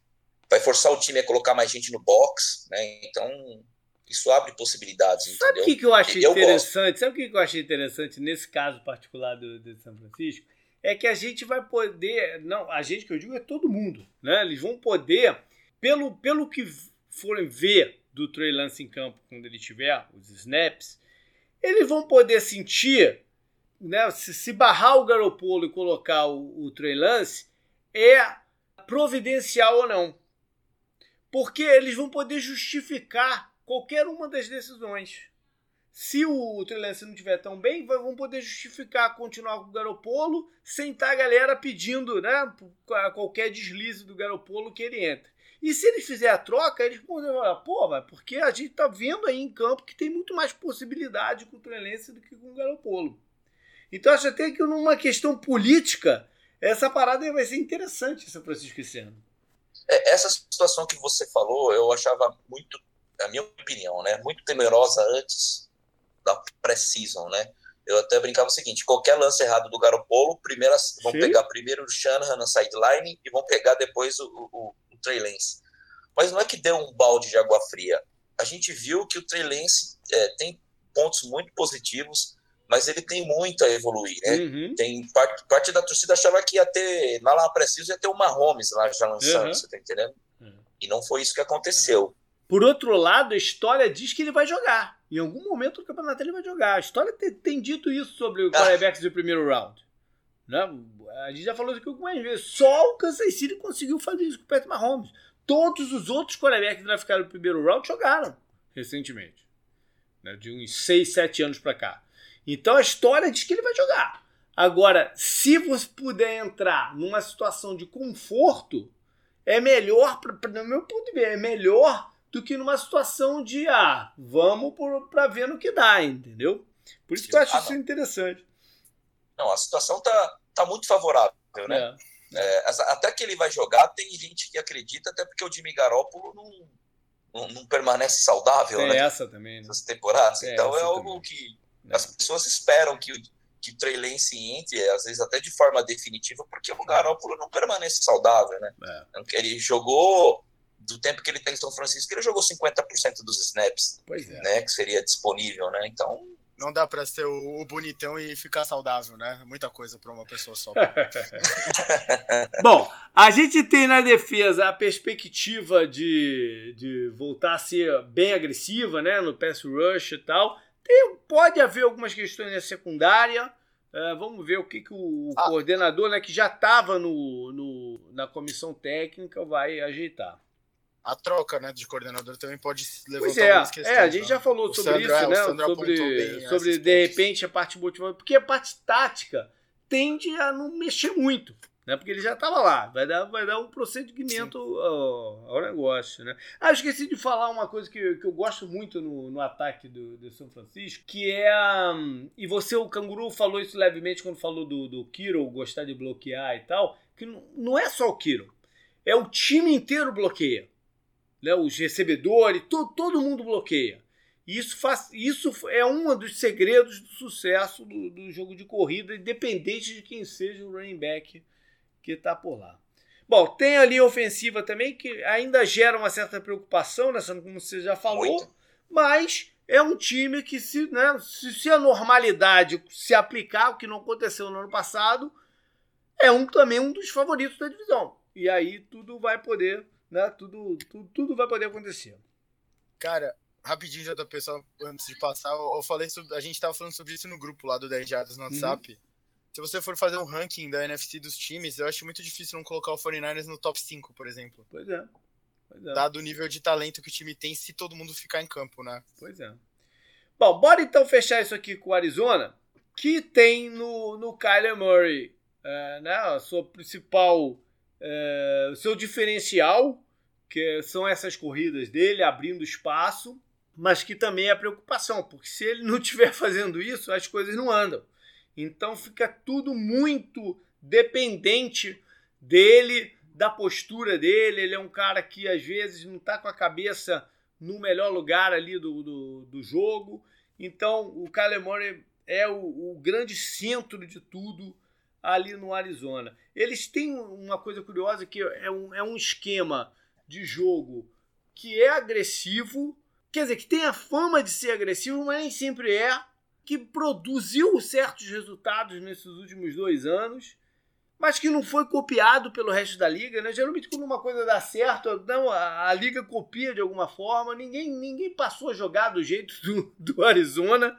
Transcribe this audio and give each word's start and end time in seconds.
vai 0.51 0.61
forçar 0.61 0.93
o 0.93 1.01
time 1.01 1.21
a 1.21 1.27
colocar 1.27 1.55
mais 1.55 1.71
gente 1.71 1.91
no 1.93 2.01
box, 2.01 2.67
né? 2.71 3.05
Então 3.05 3.65
isso 4.09 4.31
abre 4.31 4.53
possibilidades. 4.53 5.37
Sabe 5.37 5.61
o 5.61 5.65
que, 5.65 5.77
que 5.77 5.85
eu 5.85 5.95
achei 5.95 6.25
eu 6.25 6.31
interessante? 6.31 6.93
Gosto. 6.93 7.01
Sabe 7.01 7.13
o 7.13 7.15
que, 7.15 7.29
que 7.29 7.37
eu 7.37 7.41
achei 7.41 7.61
interessante 7.61 8.21
nesse 8.21 8.49
caso 8.49 8.81
particular 8.81 9.35
do, 9.35 9.59
do 9.59 9.77
São 9.79 9.97
Francisco? 9.97 10.47
É 10.83 10.95
que 10.95 11.07
a 11.07 11.15
gente 11.15 11.45
vai 11.45 11.67
poder, 11.67 12.41
não, 12.43 12.71
a 12.71 12.83
gente 12.83 13.05
que 13.05 13.13
eu 13.13 13.19
digo 13.19 13.35
é 13.35 13.41
todo 13.41 13.69
mundo, 13.69 14.07
né? 14.23 14.43
Eles 14.43 14.61
vão 14.61 14.79
poder, 14.79 15.37
pelo, 15.81 16.17
pelo 16.19 16.49
que 16.49 16.65
forem 17.11 17.49
ver 17.49 18.01
do 18.13 18.31
Trey 18.31 18.53
Lance 18.53 18.83
em 18.83 18.89
campo 18.89 19.19
quando 19.29 19.45
ele 19.45 19.59
tiver 19.59 20.07
os 20.15 20.31
snaps, 20.31 21.01
eles 21.63 21.89
vão 21.89 22.07
poder 22.07 22.41
sentir, 22.41 23.21
né, 23.81 24.11
se, 24.11 24.33
se 24.33 24.53
barrar 24.53 24.97
o 24.97 25.05
Garopolo 25.05 25.67
e 25.67 25.71
colocar 25.71 26.27
o, 26.27 26.65
o 26.65 26.71
Trey 26.71 26.95
Lance, 26.95 27.47
é 27.93 28.37
providencial 28.87 29.79
ou 29.79 29.89
não. 29.89 30.17
Porque 31.31 31.63
eles 31.63 31.95
vão 31.95 32.09
poder 32.09 32.39
justificar 32.39 33.53
qualquer 33.67 34.07
uma 34.07 34.29
das 34.29 34.49
decisões. 34.49 35.23
Se 35.91 36.25
o 36.25 36.65
Trey 36.65 36.79
Lance 36.79 37.05
não 37.05 37.13
estiver 37.13 37.39
tão 37.39 37.59
bem, 37.59 37.87
vão 37.87 38.15
poder 38.15 38.41
justificar 38.41 39.17
continuar 39.17 39.59
com 39.61 39.71
o 39.71 39.73
Garopolo 39.73 40.51
sem 40.63 40.93
estar 40.93 41.11
a 41.11 41.15
galera 41.15 41.57
pedindo 41.57 42.21
né, 42.21 42.55
qualquer 43.15 43.51
deslize 43.51 44.05
do 44.05 44.15
Garopolo 44.15 44.73
que 44.73 44.83
ele 44.83 45.05
entre. 45.05 45.31
E 45.63 45.73
se 45.73 45.87
eles 45.87 46.07
fizerem 46.07 46.35
a 46.35 46.39
troca, 46.39 46.85
eles 46.85 47.01
podem 47.01 47.33
falar, 47.33 47.57
pô, 47.57 47.89
mas 47.89 48.05
porque 48.05 48.37
a 48.37 48.51
gente 48.51 48.75
tá 48.75 48.87
vendo 48.87 49.27
aí 49.27 49.41
em 49.41 49.53
campo 49.53 49.85
que 49.85 49.97
tem 49.97 50.11
muito 50.11 50.35
mais 50.35 50.53
possibilidade 50.53 51.47
com 51.47 51.57
o 51.57 51.61
Trelense 51.61 52.13
do 52.13 52.21
que 52.21 52.37
com 52.37 52.53
o 52.53 52.55
Garopolo. 52.55 53.19
Então 53.91 54.13
acho 54.13 54.29
até 54.29 54.51
que 54.51 54.63
numa 54.63 54.97
questão 54.97 55.37
política, 55.37 56.29
essa 56.61 56.91
parada 56.91 57.33
vai 57.33 57.45
ser 57.45 57.57
interessante, 57.57 58.31
São 58.31 58.43
Francisco 58.43 58.81
esse 58.81 58.99
ano. 58.99 59.17
É, 59.89 60.13
essa 60.13 60.29
situação 60.29 60.87
que 60.87 60.97
você 60.97 61.27
falou, 61.31 61.73
eu 61.73 61.91
achava 61.91 62.37
muito, 62.49 62.79
a 63.23 63.29
minha 63.29 63.43
opinião, 63.43 64.03
né, 64.03 64.21
muito 64.23 64.45
temerosa 64.45 65.03
antes 65.13 65.69
da 66.25 66.43
pré-season, 66.61 67.29
né? 67.29 67.49
Eu 67.87 67.99
até 67.99 68.19
brincava 68.19 68.49
o 68.49 68.51
seguinte: 68.51 68.85
qualquer 68.85 69.15
lance 69.15 69.43
errado 69.43 69.71
do 69.71 69.79
Garopolo, 69.79 70.37
primeiro, 70.43 70.75
vão 71.03 71.13
Sim. 71.13 71.21
pegar 71.21 71.45
primeiro 71.45 71.85
o 71.85 71.89
Shanahan 71.89 72.37
na 72.37 72.47
sideline 72.47 73.19
e 73.25 73.31
vão 73.31 73.45
pegar 73.47 73.75
depois 73.75 74.19
o, 74.19 74.49
o, 74.53 74.75
Trey 75.07 75.21
Lance. 75.21 75.61
Mas 76.17 76.33
não 76.33 76.41
é 76.41 76.45
que 76.45 76.57
deu 76.57 76.77
um 76.77 76.93
balde 76.95 77.29
de 77.29 77.39
água 77.39 77.61
fria. 77.71 78.03
A 78.41 78.45
gente 78.45 78.73
viu 78.73 79.07
que 79.07 79.19
o 79.19 79.25
Trey 79.25 79.45
Lance 79.45 79.99
é, 80.13 80.29
tem 80.37 80.61
pontos 80.93 81.23
muito 81.23 81.53
positivos, 81.55 82.35
mas 82.69 82.89
ele 82.89 83.03
tem 83.03 83.25
muito 83.27 83.65
a 83.65 83.69
evoluir. 83.69 84.17
Né? 84.25 84.37
Uhum. 84.37 84.75
Tem 84.75 85.07
parte, 85.13 85.45
parte, 85.49 85.73
da 85.73 85.83
torcida 85.83 86.15
achava 86.15 86.43
que 86.43 86.57
ia 86.57 86.67
ter, 86.67 87.21
lá 87.23 87.35
lá 87.35 87.49
preciso, 87.51 87.93
ia 87.93 87.99
ter 87.99 88.09
o 88.09 88.15
Mahomes 88.15 88.71
lá 88.73 88.91
já 88.91 89.07
lançando, 89.07 89.47
uhum. 89.47 89.55
você 89.55 89.69
tá 89.69 89.79
entendendo? 89.79 90.15
Uhum. 90.41 90.59
E 90.81 90.89
não 90.89 91.03
foi 91.03 91.23
isso 91.23 91.35
que 91.35 91.41
aconteceu. 91.41 92.15
Por 92.49 92.63
outro 92.63 92.97
lado, 92.97 93.35
a 93.35 93.37
história 93.37 93.91
diz 93.91 94.13
que 94.13 94.23
ele 94.23 94.33
vai 94.33 94.47
jogar. 94.47 94.99
Em 95.11 95.19
algum 95.19 95.43
momento 95.45 95.81
do 95.81 95.87
campeonato 95.87 96.23
ele 96.23 96.33
vai 96.33 96.43
jogar. 96.43 96.75
A 96.75 96.81
história 96.81 97.13
tem, 97.13 97.33
tem 97.33 97.61
dito 97.61 97.91
isso 97.91 98.13
sobre 98.15 98.45
o 98.45 98.49
ah. 98.49 98.51
quarterbacks 98.53 99.01
do 99.01 99.11
primeiro 99.11 99.47
round. 99.47 99.85
Né? 100.47 100.61
A 101.25 101.31
gente 101.31 101.43
já 101.43 101.55
falou 101.55 101.73
isso 101.73 101.81
aqui 101.81 101.89
algumas 101.89 102.23
vezes. 102.23 102.47
Só 102.47 102.91
o 102.91 102.97
Kansas 102.97 103.35
City 103.35 103.57
conseguiu 103.57 103.99
fazer 103.99 104.25
isso 104.25 104.39
com 104.39 104.45
o 104.45 104.49
Patrick 104.49 104.69
Mahomes. 104.69 105.11
Todos 105.47 105.93
os 105.93 106.09
outros 106.09 106.39
quarterbacks 106.39 106.79
que 106.79 106.85
draficaram 106.85 107.25
no 107.25 107.31
primeiro 107.31 107.65
round 107.65 107.87
jogaram 107.87 108.37
recentemente. 108.77 109.47
Né? 110.23 110.37
De 110.37 110.53
uns 110.53 110.77
6, 110.85 111.15
7 111.15 111.43
anos 111.43 111.59
para 111.59 111.75
cá. 111.75 112.03
Então 112.47 112.77
a 112.77 112.81
história 112.81 113.31
diz 113.33 113.45
que 113.45 113.55
ele 113.55 113.63
vai 113.63 113.75
jogar. 113.75 114.25
Agora, 114.55 115.11
se 115.15 115.59
você 115.59 115.87
puder 115.87 116.45
entrar 116.45 116.97
numa 116.97 117.21
situação 117.21 117.77
de 117.77 117.87
conforto, 117.87 118.91
é 119.45 119.61
melhor, 119.61 120.21
pra, 120.21 120.33
pra, 120.35 120.51
no 120.51 120.69
meu 120.69 120.83
ponto 120.83 121.07
de 121.07 121.13
vista, 121.13 121.29
é 121.29 121.37
melhor 121.37 122.13
do 122.37 122.43
que 122.43 122.55
numa 122.59 122.77
situação 122.77 123.43
de, 123.43 123.67
ah, 123.67 124.13
vamos 124.19 124.75
para 125.11 125.27
ver 125.27 125.49
no 125.49 125.59
que 125.59 125.73
dá, 125.73 126.03
entendeu? 126.03 126.67
Por 127.09 127.17
isso 127.17 127.29
que 127.29 127.35
eu 127.35 127.41
acho 127.41 127.57
ah, 127.57 127.61
isso 127.61 127.73
interessante. 127.73 128.47
Não, 129.39 129.51
a 129.51 129.57
situação 129.57 130.03
tá, 130.03 130.39
tá 130.55 130.67
muito 130.67 130.87
favorável, 130.87 131.33
né? 131.67 131.97
É. 132.35 132.39
É, 132.39 132.71
até 132.89 133.11
que 133.13 133.23
ele 133.23 133.37
vai 133.37 133.51
jogar, 133.51 133.89
tem 133.89 134.11
gente 134.11 134.51
que 134.51 134.59
acredita, 134.59 135.09
até 135.09 135.25
porque 135.25 135.45
o 135.45 135.51
Jimmy 135.51 135.73
Garoppolo 135.73 136.35
não, 136.35 136.69
não, 137.33 137.49
não 137.55 137.67
permanece 137.67 138.21
saudável, 138.21 138.79
tem 138.79 138.89
né? 138.91 138.99
essa 138.99 139.27
também, 139.27 139.63
né? 139.63 139.69
Essas 139.71 139.81
temporadas. 139.81 140.43
então 140.43 140.77
é 140.77 140.83
algo 140.83 141.15
também. 141.15 141.21
que 141.23 141.59
é. 141.89 141.97
as 141.97 142.05
pessoas 142.05 142.45
esperam 142.47 142.99
que 142.99 143.13
o, 143.13 143.17
que 143.63 143.71
o 143.71 143.79
Trey 143.79 143.97
Lance 143.97 144.37
entre, 144.37 144.79
às 144.91 145.05
vezes 145.05 145.21
até 145.21 145.41
de 145.41 145.51
forma 145.53 145.83
definitiva, 145.83 146.45
porque 146.51 146.71
o 146.71 146.85
Garoppolo 146.85 147.39
não 147.39 147.49
permanece 147.49 148.03
saudável, 148.03 148.61
né? 148.61 148.75
É. 148.85 149.39
Ele 149.39 149.59
jogou 149.59 150.45
do 150.79 150.99
tempo 150.99 151.23
que 151.23 151.31
ele 151.31 151.41
tem 151.41 151.55
em 151.55 151.57
São 151.57 151.73
Francisco, 151.73 152.13
ele 152.15 152.23
jogou 152.23 152.43
50% 152.43 153.25
dos 153.25 153.41
snaps, 153.47 154.01
é. 154.11 154.43
né, 154.43 154.63
que 154.63 154.71
seria 154.71 155.03
disponível, 155.03 155.71
né? 155.71 155.87
Então, 155.87 156.25
não 156.59 156.73
dá 156.73 156.87
para 156.87 157.05
ser 157.05 157.27
o, 157.27 157.61
o, 157.61 157.65
bonitão 157.67 158.19
e 158.19 158.35
ficar 158.35 158.65
saudável, 158.65 159.17
né? 159.17 159.43
Muita 159.45 159.69
coisa 159.69 159.99
para 159.99 160.13
uma 160.13 160.25
pessoa 160.25 160.57
só. 160.57 160.73
Bom, 162.63 162.91
a 163.15 163.31
gente 163.31 163.63
tem 163.65 163.87
na 163.87 164.01
defesa 164.01 164.69
a 164.69 164.73
perspectiva 164.73 165.87
de, 165.87 166.75
de 166.77 167.09
voltar 167.11 167.55
a 167.55 167.59
ser 167.59 168.03
bem 168.05 168.33
agressiva, 168.33 169.03
né? 169.03 169.21
No 169.21 169.35
pass 169.35 169.63
rush 169.63 170.13
e 170.13 170.19
tal. 170.19 170.59
Tem, 170.83 171.17
pode 171.29 171.61
haver 171.61 171.85
algumas 171.85 172.15
questões 172.15 172.53
na 172.53 172.61
secundária. 172.61 173.53
Uh, 173.93 174.19
vamos 174.19 174.47
ver 174.47 174.59
o 174.59 174.65
que, 174.65 174.81
que 174.81 174.93
o 174.93 175.33
ah. 175.37 175.45
coordenador, 175.49 176.11
né, 176.11 176.21
que 176.21 176.33
já 176.33 176.47
estava 176.47 176.99
no, 176.99 177.53
no, 177.53 178.13
na 178.13 178.27
comissão 178.27 178.75
técnica, 178.75 179.45
vai 179.45 179.81
ajeitar 179.81 180.39
a 181.07 181.15
troca 181.15 181.61
né, 181.61 181.73
de 181.73 181.87
coordenador 181.87 182.37
também 182.37 182.59
pode 182.59 182.85
levantar 183.07 183.27
pois 183.27 183.39
é, 183.39 183.51
algumas 183.51 183.71
questões. 183.71 183.97
É, 183.97 184.01
a 184.01 184.11
gente 184.11 184.23
né? 184.23 184.29
já 184.29 184.41
falou 184.41 184.69
o 184.69 184.75
sobre 184.75 184.91
Sandro, 184.91 185.07
isso, 185.07 185.15
é, 185.15 185.55
né? 185.55 185.65
Sobre, 185.65 186.49
sobre 186.49 186.79
de 186.79 187.07
repente, 187.07 187.45
a 187.45 187.49
parte 187.49 187.79
motivante. 187.79 188.17
Porque 188.17 188.35
a 188.35 188.41
parte 188.41 188.75
tática 188.85 189.49
tende 189.89 190.29
a 190.31 190.53
não 190.53 190.77
mexer 190.77 191.13
muito. 191.13 191.55
Né? 191.87 191.97
Porque 191.97 192.11
ele 192.11 192.21
já 192.21 192.33
estava 192.33 192.61
lá. 192.61 192.87
Vai 192.89 193.07
dar, 193.07 193.23
vai 193.27 193.47
dar 193.47 193.61
um 193.61 193.69
procedimento 193.69 194.59
ao, 194.59 195.49
ao, 195.49 195.63
negócio. 195.63 196.25
Né? 196.25 196.37
Ah, 196.61 196.71
eu 196.71 196.73
esqueci 196.73 197.09
de 197.09 197.15
falar 197.15 197.51
uma 197.51 197.69
coisa 197.69 197.89
que, 197.89 198.17
que 198.17 198.27
eu 198.27 198.33
gosto 198.33 198.67
muito 198.67 199.01
no, 199.01 199.31
no 199.31 199.41
ataque 199.41 199.89
do, 199.89 200.17
do 200.17 200.33
São 200.33 200.51
Francisco, 200.51 201.05
que 201.07 201.31
é. 201.31 201.93
Um, 201.95 202.29
e 202.37 202.49
você, 202.49 202.75
o 202.75 202.89
Canguru, 202.89 203.31
falou 203.31 203.61
isso 203.61 203.79
levemente 203.79 204.25
quando 204.25 204.41
falou 204.41 204.67
do, 204.67 204.89
do 204.89 205.05
Kiro 205.05 205.49
gostar 205.51 205.85
de 205.85 205.95
bloquear 205.95 206.57
e 206.57 206.61
tal. 206.65 206.99
Que 207.17 207.25
não, 207.25 207.45
não 207.57 207.79
é 207.79 207.89
só 207.89 208.09
o 208.09 208.17
Kiro. 208.17 208.53
É 209.05 209.15
o 209.15 209.31
time 209.31 209.73
inteiro 209.73 210.13
bloqueia 210.13 210.69
né, 211.43 211.55
os 211.55 211.77
recebedores, 211.79 212.63
to, 212.69 212.93
todo 212.97 213.21
mundo 213.21 213.45
bloqueia. 213.45 214.05
Isso, 214.47 214.77
faz, 214.77 215.11
isso 215.13 215.53
é 215.69 215.85
um 215.85 216.17
dos 216.17 216.39
segredos 216.39 217.01
do 217.01 217.09
sucesso 217.09 217.85
do, 217.85 218.11
do, 218.11 218.31
jogo 218.31 218.55
de 218.55 218.65
corrida, 218.65 219.15
independente 219.15 219.95
de 219.95 220.03
quem 220.03 220.25
seja 220.25 220.65
o 220.65 220.71
running 220.71 220.97
back 220.97 221.43
que 222.01 222.13
está 222.13 222.35
por 222.35 222.59
lá. 222.59 222.79
Bom, 223.29 223.49
tem 223.57 223.77
ali 223.77 223.99
a 223.99 224.05
ofensiva 224.05 224.63
também, 224.63 224.95
que 224.95 225.25
ainda 225.25 225.67
gera 225.67 225.99
uma 225.99 226.11
certa 226.11 226.41
preocupação, 226.41 227.11
né, 227.11 227.21
como 227.43 227.61
você 227.61 227.81
já 227.81 227.97
falou, 227.97 228.25
Muito. 228.25 228.55
mas 228.89 229.53
é 229.67 229.83
um 229.83 229.97
time 229.97 230.45
que, 230.45 230.61
se, 230.61 230.89
né, 230.93 231.19
se, 231.19 231.53
se 231.53 231.69
a 231.69 231.79
normalidade 231.79 232.81
se 232.89 233.15
aplicar, 233.15 233.71
o 233.71 233.77
que 233.77 233.87
não 233.89 233.97
aconteceu 233.97 234.49
no 234.49 234.61
ano 234.61 234.71
passado, 234.71 235.33
é 236.21 236.31
um, 236.31 236.47
também 236.47 236.79
um 236.79 236.93
dos 236.93 237.11
favoritos 237.11 237.59
da 237.59 237.69
divisão. 237.69 238.17
E 238.35 238.49
aí 238.49 238.79
tudo 238.79 239.19
vai 239.19 239.43
poder 239.43 239.85
né? 240.11 240.31
Tudo, 240.31 240.77
tudo, 240.91 241.11
tudo 241.13 241.37
vai 241.37 241.49
poder 241.49 241.67
acontecer. 241.67 242.19
Cara, 242.99 243.35
rapidinho 243.65 244.05
já 244.05 244.15
da 244.15 244.25
pessoa, 244.25 244.65
antes 244.83 245.07
de 245.07 245.19
passar, 245.19 245.51
eu 245.51 245.83
falei 245.83 246.09
sobre. 246.09 246.35
A 246.35 246.41
gente 246.41 246.61
tava 246.61 246.75
falando 246.75 246.95
sobre 246.95 247.15
isso 247.15 247.29
no 247.29 247.39
grupo 247.39 247.67
lá 247.67 247.79
do 247.79 247.89
10 247.89 248.09
Jardas 248.09 248.37
no. 248.37 248.45
WhatsApp. 248.45 248.93
Uhum. 248.93 248.99
Se 249.53 249.61
você 249.61 249.81
for 249.81 249.97
fazer 249.97 250.19
um 250.19 250.25
ranking 250.25 250.69
da 250.69 250.85
NFC 250.85 251.19
dos 251.19 251.37
times, 251.37 251.79
eu 251.79 251.87
acho 251.87 252.05
muito 252.05 252.23
difícil 252.23 252.59
não 252.59 252.65
colocar 252.65 252.93
o 252.93 252.97
49ers 252.99 253.47
no 253.47 253.57
top 253.57 253.81
5, 253.81 254.13
por 254.13 254.27
exemplo. 254.27 254.67
Pois 254.71 254.87
é. 254.87 255.03
é. 255.73 255.95
dado 255.95 256.19
o 256.19 256.23
nível 256.23 256.47
de 256.47 256.61
talento 256.61 257.01
que 257.01 257.09
o 257.09 257.13
time 257.13 257.35
tem 257.35 257.55
se 257.55 257.73
todo 257.73 257.97
mundo 257.97 258.13
ficar 258.13 258.43
em 258.43 258.47
campo, 258.47 258.83
né? 258.85 259.03
Pois 259.19 259.41
é. 259.41 259.55
Bom, 260.39 260.61
bora 260.61 260.83
então 260.83 261.07
fechar 261.07 261.41
isso 261.41 261.55
aqui 261.55 261.75
com 261.75 261.91
o 261.91 261.95
Arizona, 261.95 262.55
que 262.95 263.23
tem 263.23 263.71
no, 263.71 264.19
no 264.19 264.37
Kyler 264.37 264.77
Murray 264.77 265.35
é, 265.65 266.01
né, 266.03 266.15
a 266.15 266.39
sua 266.39 266.63
principal, 266.63 267.59
é, 268.01 268.69
o 268.73 268.77
seu 268.77 268.95
diferencial, 268.95 270.03
que 270.49 270.83
são 270.83 271.07
essas 271.07 271.37
corridas 271.37 271.89
dele, 271.89 272.23
abrindo 272.23 272.63
espaço, 272.63 273.41
mas 273.77 274.03
que 274.03 274.15
também 274.15 274.49
é 274.49 274.55
preocupação, 274.55 275.23
porque 275.23 275.47
se 275.47 275.65
ele 275.65 275.83
não 275.83 275.99
estiver 275.99 276.33
fazendo 276.33 276.81
isso, 276.81 277.13
as 277.13 277.27
coisas 277.27 277.55
não 277.55 277.71
andam. 277.71 278.03
Então 278.57 278.97
fica 278.97 279.29
tudo 279.29 279.75
muito 279.75 280.59
dependente 280.81 282.03
dele, 282.41 283.13
da 283.35 283.51
postura 283.51 284.19
dele. 284.19 284.63
Ele 284.63 284.75
é 284.75 284.79
um 284.79 284.89
cara 284.89 285.23
que 285.23 285.47
às 285.47 285.63
vezes 285.63 286.05
não 286.05 286.17
está 286.17 286.39
com 286.39 286.49
a 286.49 286.55
cabeça 286.55 287.29
no 287.61 287.79
melhor 287.79 288.11
lugar 288.11 288.53
ali 288.53 288.79
do, 288.79 289.03
do, 289.03 289.41
do 289.51 289.63
jogo. 289.63 290.25
Então 290.59 291.09
o 291.09 291.31
Murray 291.63 292.03
é 292.27 292.49
o, 292.49 292.93
o, 292.93 292.99
grande 292.99 293.35
centro 293.35 294.07
de 294.07 294.21
tudo 294.21 294.75
ali 295.35 295.57
no 295.57 295.75
Arizona. 295.75 296.37
Eles 296.55 296.87
têm 296.87 297.19
uma 297.19 297.59
coisa 297.59 297.83
curiosa 297.83 298.25
que 298.25 298.41
é 298.41 298.71
um, 298.71 298.95
é 298.95 299.03
um 299.03 299.17
esquema 299.17 299.93
de 300.27 300.45
jogo 300.45 301.09
que 301.55 301.81
é 301.81 301.89
agressivo, 301.89 302.97
quer 303.33 303.43
dizer, 303.43 303.57
que 303.57 303.67
tem 303.67 303.85
a 303.85 303.93
fama 303.93 304.43
de 304.43 304.51
ser 304.51 304.73
agressivo, 304.73 305.25
mas 305.25 305.41
nem 305.41 305.51
sempre 305.51 305.95
é, 305.95 306.19
que 306.65 306.79
produziu 306.79 307.81
certos 307.81 308.29
resultados 308.29 309.01
nesses 309.03 309.27
últimos 309.27 309.75
dois 309.75 310.05
anos 310.07 310.57
mas 311.19 311.39
que 311.39 311.49
não 311.49 311.63
foi 311.63 311.87
copiado 311.87 312.51
pelo 312.51 312.71
resto 312.71 312.99
da 312.99 313.09
liga, 313.09 313.41
né? 313.41 313.53
Geralmente 313.53 313.89
quando 313.89 314.05
uma 314.05 314.21
coisa 314.21 314.45
dá 314.45 314.61
certo, 314.61 315.25
não, 315.27 315.51
a, 315.51 315.89
a 315.89 315.95
liga 315.95 316.23
copia 316.23 316.75
de 316.75 316.81
alguma 316.81 317.09
forma, 317.09 317.55
ninguém, 317.55 317.91
ninguém 317.91 318.31
passou 318.31 318.71
a 318.71 318.75
jogar 318.75 319.11
do 319.11 319.23
jeito 319.23 319.55
do, 319.63 319.95
do 319.99 320.25
Arizona. 320.25 320.99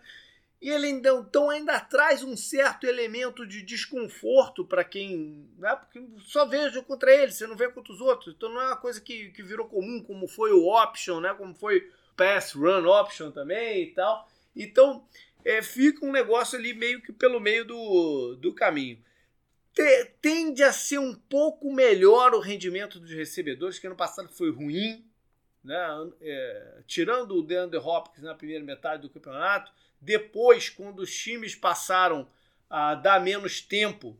E 0.59 0.69
ele 0.69 0.87
ainda, 0.87 1.09
então 1.09 1.49
ainda 1.49 1.79
traz 1.79 2.23
um 2.23 2.35
certo 2.35 2.87
elemento 2.87 3.45
de 3.45 3.61
desconforto 3.61 4.65
para 4.65 4.83
quem. 4.83 5.47
Né? 5.57 5.75
Porque 5.75 6.03
só 6.25 6.45
vejo 6.45 6.81
contra 6.83 7.13
ele, 7.13 7.31
você 7.31 7.45
não 7.45 7.55
vê 7.55 7.69
contra 7.69 7.93
os 7.93 8.01
outros. 8.01 8.33
Então 8.35 8.49
não 8.49 8.61
é 8.61 8.65
uma 8.67 8.77
coisa 8.77 8.99
que, 8.99 9.29
que 9.29 9.43
virou 9.43 9.67
comum, 9.67 10.01
como 10.01 10.27
foi 10.27 10.51
o 10.51 10.67
option, 10.67 11.19
né? 11.19 11.33
como 11.35 11.53
foi 11.53 11.91
pass 12.15 12.53
run 12.53 12.87
option 12.87 13.29
também 13.29 13.83
e 13.83 13.93
tal. 13.93 14.27
Então 14.55 15.05
é, 15.45 15.61
fica 15.61 16.05
um 16.05 16.11
negócio 16.11 16.57
ali 16.57 16.73
meio 16.73 17.01
que 17.01 17.13
pelo 17.13 17.39
meio 17.39 17.63
do, 17.63 18.35
do 18.35 18.53
caminho 18.53 18.97
tende 20.21 20.63
a 20.63 20.73
ser 20.73 20.97
um 20.97 21.13
pouco 21.13 21.71
melhor 21.71 22.33
o 22.33 22.39
rendimento 22.39 22.99
dos 22.99 23.11
recebedores, 23.11 23.77
que 23.77 23.87
ano 23.87 23.95
passado 23.95 24.29
foi 24.29 24.51
ruim, 24.51 25.05
né? 25.63 26.11
É, 26.21 26.81
tirando 26.87 27.35
o 27.35 27.43
DeAndre 27.43 27.77
Hopkins 27.77 28.23
na 28.23 28.33
primeira 28.33 28.63
metade 28.63 29.03
do 29.03 29.09
campeonato. 29.09 29.71
Depois, 29.99 30.69
quando 30.69 30.99
os 30.99 31.15
times 31.15 31.55
passaram 31.55 32.27
a 32.69 32.95
dar 32.95 33.21
menos 33.21 33.61
tempo 33.61 34.17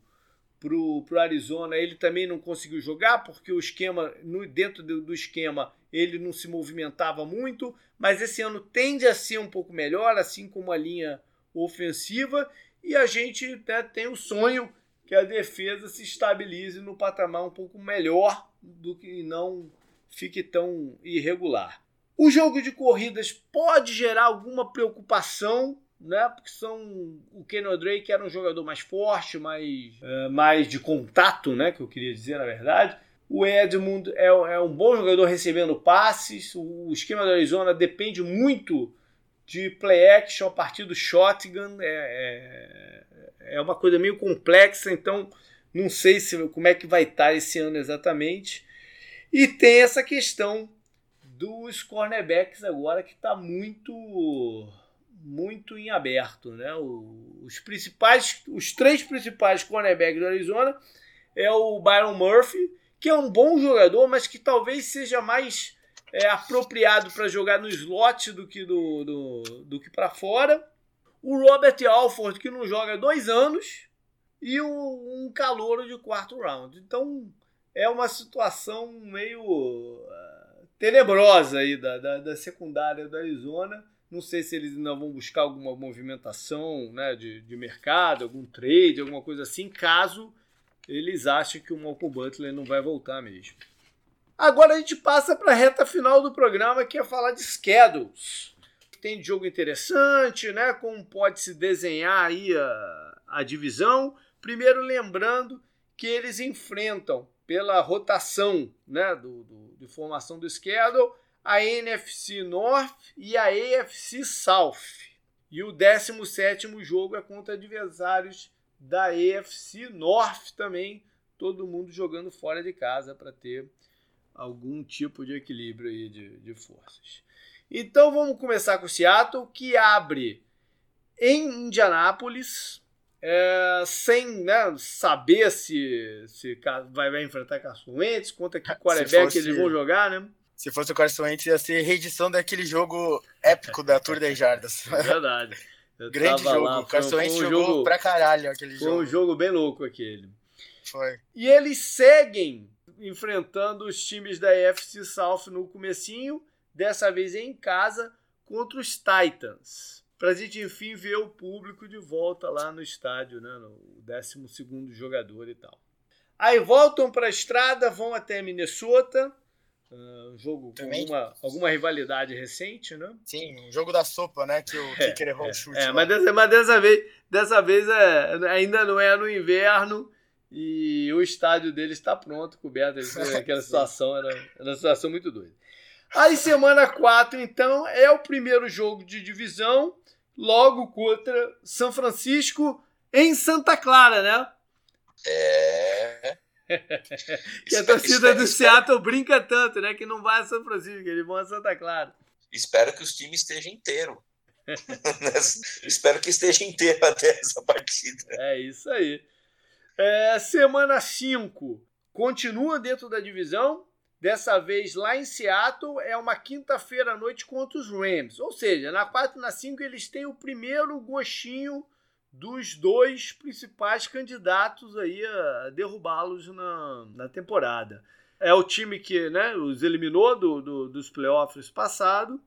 para 0.60 0.74
o 0.74 1.20
Arizona, 1.20 1.76
ele 1.78 1.96
também 1.96 2.26
não 2.26 2.40
conseguiu 2.40 2.82
jogar, 2.82 3.20
porque 3.20 3.52
o 3.52 3.60
esquema, 3.60 4.14
no, 4.24 4.46
dentro 4.48 4.82
do, 4.82 5.02
do 5.02 5.14
esquema, 5.14 5.74
ele 5.94 6.18
não 6.18 6.34
se 6.34 6.48
movimentava 6.48 7.26
muito, 7.26 7.76
mas 7.98 8.22
esse 8.22 8.42
ano 8.42 8.60
tende 8.60 9.08
a 9.08 9.14
ser 9.14 9.40
um 9.40 9.50
pouco 9.50 9.72
melhor, 9.72 10.18
assim 10.18 10.50
como 10.50 10.72
a 10.72 10.78
linha 10.78 11.22
ofensiva, 11.54 12.50
e 12.84 12.96
a 12.96 13.06
gente 13.06 13.62
né, 13.68 13.84
tem 13.84 14.08
o 14.08 14.16
sonho 14.16 14.72
que 15.06 15.16
a 15.16 15.24
defesa 15.24 15.88
se 15.88 16.04
estabilize 16.04 16.82
no 16.82 16.96
patamar 16.96 17.46
um 17.46 17.50
pouco 17.50 17.80
melhor 17.80 18.50
do 18.62 18.96
que 18.96 19.24
não 19.24 19.72
fique 20.10 20.44
tão 20.44 20.98
irregular. 21.04 21.82
O 22.18 22.32
jogo 22.32 22.62
de 22.62 22.72
corridas 22.72 23.32
pode 23.32 23.94
gerar 23.94 24.24
alguma 24.24 24.74
preocupação, 24.74 25.78
né? 26.02 26.28
Porque 26.36 26.50
são 26.50 27.20
o 27.32 27.44
Kenny 27.44 27.78
Drake 27.78 28.12
era 28.12 28.26
um 28.26 28.30
jogador 28.30 28.64
mais 28.64 28.80
forte, 28.80 29.38
mais, 29.38 29.94
uh, 30.02 30.32
mais 30.32 30.68
de 30.68 30.80
contato, 30.80 31.56
né? 31.56 31.72
Que 31.72 31.82
eu 31.82 31.88
queria 31.88 32.12
dizer 32.12 32.40
na 32.40 32.46
verdade. 32.46 32.98
O 33.30 33.46
Edmund 33.46 34.12
é, 34.16 34.28
é 34.28 34.60
um 34.60 34.74
bom 34.74 34.96
jogador 34.96 35.26
recebendo 35.26 35.76
passes. 35.76 36.56
O 36.56 36.90
esquema 36.92 37.24
da 37.24 37.34
Arizona 37.34 37.74
depende 37.74 38.24
muito 38.24 38.92
de 39.46 39.70
play 39.70 40.10
action 40.10 40.48
a 40.48 40.52
partir 40.52 40.86
do 40.86 40.96
shotgun. 40.96 41.78
É, 41.82 43.04
é, 43.42 43.56
é 43.58 43.62
uma 43.62 43.76
coisa 43.76 44.00
meio 44.00 44.18
complexa, 44.18 44.92
então 44.92 45.30
não 45.74 45.90
sei 45.90 46.20
se, 46.20 46.48
como 46.50 46.68
é 46.68 46.74
que 46.74 46.88
vai 46.88 47.04
estar 47.04 47.34
esse 47.34 47.60
ano 47.60 47.78
exatamente. 47.78 48.66
E 49.32 49.48
tem 49.48 49.82
essa 49.82 50.02
questão 50.02 50.70
dos 51.38 51.84
cornerbacks 51.84 52.64
agora 52.64 53.04
que 53.04 53.14
está 53.14 53.36
muito 53.36 53.94
muito 55.20 55.78
em 55.78 55.90
aberto, 55.90 56.52
né? 56.52 56.74
Os 56.76 57.60
principais, 57.60 58.44
os 58.48 58.72
três 58.72 59.04
principais 59.04 59.64
cornerbacks 59.64 60.20
do 60.20 60.28
Arizona 60.28 60.78
é 61.36 61.52
o 61.52 61.80
Byron 61.80 62.14
Murphy, 62.14 62.72
que 63.00 63.10
é 63.10 63.14
um 63.14 63.30
bom 63.30 63.60
jogador, 63.60 64.08
mas 64.08 64.26
que 64.26 64.40
talvez 64.40 64.86
seja 64.86 65.22
mais 65.22 65.78
é, 66.14 66.28
apropriado 66.28 67.12
para 67.12 67.28
jogar 67.28 67.60
no 67.60 67.68
slot 67.68 68.32
do 68.32 68.48
que 68.48 68.64
do, 68.66 69.04
do, 69.04 69.44
do 69.66 69.80
que 69.80 69.90
para 69.90 70.10
fora 70.10 70.66
o 71.22 71.38
Robert 71.38 71.76
Alford, 71.90 72.40
que 72.40 72.50
não 72.50 72.66
joga 72.66 72.94
há 72.94 72.98
dois 72.98 73.28
anos, 73.28 73.88
e 74.42 74.62
um, 74.62 75.26
um 75.26 75.32
calouro 75.34 75.88
de 75.88 75.98
quarto 75.98 76.40
round. 76.40 76.78
Então 76.78 77.30
é 77.76 77.90
uma 77.90 78.08
situação 78.08 78.92
meio 79.02 80.08
tenebrosa 80.80 81.60
aí 81.60 81.78
da, 81.78 81.98
da, 81.98 82.18
da, 82.20 82.36
secundária 82.36 83.08
do 83.08 83.18
Arizona. 83.18 83.84
Não 84.10 84.22
sei 84.22 84.44
se 84.44 84.56
eles 84.56 84.76
ainda 84.76 84.96
vão 84.96 85.12
buscar 85.12 85.42
alguma 85.42 85.76
movimentação 85.76 86.92
né, 86.94 87.16
de, 87.16 87.42
de 87.42 87.58
mercado, 87.58 88.24
algum 88.24 88.46
trade, 88.46 89.02
alguma 89.02 89.22
coisa 89.22 89.44
assim, 89.44 89.68
caso 89.70 90.34
eles 90.88 91.28
achem 91.28 91.62
que 91.62 91.74
o 91.74 91.78
Malcolm 91.78 92.14
Butler 92.14 92.54
não 92.54 92.64
vai 92.64 92.82
voltar 92.82 93.22
mesmo. 93.22 93.58
Agora 94.38 94.76
a 94.76 94.78
gente 94.78 94.96
passa 94.96 95.36
para 95.36 95.52
a 95.52 95.56
reta 95.56 95.86
final 95.86 96.22
do 96.22 96.32
programa, 96.32 96.86
que 96.86 96.98
é 96.98 97.04
falar 97.04 97.32
de 97.32 97.44
schedules 97.44 98.56
tem 99.08 99.24
jogo 99.24 99.46
interessante, 99.46 100.52
né? 100.52 100.74
Como 100.74 101.06
pode 101.06 101.40
se 101.40 101.54
desenhar 101.54 102.26
aí 102.26 102.56
a, 102.56 103.22
a 103.28 103.44
divisão. 103.44 104.16
Primeiro 104.42 104.82
lembrando 104.82 105.64
que 105.96 106.08
eles 106.08 106.40
enfrentam 106.40 107.28
pela 107.48 107.80
rotação, 107.80 108.70
né, 108.86 109.16
do, 109.16 109.44
do, 109.46 109.76
de 109.80 109.88
formação 109.88 110.38
do 110.38 110.50
schedule, 110.50 111.14
a 111.44 111.64
NFC 111.64 112.44
North 112.44 113.14
e 113.16 113.38
a 113.38 113.46
AFC 113.46 114.26
South. 114.26 115.08
E 115.50 115.64
o 115.64 115.72
17 115.72 116.84
jogo 116.84 117.16
é 117.16 117.22
contra 117.22 117.54
adversários 117.54 118.52
da 118.78 119.06
AFC 119.06 119.88
North 119.90 120.52
também, 120.58 121.02
todo 121.38 121.66
mundo 121.66 121.90
jogando 121.90 122.30
fora 122.30 122.62
de 122.62 122.74
casa 122.74 123.16
para 123.16 123.32
ter 123.32 123.66
algum 124.36 124.84
tipo 124.84 125.26
de 125.26 125.36
equilíbrio 125.36 125.90
aí 125.90 126.10
de, 126.10 126.38
de 126.40 126.54
forças. 126.54 127.24
Então 127.72 128.12
vamos 128.12 128.38
começar 128.38 128.78
com 128.78 128.86
o 128.86 128.90
Seattle, 128.90 129.48
que 129.54 129.78
abre 129.78 130.44
em 131.18 131.68
Indianápolis, 131.68 132.82
é, 133.22 133.84
sem 133.86 134.44
né, 134.44 134.76
saber 134.78 135.50
se, 135.52 136.26
se 136.28 136.60
vai, 136.92 137.10
vai 137.10 137.24
enfrentar 137.24 137.60
Caçoentes, 137.60 138.32
contra 138.32 138.60
que 138.60 138.74
quarterback 138.78 139.26
fosse, 139.26 139.38
eles 139.40 139.56
vão 139.56 139.70
jogar, 139.70 140.10
né? 140.10 140.28
Se 140.56 140.72
fosse 140.72 140.92
o 140.92 140.96
Caçoentes, 140.96 141.46
ia 141.46 141.58
ser 141.58 141.82
reedição 141.82 142.32
daquele 142.32 142.66
jogo 142.66 143.24
épico 143.44 143.84
da 143.84 144.00
Tour 144.00 144.20
das 144.20 144.38
Jardas. 144.38 144.86
É 144.92 145.04
verdade. 145.04 145.58
Eu 146.00 146.12
Grande 146.12 146.44
jogo. 146.44 146.60
Lá, 146.60 146.80
o 146.80 146.86
Caçoentes 146.86 147.36
um 147.36 147.40
jogou 147.40 147.66
jogo, 147.66 147.84
pra 147.84 147.98
caralho 147.98 148.52
aquele 148.52 148.76
jogo. 148.76 148.92
Foi 148.92 149.04
um 149.04 149.06
jogo 149.06 149.36
bem 149.36 149.50
louco 149.50 149.84
aquele. 149.84 150.30
Foi. 150.84 151.20
E 151.36 151.48
eles 151.48 151.80
seguem 151.80 152.70
enfrentando 153.00 153.86
os 153.86 154.04
times 154.04 154.40
da 154.40 154.52
FC 154.52 155.04
South 155.04 155.48
no 155.48 155.68
comecinho 155.68 156.44
dessa 156.74 157.12
vez 157.12 157.34
em 157.36 157.54
casa 157.54 158.14
contra 158.46 158.80
os 158.80 158.98
Titans. 158.98 159.97
Para 160.18 160.30
a 160.30 160.34
gente, 160.34 160.60
enfim, 160.60 160.96
ver 160.96 161.16
o 161.18 161.30
público 161.30 161.88
de 161.88 161.98
volta 161.98 162.50
lá 162.50 162.72
no 162.72 162.82
estádio, 162.82 163.40
né, 163.40 163.50
no 163.60 164.02
12 164.02 164.94
jogador 164.94 165.48
e 165.48 165.56
tal. 165.56 165.80
Aí 166.40 166.60
voltam 166.60 167.12
para 167.12 167.28
a 167.28 167.30
estrada, 167.30 167.90
vão 167.90 168.14
até 168.14 168.42
Minnesota. 168.42 169.32
Uh, 169.92 170.34
um 170.34 170.38
jogo 170.38 170.74
Também. 170.74 171.06
com 171.08 171.16
alguma, 171.16 171.36
alguma 171.42 171.70
rivalidade 171.70 172.36
recente, 172.36 172.98
né? 172.98 173.16
Sim, 173.24 173.56
um 173.68 173.72
jogo 173.72 173.92
da 173.92 174.04
sopa, 174.04 174.46
né? 174.46 174.62
Que 174.62 174.78
o 174.78 174.94
é, 174.94 175.08
Kicker 175.08 175.30
errou 175.30 175.48
é, 175.48 175.50
o 175.50 175.54
chute. 175.54 175.78
É, 175.78 175.92
mas 175.92 176.08
dessa, 176.08 176.34
mas 176.34 176.50
dessa 176.50 176.82
vez, 176.82 177.12
dessa 177.30 177.62
vez 177.62 177.88
é, 177.88 178.50
ainda 178.50 178.84
não 178.84 179.00
é 179.00 179.16
no 179.16 179.30
inverno 179.30 180.12
e 180.52 181.12
o 181.14 181.22
estádio 181.22 181.72
dele 181.72 181.94
está 181.94 182.16
pronto, 182.16 182.58
coberto. 182.58 183.00
Aquela 183.38 183.62
situação 183.62 184.16
era, 184.18 184.30
era 184.30 184.64
uma 184.64 184.76
situação 184.76 185.10
muito 185.10 185.32
doida. 185.32 185.56
Aí, 186.16 186.38
semana 186.38 186.88
4, 186.88 187.40
então, 187.40 187.88
é 187.88 188.10
o 188.10 188.20
primeiro 188.20 188.70
jogo 188.70 189.04
de 189.04 189.22
divisão, 189.22 189.94
logo 190.38 190.88
contra 190.88 191.58
São 191.64 191.92
Francisco 191.92 192.84
em 193.12 193.34
Santa 193.34 193.76
Clara, 193.76 194.22
né? 194.22 194.52
É. 195.26 196.38
que 197.66 197.76
a 197.78 197.84
torcida 197.84 198.36
do 198.36 198.46
Seattle 198.46 199.02
brinca 199.02 199.42
tanto, 199.42 199.82
né? 199.82 199.94
Que 199.94 200.06
não 200.06 200.22
vai 200.22 200.42
a 200.42 200.46
São 200.46 200.64
Francisco, 200.64 201.08
eles 201.08 201.26
vão 201.26 201.38
a 201.38 201.46
Santa 201.46 201.76
Clara. 201.76 202.14
Espero 202.52 202.94
que 202.94 203.04
os 203.04 203.16
times 203.16 203.42
estejam 203.42 203.74
inteiros. 203.74 204.18
Espero 205.84 206.20
que 206.20 206.30
esteja 206.30 206.64
inteiro 206.64 207.04
até 207.06 207.40
essa 207.40 207.62
partida. 207.62 208.26
É 208.32 208.60
isso 208.60 208.90
aí. 208.90 209.24
É, 209.98 210.38
semana 210.40 211.00
5 211.00 211.82
continua 212.14 212.80
dentro 212.80 213.10
da 213.10 213.20
divisão. 213.20 213.87
Dessa 214.20 214.58
vez 214.60 214.96
lá 214.96 215.16
em 215.16 215.26
Seattle 215.26 216.00
é 216.00 216.18
uma 216.18 216.36
quinta-feira 216.36 217.14
à 217.14 217.18
noite 217.18 217.46
contra 217.46 217.78
os 217.78 217.92
Rams. 217.92 218.40
Ou 218.40 218.52
seja, 218.52 218.92
na 218.92 219.06
4 219.06 219.38
e 219.38 219.42
na 219.42 219.52
5 219.52 219.84
eles 219.84 220.08
têm 220.08 220.26
o 220.26 220.34
primeiro 220.34 221.00
gostinho 221.00 221.86
dos 222.32 222.76
dois 222.76 223.32
principais 223.32 224.08
candidatos 224.08 224.98
aí 224.98 225.24
a 225.24 225.70
derrubá-los 225.70 226.48
na, 226.48 227.06
na 227.16 227.30
temporada. 227.30 228.04
É 228.40 228.54
o 228.54 228.64
time 228.64 229.00
que 229.00 229.30
né, 229.30 229.56
os 229.56 229.84
eliminou 229.84 230.36
do, 230.38 230.62
do, 230.62 230.90
dos 230.90 231.10
playoffs 231.10 231.70
passado. 231.70 232.42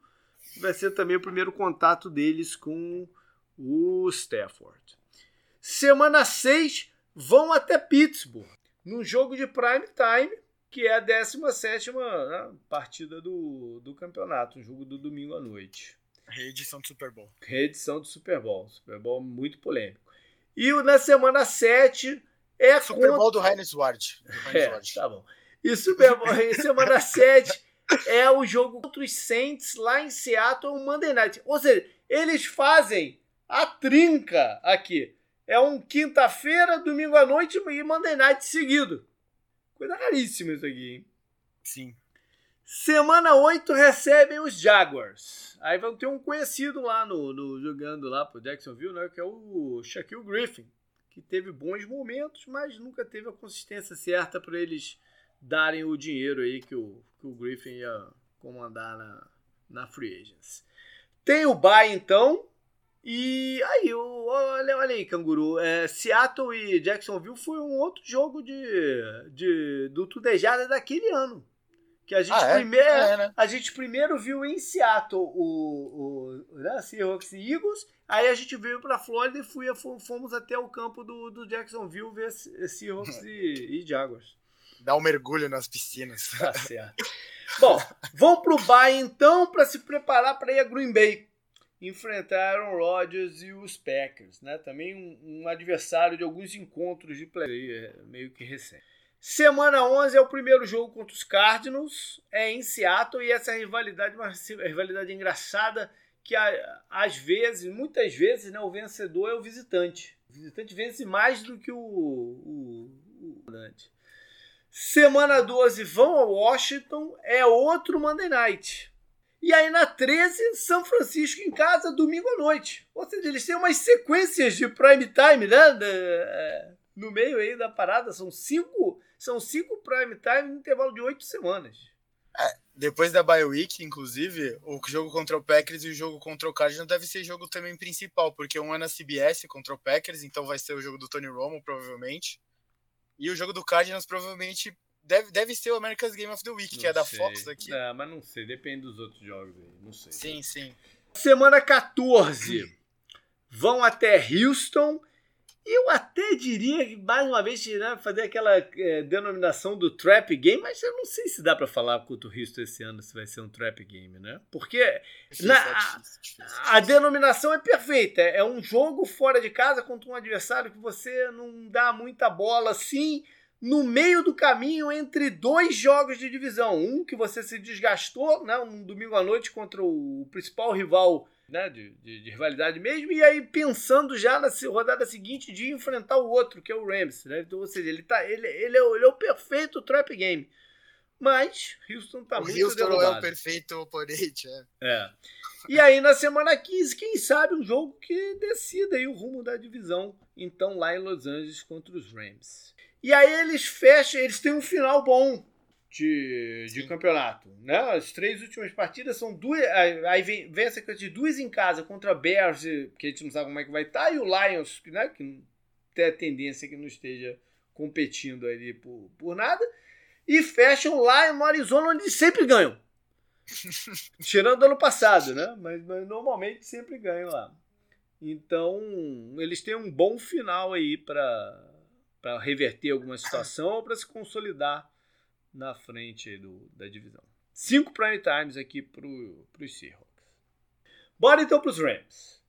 Vai 0.61 0.75
ser 0.75 0.91
também 0.93 1.16
o 1.16 1.23
primeiro 1.23 1.53
contato 1.53 2.11
deles 2.11 2.57
com 2.57 3.09
o 3.57 4.09
Stafford. 4.11 4.99
Semana 5.61 6.25
6 6.25 6.91
vão 7.14 7.53
até 7.53 7.79
Pittsburgh, 7.79 8.49
num 8.85 9.05
jogo 9.05 9.37
de 9.37 9.47
prime 9.47 9.87
time 9.89 10.37
que 10.71 10.87
é 10.87 10.95
a 10.95 11.01
17 11.01 11.93
né, 11.93 12.51
partida 12.68 13.21
do, 13.21 13.81
do 13.83 13.95
campeonato, 13.95 14.59
um 14.59 14.62
jogo 14.62 14.85
do 14.85 14.97
domingo 14.97 15.35
à 15.35 15.41
noite. 15.41 15.99
Reedição 16.29 16.81
do 16.81 16.87
Super 16.87 17.11
Bowl. 17.11 17.29
Reedição 17.41 17.99
do 17.99 18.07
Super 18.07 18.41
Bowl. 18.41 18.68
Super 18.68 18.99
Bowl 19.01 19.21
muito 19.21 19.59
polêmico. 19.59 20.01
E 20.57 20.73
na 20.83 20.99
semana 20.99 21.45
7 21.45 22.23
é 22.59 22.81
Super 22.81 23.01
contra... 23.01 23.16
Bowl 23.16 23.31
do 23.33 23.45
Heinz 23.45 23.75
Ward. 23.75 24.23
É, 24.55 24.81
tá 24.95 25.09
bom. 25.09 25.25
E 25.62 25.75
Super 25.77 26.14
Bowl, 26.16 26.29
semana 26.55 27.01
7 27.01 27.61
é 28.07 28.31
o 28.31 28.47
jogo 28.47 28.81
contra 28.81 29.03
os 29.03 29.12
Saints 29.12 29.75
lá 29.75 30.01
em 30.01 30.11
Seattle, 30.11 30.73
um 30.73 30.85
Monday 30.85 31.12
Night. 31.12 31.43
Ou 31.45 31.59
seja, 31.59 31.85
eles 32.09 32.45
fazem 32.45 33.21
a 33.49 33.66
trinca 33.66 34.61
aqui. 34.62 35.16
É 35.47 35.59
um 35.59 35.81
quinta-feira, 35.81 36.79
domingo 36.79 37.16
à 37.16 37.27
noite 37.27 37.59
e 37.59 37.83
Monday 37.83 38.14
Night 38.14 38.45
seguido. 38.45 39.05
Coisa 39.81 39.97
raríssima 39.97 40.53
isso 40.53 40.66
aqui, 40.66 40.97
hein? 40.97 41.07
Sim. 41.64 41.97
Semana 42.66 43.35
8 43.35 43.72
recebem 43.72 44.39
os 44.39 44.61
Jaguars. 44.61 45.57
Aí 45.59 45.78
vão 45.78 45.97
ter 45.97 46.05
um 46.05 46.18
conhecido 46.18 46.83
lá 46.83 47.07
no, 47.07 47.33
no 47.33 47.59
jogando 47.62 48.07
lá 48.07 48.26
pro 48.26 48.43
Jacksonville, 48.43 48.93
né? 48.93 49.09
Que 49.09 49.18
é 49.18 49.24
o 49.24 49.81
Shaquille 49.83 50.22
Griffin, 50.22 50.66
que 51.09 51.22
teve 51.22 51.51
bons 51.51 51.87
momentos, 51.87 52.45
mas 52.45 52.78
nunca 52.78 53.07
teve 53.07 53.31
a 53.31 53.33
consistência 53.33 53.97
certa 53.97 54.39
para 54.39 54.61
eles 54.61 55.01
darem 55.41 55.83
o 55.83 55.97
dinheiro 55.97 56.43
aí 56.43 56.61
que 56.61 56.74
o, 56.74 57.03
que 57.18 57.26
o 57.26 57.35
Griffin 57.35 57.70
ia 57.70 58.07
comandar 58.39 58.99
na, 58.99 59.26
na 59.70 59.87
Free 59.87 60.20
Agents. 60.20 60.62
Tem 61.24 61.47
o 61.47 61.55
Bay 61.55 61.91
então, 61.95 62.45
e 63.03 63.63
aí, 63.63 63.95
olha, 63.95 64.77
olha 64.77 64.95
aí, 64.95 65.07
canguru. 65.07 65.59
É, 65.59 65.89
Seattle 65.89 66.55
e 66.55 66.81
Jacksonville 66.81 67.37
foi 67.37 67.59
um 67.59 67.79
outro 67.79 68.03
jogo 68.05 68.43
de, 68.43 69.31
de 69.33 69.89
do 69.89 70.07
Tudejada 70.07 70.69
daquele 70.69 71.11
ano. 71.11 71.47
Que 72.07 72.15
a 72.15 72.23
gente, 72.23 72.35
ah, 72.35 72.49
é? 72.49 72.55
primeiro, 72.57 72.89
é, 72.89 73.17
né? 73.17 73.33
a 73.37 73.47
gente 73.47 73.73
primeiro 73.73 74.19
viu 74.19 74.45
em 74.45 74.59
Seattle 74.59 75.23
o, 75.23 76.43
o 76.53 76.59
né, 76.59 76.83
Seahawks 76.83 77.33
e 77.33 77.53
Eagles, 77.53 77.87
aí 78.09 78.27
a 78.27 78.35
gente 78.35 78.57
veio 78.57 78.81
para 78.81 78.99
Flórida 78.99 79.39
e 79.39 79.45
fui, 79.45 79.67
fomos 79.75 80.33
até 80.33 80.59
o 80.59 80.69
campo 80.69 81.05
do, 81.05 81.31
do 81.31 81.47
Jacksonville 81.47 82.13
ver 82.13 82.33
Seahawks 82.33 83.17
e, 83.23 83.79
e 83.81 83.87
Jaguars. 83.87 84.37
Dá 84.81 84.97
um 84.97 85.01
mergulho 85.01 85.49
nas 85.49 85.69
piscinas. 85.69 86.31
Tá 86.37 86.53
certo. 86.53 87.05
Bom, 87.61 87.79
vamos 88.15 88.43
pro 88.43 88.59
Bay 88.65 88.97
então 88.97 89.47
para 89.47 89.65
se 89.65 89.79
preparar 89.79 90.39
para 90.39 90.53
ir 90.53 90.59
a 90.59 90.65
Green 90.65 90.93
Bay 90.93 91.30
enfrentaram 91.81 92.76
Rodgers 92.76 93.43
e 93.43 93.53
os 93.53 93.76
Packers, 93.76 94.41
né? 94.43 94.59
Também 94.59 94.95
um, 94.95 95.43
um 95.43 95.49
adversário 95.49 96.16
de 96.16 96.24
alguns 96.24 96.55
encontros 96.55 97.16
de 97.16 97.26
play 97.26 97.72
é, 97.72 97.95
meio 98.05 98.31
que 98.31 98.45
recente. 98.45 98.85
Semana 99.18 99.85
11 99.87 100.16
é 100.16 100.20
o 100.20 100.28
primeiro 100.28 100.64
jogo 100.64 100.93
contra 100.93 101.14
os 101.14 101.22
Cardinals, 101.22 102.22
é 102.33 102.51
em 102.51 102.62
Seattle 102.62 103.22
e 103.22 103.31
essa 103.31 103.53
rivalidade, 103.53 104.16
uma 104.16 104.28
rivalidade 104.64 105.12
engraçada 105.12 105.91
que 106.22 106.35
às 106.89 107.16
vezes, 107.16 107.72
muitas 107.72 108.14
vezes, 108.14 108.53
né, 108.53 108.61
o 108.61 108.70
vencedor 108.70 109.31
é 109.31 109.35
o 109.35 109.43
visitante. 109.43 110.16
O 110.28 110.33
visitante 110.33 110.74
vence 110.74 111.05
mais 111.05 111.43
do 111.43 111.59
que 111.59 111.72
o, 111.72 111.78
o, 111.78 112.91
o 113.20 113.45
Semana 114.70 115.43
12 115.43 115.83
vão 115.83 116.16
a 116.16 116.24
Washington, 116.24 117.16
é 117.24 117.45
outro 117.45 117.99
Monday 117.99 118.28
Night. 118.28 118.89
E 119.43 119.55
aí 119.55 119.70
na 119.70 119.86
13, 119.86 120.55
São 120.57 120.84
Francisco 120.84 121.41
em 121.41 121.51
casa, 121.51 121.93
domingo 121.93 122.28
à 122.28 122.36
noite. 122.36 122.86
Ou 122.95 123.09
seja, 123.09 123.28
eles 123.28 123.45
têm 123.45 123.57
umas 123.57 123.78
sequências 123.78 124.55
de 124.55 124.68
prime 124.68 125.07
time, 125.07 125.47
né? 125.47 125.78
É, 125.82 126.72
no 126.95 127.11
meio 127.11 127.38
aí 127.38 127.57
da 127.57 127.68
parada. 127.68 128.12
São 128.12 128.30
cinco, 128.30 129.01
são 129.18 129.41
cinco 129.41 129.78
prime 129.78 130.16
time 130.16 130.49
no 130.53 130.59
intervalo 130.61 130.93
de 130.93 131.01
oito 131.01 131.24
semanas. 131.24 131.76
É, 132.38 132.59
depois 132.74 133.12
da 133.12 133.22
bye 133.22 133.45
week, 133.45 133.82
inclusive, 133.82 134.59
o 134.62 134.80
jogo 134.86 135.11
contra 135.11 135.36
o 135.36 135.43
Packers 135.43 135.84
e 135.84 135.88
o 135.88 135.95
jogo 135.95 136.18
contra 136.18 136.49
o 136.49 136.55
Cardinals 136.55 136.86
deve 136.86 137.07
ser 137.07 137.24
jogo 137.24 137.49
também 137.49 137.76
principal, 137.76 138.32
porque 138.32 138.61
um 138.61 138.74
é 138.74 138.78
na 138.78 138.88
CBS 138.88 139.47
contra 139.49 139.74
o 139.74 139.78
Packers, 139.78 140.22
então 140.22 140.47
vai 140.47 140.59
ser 140.59 140.74
o 140.74 140.80
jogo 140.80 140.99
do 140.99 141.09
Tony 141.09 141.26
Romo, 141.26 141.62
provavelmente. 141.62 142.41
E 143.18 143.30
o 143.30 143.36
jogo 143.36 143.53
do 143.53 143.64
Cardinals 143.64 144.07
provavelmente 144.07 144.76
Deve, 145.11 145.33
deve 145.33 145.57
ser 145.57 145.73
o 145.73 145.75
America's 145.75 146.15
Game 146.15 146.33
of 146.33 146.41
the 146.45 146.51
Week, 146.53 146.73
não 146.73 146.81
que 146.81 146.87
é 146.87 146.93
da 146.93 147.05
Fox 147.05 147.49
aqui. 147.49 147.75
É, 147.75 147.93
mas 147.93 148.09
não 148.09 148.23
sei, 148.23 148.47
depende 148.47 148.83
dos 148.83 148.97
outros 149.01 149.21
jogos 149.21 149.57
aí, 149.57 149.73
não 149.83 149.93
sei. 149.93 150.13
Sim, 150.13 150.41
sim. 150.41 150.73
Semana 151.13 151.61
14. 151.61 152.73
Vão 153.51 153.83
até 153.83 154.25
Houston. 154.25 155.03
Eu 155.67 155.91
até 155.91 156.37
diria 156.37 156.87
que, 156.87 156.97
mais 156.97 157.27
uma 157.27 157.43
vez, 157.43 157.67
né, 157.67 157.99
fazer 158.01 158.23
aquela 158.23 158.57
é, 158.57 159.03
denominação 159.03 159.77
do 159.77 159.91
trap 159.91 160.35
game, 160.37 160.63
mas 160.63 160.81
eu 160.81 160.93
não 160.93 161.05
sei 161.05 161.27
se 161.27 161.43
dá 161.43 161.57
para 161.57 161.67
falar 161.67 161.99
contra 162.07 162.29
o 162.29 162.33
Houston 162.33 162.61
esse 162.61 162.85
ano 162.85 163.03
se 163.03 163.13
vai 163.13 163.27
ser 163.27 163.41
um 163.41 163.49
trap 163.49 163.85
game, 163.85 164.17
né? 164.21 164.41
Porque 164.49 165.03
difícil, 165.29 165.49
na, 165.49 165.59
é 165.59 165.75
difícil, 165.75 166.21
difícil, 166.23 166.63
a 166.67 166.79
denominação 166.79 167.53
é 167.53 167.59
perfeita. 167.59 168.23
É 168.23 168.45
um 168.45 168.63
jogo 168.63 169.05
fora 169.05 169.41
de 169.41 169.51
casa 169.51 169.83
contra 169.83 170.09
um 170.09 170.15
adversário 170.15 170.71
que 170.71 170.79
você 170.79 171.33
não 171.33 171.67
dá 171.67 171.93
muita 171.93 172.31
bola 172.31 172.71
assim 172.71 173.25
no 173.61 173.85
meio 173.85 174.23
do 174.23 174.35
caminho 174.35 174.91
entre 174.91 175.29
dois 175.29 175.75
jogos 175.75 176.19
de 176.19 176.31
divisão. 176.31 176.79
Um 176.79 177.05
que 177.05 177.15
você 177.15 177.43
se 177.43 177.59
desgastou, 177.59 178.45
né, 178.45 178.59
um 178.59 178.83
domingo 178.83 179.15
à 179.15 179.23
noite 179.23 179.51
contra 179.51 179.83
o 179.83 180.27
principal 180.31 180.73
rival 180.73 181.29
né, 181.49 181.69
de, 181.69 181.91
de, 182.03 182.23
de, 182.23 182.31
rivalidade 182.31 182.79
mesmo, 182.79 183.11
e 183.11 183.23
aí 183.25 183.43
pensando 183.43 184.17
já 184.17 184.39
na 184.39 184.49
rodada 184.69 185.05
seguinte 185.05 185.53
de 185.53 185.73
enfrentar 185.73 186.17
o 186.17 186.31
outro, 186.31 186.63
que 186.63 186.71
é 186.71 186.75
o 186.77 186.87
Rams. 186.87 187.25
Né? 187.25 187.41
Então, 187.41 187.59
ou 187.59 187.67
seja, 187.67 187.89
ele, 187.89 188.05
tá, 188.05 188.25
ele, 188.25 188.47
ele, 188.47 188.79
é, 188.79 188.81
ele 188.81 189.05
é 189.05 189.09
o 189.09 189.13
perfeito 189.13 189.83
trap 189.83 190.15
game. 190.17 190.49
Mas 191.19 191.77
Houston 191.91 192.25
tá 192.25 192.39
o 192.39 192.45
muito 192.45 192.65
Houston 192.65 192.77
derrubado. 192.77 193.17
é 193.17 193.19
o 193.19 193.21
perfeito 193.21 193.73
oponente. 193.77 194.49
É. 194.49 194.65
é. 194.83 195.11
E 195.69 195.79
aí 195.79 196.01
na 196.01 196.15
semana 196.15 196.57
15, 196.57 196.97
quem 196.97 197.19
sabe 197.19 197.55
um 197.55 197.63
jogo 197.63 197.93
que 198.01 198.37
decida 198.37 198.97
aí 198.97 199.07
o 199.07 199.13
rumo 199.13 199.43
da 199.43 199.59
divisão. 199.59 200.19
Então 200.35 200.79
lá 200.79 200.97
em 200.97 200.99
Los 200.99 201.27
Angeles 201.27 201.63
contra 201.63 201.95
os 201.95 202.11
Rams. 202.15 202.75
E 203.03 203.13
aí 203.13 203.41
eles 203.41 203.67
fecham, 203.67 204.21
eles 204.21 204.41
têm 204.41 204.53
um 204.53 204.61
final 204.61 205.03
bom 205.03 205.45
de, 205.91 206.67
de 206.73 206.87
campeonato. 206.87 207.49
Né? 207.63 207.77
As 207.77 208.13
três 208.13 208.41
últimas 208.43 208.73
partidas 208.73 209.17
são 209.17 209.35
duas. 209.35 209.63
Aí 210.07 210.23
vem, 210.23 210.51
vem 210.51 210.67
a 210.67 210.71
sequência 210.71 211.09
de 211.09 211.13
duas 211.13 211.39
em 211.39 211.49
casa 211.49 211.83
contra 211.83 212.15
Bears, 212.15 212.63
que 212.99 213.07
a 213.07 213.11
gente 213.11 213.25
não 213.25 213.31
sabe 213.31 213.47
como 213.47 213.59
é 213.59 213.65
que 213.65 213.71
vai 213.71 213.83
estar, 213.83 214.07
tá, 214.07 214.11
e 214.13 214.19
o 214.19 214.25
Lions, 214.25 214.83
né? 214.87 215.09
que 215.09 215.43
tem 215.95 216.05
a 216.05 216.13
tendência 216.13 216.69
que 216.69 216.77
não 216.77 216.87
esteja 216.87 217.39
competindo 217.75 218.47
ali 218.47 218.75
por, 218.75 219.11
por 219.19 219.35
nada. 219.35 219.67
E 220.29 220.43
fecham 220.43 221.01
lá 221.01 221.33
no 221.33 221.45
Arizona, 221.45 221.89
onde 221.89 222.05
eles 222.05 222.15
sempre 222.15 222.47
ganham. 222.47 222.79
Tirando 224.23 224.65
ano 224.65 224.77
passado, 224.77 225.35
né? 225.35 225.57
Mas, 225.59 225.83
mas 225.85 226.07
normalmente 226.07 226.65
sempre 226.65 226.99
ganham 226.99 227.31
lá. 227.31 227.53
Então, 228.23 228.81
eles 229.39 229.63
têm 229.63 229.75
um 229.75 229.91
bom 229.91 230.19
final 230.19 230.75
aí 230.75 230.97
para 230.97 231.70
para 232.21 232.39
reverter 232.39 232.91
alguma 232.91 233.16
situação 233.16 233.68
ou 233.68 233.83
para 233.83 233.97
se 233.97 234.07
consolidar 234.07 234.91
na 235.53 235.75
frente 235.75 236.37
do, 236.39 236.68
da 236.77 236.87
divisão. 236.89 237.23
Cinco 237.53 237.93
prime 237.93 238.18
times 238.18 238.57
aqui 238.57 238.81
para 238.81 239.07
os 239.07 239.79
Seahawks. 239.79 240.07
Bora 241.18 241.43
então 241.43 241.61
para 241.61 241.71
os 241.71 241.79
Rams. 241.79 242.43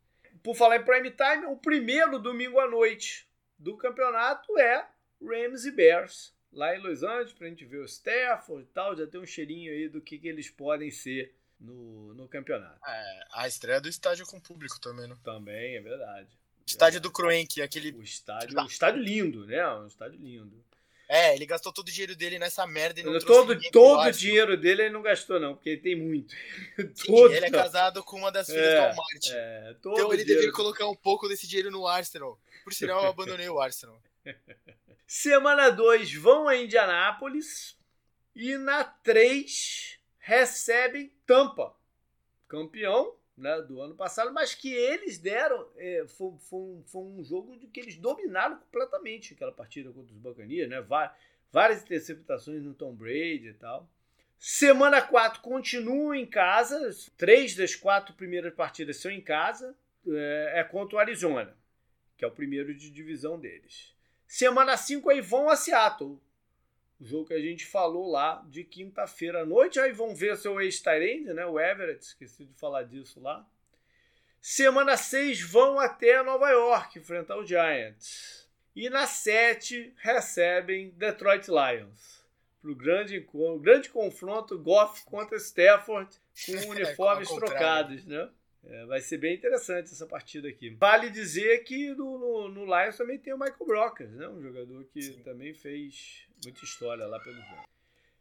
Por 0.43 0.55
falar 0.55 0.77
em 0.77 0.85
prime 0.85 1.11
time, 1.11 1.45
o 1.45 1.57
primeiro 1.57 2.17
domingo 2.17 2.59
à 2.59 2.69
noite 2.69 3.27
do 3.57 3.77
campeonato 3.77 4.57
é 4.57 4.87
Rams 5.21 5.65
e 5.65 5.71
Bears. 5.71 6.33
Lá 6.51 6.75
em 6.75 6.81
Los 6.81 7.03
Angeles, 7.03 7.33
para 7.33 7.47
a 7.47 7.49
gente 7.49 7.65
ver 7.65 7.77
o 7.77 7.85
Stafford 7.85 8.63
e 8.63 8.73
tal, 8.73 8.95
já 8.95 9.07
tem 9.07 9.19
um 9.19 9.25
cheirinho 9.25 9.71
aí 9.71 9.87
do 9.87 10.01
que, 10.01 10.17
que 10.17 10.27
eles 10.27 10.49
podem 10.49 10.91
ser 10.91 11.33
no, 11.59 12.13
no 12.13 12.27
campeonato. 12.27 12.79
É, 12.85 13.23
a 13.33 13.47
estreia 13.47 13.79
do 13.79 13.87
estádio 13.87 14.25
com 14.25 14.39
público 14.39 14.79
também, 14.79 15.07
né? 15.07 15.17
Também, 15.23 15.77
é 15.77 15.81
verdade. 15.81 16.40
Estádio 16.65 17.01
do 17.01 17.11
Kroenke, 17.11 17.61
aquele. 17.61 17.91
O 17.91 18.03
estádio, 18.03 18.59
o 18.59 18.65
estádio 18.65 19.01
lindo, 19.01 19.45
né? 19.45 19.67
Um 19.75 19.87
estádio 19.87 20.19
lindo. 20.19 20.63
É, 21.13 21.35
ele 21.35 21.45
gastou 21.45 21.73
todo 21.73 21.89
o 21.89 21.91
dinheiro 21.91 22.15
dele 22.15 22.39
nessa 22.39 22.65
merda 22.65 23.01
e 23.01 23.03
não 23.03 23.19
Todo, 23.19 23.59
todo 23.69 24.07
o 24.07 24.11
dinheiro 24.13 24.55
dele 24.55 24.83
ele 24.83 24.91
não 24.91 25.01
gastou, 25.01 25.41
não, 25.41 25.55
porque 25.55 25.71
ele 25.71 25.81
tem 25.81 25.93
muito. 25.93 26.33
Sim, 26.95 27.25
ele 27.25 27.47
é 27.47 27.51
casado 27.51 28.01
com 28.01 28.15
uma 28.15 28.31
das 28.31 28.47
filhas 28.47 28.63
é, 28.63 28.75
do 28.75 28.95
Walmart. 28.95 29.27
É, 29.29 29.75
então 29.77 30.13
ele 30.13 30.23
deveria 30.23 30.53
colocar 30.53 30.87
um 30.87 30.95
pouco 30.95 31.27
desse 31.27 31.45
dinheiro 31.45 31.69
no 31.69 31.85
Arsenal. 31.85 32.39
Por 32.63 32.73
sinal, 32.73 33.03
eu 33.03 33.09
abandonei 33.09 33.49
o 33.49 33.59
Arsenal. 33.59 34.01
Semana 35.05 35.69
2 35.69 36.13
vão 36.13 36.47
a 36.47 36.55
Indianápolis 36.55 37.77
e 38.33 38.55
na 38.55 38.85
3 38.85 39.99
recebem 40.17 41.11
Tampa, 41.25 41.75
campeão 42.47 43.17
né, 43.41 43.61
do 43.61 43.81
ano 43.81 43.95
passado, 43.95 44.31
mas 44.31 44.53
que 44.53 44.71
eles 44.73 45.17
deram. 45.17 45.67
É, 45.75 46.05
foi, 46.07 46.33
foi, 46.37 46.81
foi, 46.85 47.01
um 47.01 47.23
jogo 47.23 47.57
de 47.57 47.67
que 47.67 47.79
eles 47.79 47.97
dominaram 47.97 48.57
completamente 48.57 49.33
aquela 49.33 49.51
partida 49.51 49.91
contra 49.91 50.13
os 50.13 50.19
Buccaneers, 50.19 50.69
né? 50.69 50.85
Várias 51.51 51.81
interceptações 51.83 52.63
no 52.63 52.73
Tom 52.73 52.93
Brady 52.93 53.47
e 53.47 53.53
tal. 53.53 53.89
Semana 54.37 55.01
4 55.01 55.41
continuam 55.41 56.15
em 56.15 56.25
casa. 56.25 56.89
Três 57.17 57.55
das 57.55 57.75
quatro 57.75 58.13
primeiras 58.15 58.53
partidas 58.53 58.97
são 58.97 59.11
em 59.11 59.21
casa. 59.21 59.75
É, 60.07 60.59
é 60.59 60.63
contra 60.63 60.95
o 60.95 60.99
Arizona, 60.99 61.55
que 62.17 62.23
é 62.23 62.27
o 62.27 62.31
primeiro 62.31 62.73
de 62.73 62.89
divisão 62.89 63.39
deles. 63.39 63.93
Semana 64.27 64.77
5 64.77 65.09
aí 65.09 65.19
vão 65.19 65.49
a 65.49 65.55
Seattle. 65.55 66.21
O 67.01 67.03
jogo 67.03 67.25
que 67.25 67.33
a 67.33 67.41
gente 67.41 67.65
falou 67.65 68.11
lá 68.11 68.45
de 68.47 68.63
quinta-feira 68.63 69.41
à 69.41 69.45
noite. 69.45 69.79
Aí 69.79 69.91
vão 69.91 70.13
ver 70.13 70.37
seu 70.37 70.61
ex-Tyrande, 70.61 71.33
né? 71.33 71.43
O 71.47 71.59
Everett, 71.59 72.05
esqueci 72.05 72.45
de 72.45 72.53
falar 72.53 72.83
disso 72.83 73.19
lá. 73.19 73.43
Semana 74.39 74.95
6 74.95 75.41
vão 75.41 75.79
até 75.79 76.21
Nova 76.21 76.51
York 76.51 76.99
enfrentar 76.99 77.37
o 77.37 77.45
Giants. 77.45 78.47
E 78.75 78.87
na 78.87 79.07
7 79.07 79.95
recebem 79.97 80.91
Detroit 80.91 81.47
Lions. 81.47 82.23
Para 82.61 82.71
o 82.71 82.75
grande, 82.75 83.27
grande 83.59 83.89
confronto 83.89 84.59
Goff 84.59 85.03
contra 85.05 85.37
Stafford 85.37 86.15
com 86.45 86.51
uniformes 86.69 87.31
é, 87.31 87.35
trocados, 87.35 88.05
né? 88.05 88.29
É, 88.63 88.85
vai 88.85 89.01
ser 89.01 89.17
bem 89.17 89.35
interessante 89.35 89.91
essa 89.91 90.05
partida 90.05 90.47
aqui. 90.47 90.69
Vale 90.69 91.09
dizer 91.09 91.63
que 91.63 91.89
no, 91.95 92.17
no, 92.17 92.49
no 92.49 92.65
Lions 92.65 92.97
também 92.97 93.17
tem 93.17 93.33
o 93.33 93.37
Michael 93.37 93.65
Brockers, 93.65 94.11
né? 94.11 94.27
um 94.27 94.41
jogador 94.41 94.83
que 94.85 95.01
Sim. 95.01 95.23
também 95.23 95.53
fez 95.53 96.27
muita 96.43 96.63
história 96.63 97.07
lá 97.07 97.19
pelo 97.19 97.35
Giants. 97.35 97.69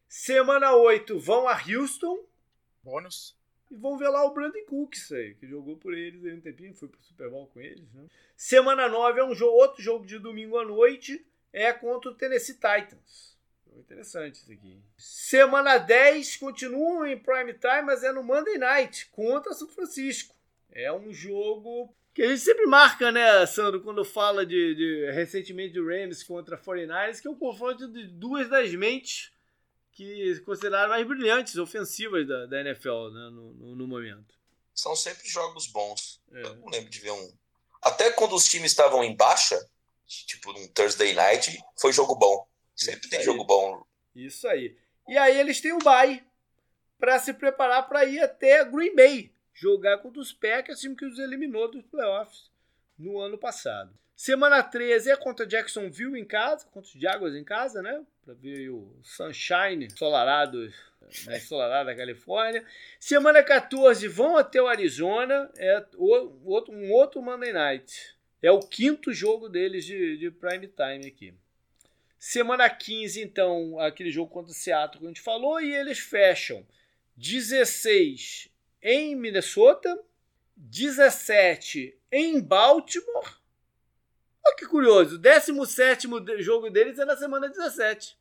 Semana 0.09 0.75
8 0.75 1.19
vão 1.19 1.47
a 1.47 1.55
Houston. 1.55 2.27
Bônus. 2.83 3.39
E 3.71 3.77
vão 3.77 3.97
ver 3.97 4.09
lá 4.09 4.25
o 4.25 4.35
Brandon 4.35 4.65
Cooks 4.67 5.13
aí, 5.13 5.35
que 5.35 5.47
jogou 5.47 5.77
por 5.77 5.95
eles 5.95 6.25
aí 6.25 6.35
um 6.35 6.41
tempinho, 6.41 6.75
foi 6.75 6.89
pro 6.89 7.01
Super 7.01 7.31
Bowl 7.31 7.47
com 7.47 7.61
eles. 7.61 7.93
Né? 7.93 8.09
Semana 8.37 8.89
9 8.89 9.21
é 9.21 9.25
um 9.25 9.35
jogo, 9.35 9.53
outro 9.53 9.81
jogo 9.81 10.05
de 10.05 10.19
domingo 10.19 10.59
à 10.59 10.65
noite, 10.65 11.25
é 11.53 11.73
contra 11.73 12.11
o 12.11 12.15
Tennessee 12.15 12.55
Titans. 12.55 13.39
Interessante 13.77 14.37
isso 14.37 14.53
aqui. 14.53 14.81
Semana 14.97 15.79
10 15.79 16.37
continuam 16.37 17.07
em 17.07 17.19
prime 17.19 17.55
time, 17.55 17.83
mas 17.83 18.03
é 18.03 18.13
no 18.13 18.23
Monday 18.23 18.59
Night 18.59 19.09
contra 19.11 19.53
São 19.53 19.69
Francisco. 19.69 20.35
É 20.73 20.93
um 20.93 21.13
jogo 21.13 21.95
que 22.15 22.23
a 22.23 22.29
gente 22.29 22.41
sempre 22.41 22.67
marca, 22.67 23.11
né, 23.13 23.47
Sandro, 23.47 23.81
quando 23.81 24.05
fala 24.05 24.45
de, 24.45 24.75
de 24.75 25.11
recentemente 25.13 25.73
de 25.73 25.81
Rams 25.81 26.23
contra 26.23 26.59
49ers, 26.59 27.21
que 27.21 27.29
é 27.29 27.31
um 27.31 27.39
confronto 27.39 27.89
de 27.89 28.07
duas 28.07 28.49
das 28.49 28.73
mentes 28.75 29.31
que 29.93 30.41
consideraram 30.41 30.89
mais 30.89 31.07
brilhantes, 31.07 31.57
ofensivas 31.57 32.27
da, 32.27 32.47
da 32.47 32.61
NFL 32.61 33.11
né, 33.11 33.31
no, 33.31 33.53
no, 33.55 33.77
no, 33.77 33.87
momento. 33.87 34.35
São 34.75 34.97
sempre 34.97 35.29
jogos 35.29 35.67
bons. 35.67 36.21
É. 36.33 36.43
Eu 36.43 36.57
não 36.57 36.69
lembro 36.69 36.91
de 36.91 37.01
ver 37.01 37.11
um. 37.11 37.33
Até 37.83 38.11
quando 38.11 38.35
os 38.35 38.45
times 38.45 38.71
estavam 38.73 39.05
em 39.05 39.15
baixa, 39.15 39.59
tipo 40.07 40.53
num 40.53 40.69
Thursday 40.69 41.13
night, 41.15 41.59
foi 41.79 41.93
jogo 41.93 42.15
bom. 42.15 42.47
Sempre 42.81 43.01
Isso 43.01 43.11
tem 43.11 43.19
aí. 43.19 43.25
jogo 43.25 43.45
bom. 43.45 43.85
Isso 44.15 44.49
aí. 44.49 44.77
E 45.09 45.19
aí 45.19 45.39
eles 45.39 45.61
têm 45.61 45.73
o 45.73 45.79
bye 45.79 46.25
para 46.99 47.19
se 47.19 47.33
preparar 47.35 47.89
para 47.89 48.05
ir 48.05 48.21
até 48.21 48.65
Green 48.65 48.95
Bay 48.95 49.33
jogar 49.53 49.99
contra 49.99 50.21
os 50.21 50.33
Packers, 50.33 50.81
time 50.81 50.97
que 50.97 51.05
os 51.05 51.19
eliminou 51.19 51.71
dos 51.71 51.83
playoffs 51.85 52.51
no 52.99 53.19
ano 53.21 53.37
passado. 53.37 53.93
Semana 54.17 54.63
13 54.63 55.11
é 55.11 55.17
contra 55.17 55.47
Jacksonville 55.47 56.19
em 56.19 56.25
casa, 56.25 56.67
contra 56.67 56.89
os 56.89 57.01
Jaguars 57.01 57.35
em 57.35 57.45
casa, 57.45 57.81
né? 57.83 58.05
Para 58.23 58.35
ver 58.35 58.69
o 58.69 58.95
Sunshine 59.03 59.87
ensolarado, 59.87 60.71
né? 61.27 61.39
ensolarado 61.39 61.87
da 61.87 61.97
Califórnia. 61.97 62.65
Semana 62.99 63.43
14 63.43 64.07
vão 64.09 64.37
até 64.37 64.61
o 64.61 64.67
Arizona, 64.67 65.51
é 65.57 65.85
outro, 65.97 66.75
um 66.75 66.93
outro 66.93 67.23
Monday 67.23 67.53
Night. 67.53 68.15
É 68.43 68.51
o 68.51 68.61
quinto 68.61 69.13
jogo 69.13 69.49
deles 69.49 69.85
de, 69.85 70.19
de 70.19 70.31
prime 70.31 70.69
time 70.69 71.07
aqui. 71.07 71.35
Semana 72.21 72.69
15, 72.69 73.23
então, 73.23 73.81
aquele 73.81 74.11
jogo 74.11 74.31
contra 74.31 74.51
o 74.51 74.55
Seattle 74.55 75.01
que 75.01 75.07
a 75.07 75.09
gente 75.09 75.23
falou, 75.23 75.59
e 75.59 75.75
eles 75.75 75.99
fecham 75.99 76.67
16 77.17 78.51
em 78.83 79.17
Minnesota, 79.17 79.99
17 80.55 81.99
em 82.13 82.39
Baltimore. 82.39 83.41
Olha 84.45 84.55
que 84.55 84.67
curioso, 84.67 85.15
o 85.15 85.19
17 85.19 86.09
jogo 86.41 86.69
deles 86.69 86.99
é 86.99 87.07
na 87.07 87.17
semana 87.17 87.49
17. 87.49 88.19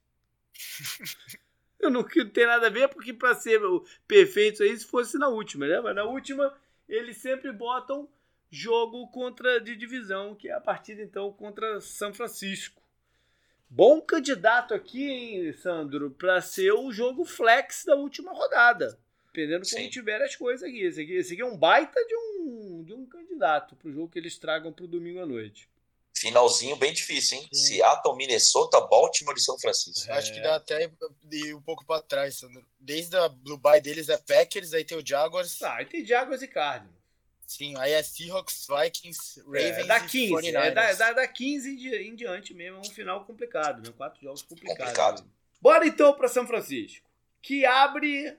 Eu 1.77 1.89
não, 1.89 2.01
não 2.03 2.29
tem 2.29 2.45
nada 2.45 2.67
a 2.67 2.69
ver, 2.69 2.87
porque 2.87 3.13
para 3.13 3.35
ser 3.35 3.59
perfeito 4.07 4.63
aí, 4.63 4.77
se 4.77 4.85
fosse 4.85 5.17
na 5.17 5.27
última, 5.27 5.67
né? 5.67 5.81
Mas 5.81 5.95
na 5.95 6.05
última, 6.05 6.57
eles 6.87 7.17
sempre 7.17 7.51
botam 7.51 8.07
jogo 8.49 9.09
contra 9.09 9.59
de 9.59 9.75
divisão, 9.75 10.35
que 10.35 10.47
é 10.47 10.53
a 10.53 10.61
partida 10.61 11.01
então 11.01 11.33
contra 11.33 11.81
São 11.81 12.13
Francisco. 12.13 12.81
Bom 13.69 14.01
candidato 14.01 14.73
aqui, 14.73 15.03
hein, 15.03 15.53
Sandro, 15.53 16.09
para 16.09 16.41
ser 16.41 16.71
o 16.71 16.91
jogo 16.91 17.23
flex 17.23 17.83
da 17.85 17.95
última 17.95 18.33
rodada. 18.33 18.99
Dependendo 19.27 19.63
Sim. 19.63 19.77
como 19.77 19.89
tiver 19.91 20.21
as 20.23 20.35
coisas 20.35 20.67
aqui. 20.67 20.81
Esse, 20.81 21.01
aqui. 21.01 21.13
esse 21.13 21.33
aqui 21.33 21.41
é 21.41 21.45
um 21.45 21.55
baita 21.55 22.03
de 22.05 22.15
um, 22.15 22.83
de 22.83 22.93
um 22.93 23.05
candidato 23.05 23.75
para 23.75 23.89
o 23.89 23.91
jogo 23.91 24.09
que 24.09 24.17
eles 24.17 24.39
tragam 24.39 24.73
para 24.73 24.85
o 24.85 24.87
domingo 24.87 25.21
à 25.21 25.25
noite. 25.25 25.69
Finalzinho 26.15 26.75
bem 26.75 26.91
difícil, 26.91 27.37
hein? 27.37 27.47
Sim. 27.53 27.75
Seattle, 27.75 28.15
Minnesota, 28.17 28.81
Baltimore 28.81 29.37
e 29.37 29.39
São 29.39 29.57
Francisco. 29.59 30.11
É. 30.11 30.17
Acho 30.17 30.33
que 30.33 30.41
dá 30.41 30.55
até 30.55 30.91
ir 31.31 31.55
um 31.55 31.61
pouco 31.61 31.85
para 31.85 32.01
trás, 32.01 32.39
Sandro. 32.39 32.65
Desde 32.79 33.15
a 33.15 33.29
Blue 33.29 33.57
Bay 33.57 33.79
deles 33.79 34.09
é 34.09 34.17
Packers, 34.17 34.73
aí 34.73 34.83
tem 34.83 34.97
o 34.97 35.05
Jaguars. 35.05 35.61
Ah, 35.61 35.75
aí 35.75 35.85
tem 35.85 36.03
Jaguars 36.03 36.41
e 36.41 36.47
Cardinals. 36.47 36.98
Sim, 37.49 37.75
aí 37.79 37.93
é 37.93 38.03
Seahawks, 38.03 38.67
Vikings, 38.69 39.41
Ravens 39.41 39.77
é, 39.79 39.83
da 39.85 39.99
15, 39.99 40.45
e 40.45 40.55
é 40.55 40.71
da, 40.71 40.93
da, 40.93 41.13
da 41.13 41.27
15 41.27 41.71
em 42.07 42.13
diante 42.13 42.53
mesmo, 42.53 42.77
é 42.77 42.79
um 42.81 42.91
final 42.91 43.25
complicado, 43.25 43.81
né? 43.81 43.91
Quatro 43.97 44.21
jogos 44.21 44.43
complicados. 44.43 44.83
Complicado. 44.83 45.23
Bora 45.59 45.87
então 45.87 46.13
para 46.13 46.27
São 46.27 46.45
Francisco, 46.45 47.09
que 47.41 47.65
abre 47.65 48.37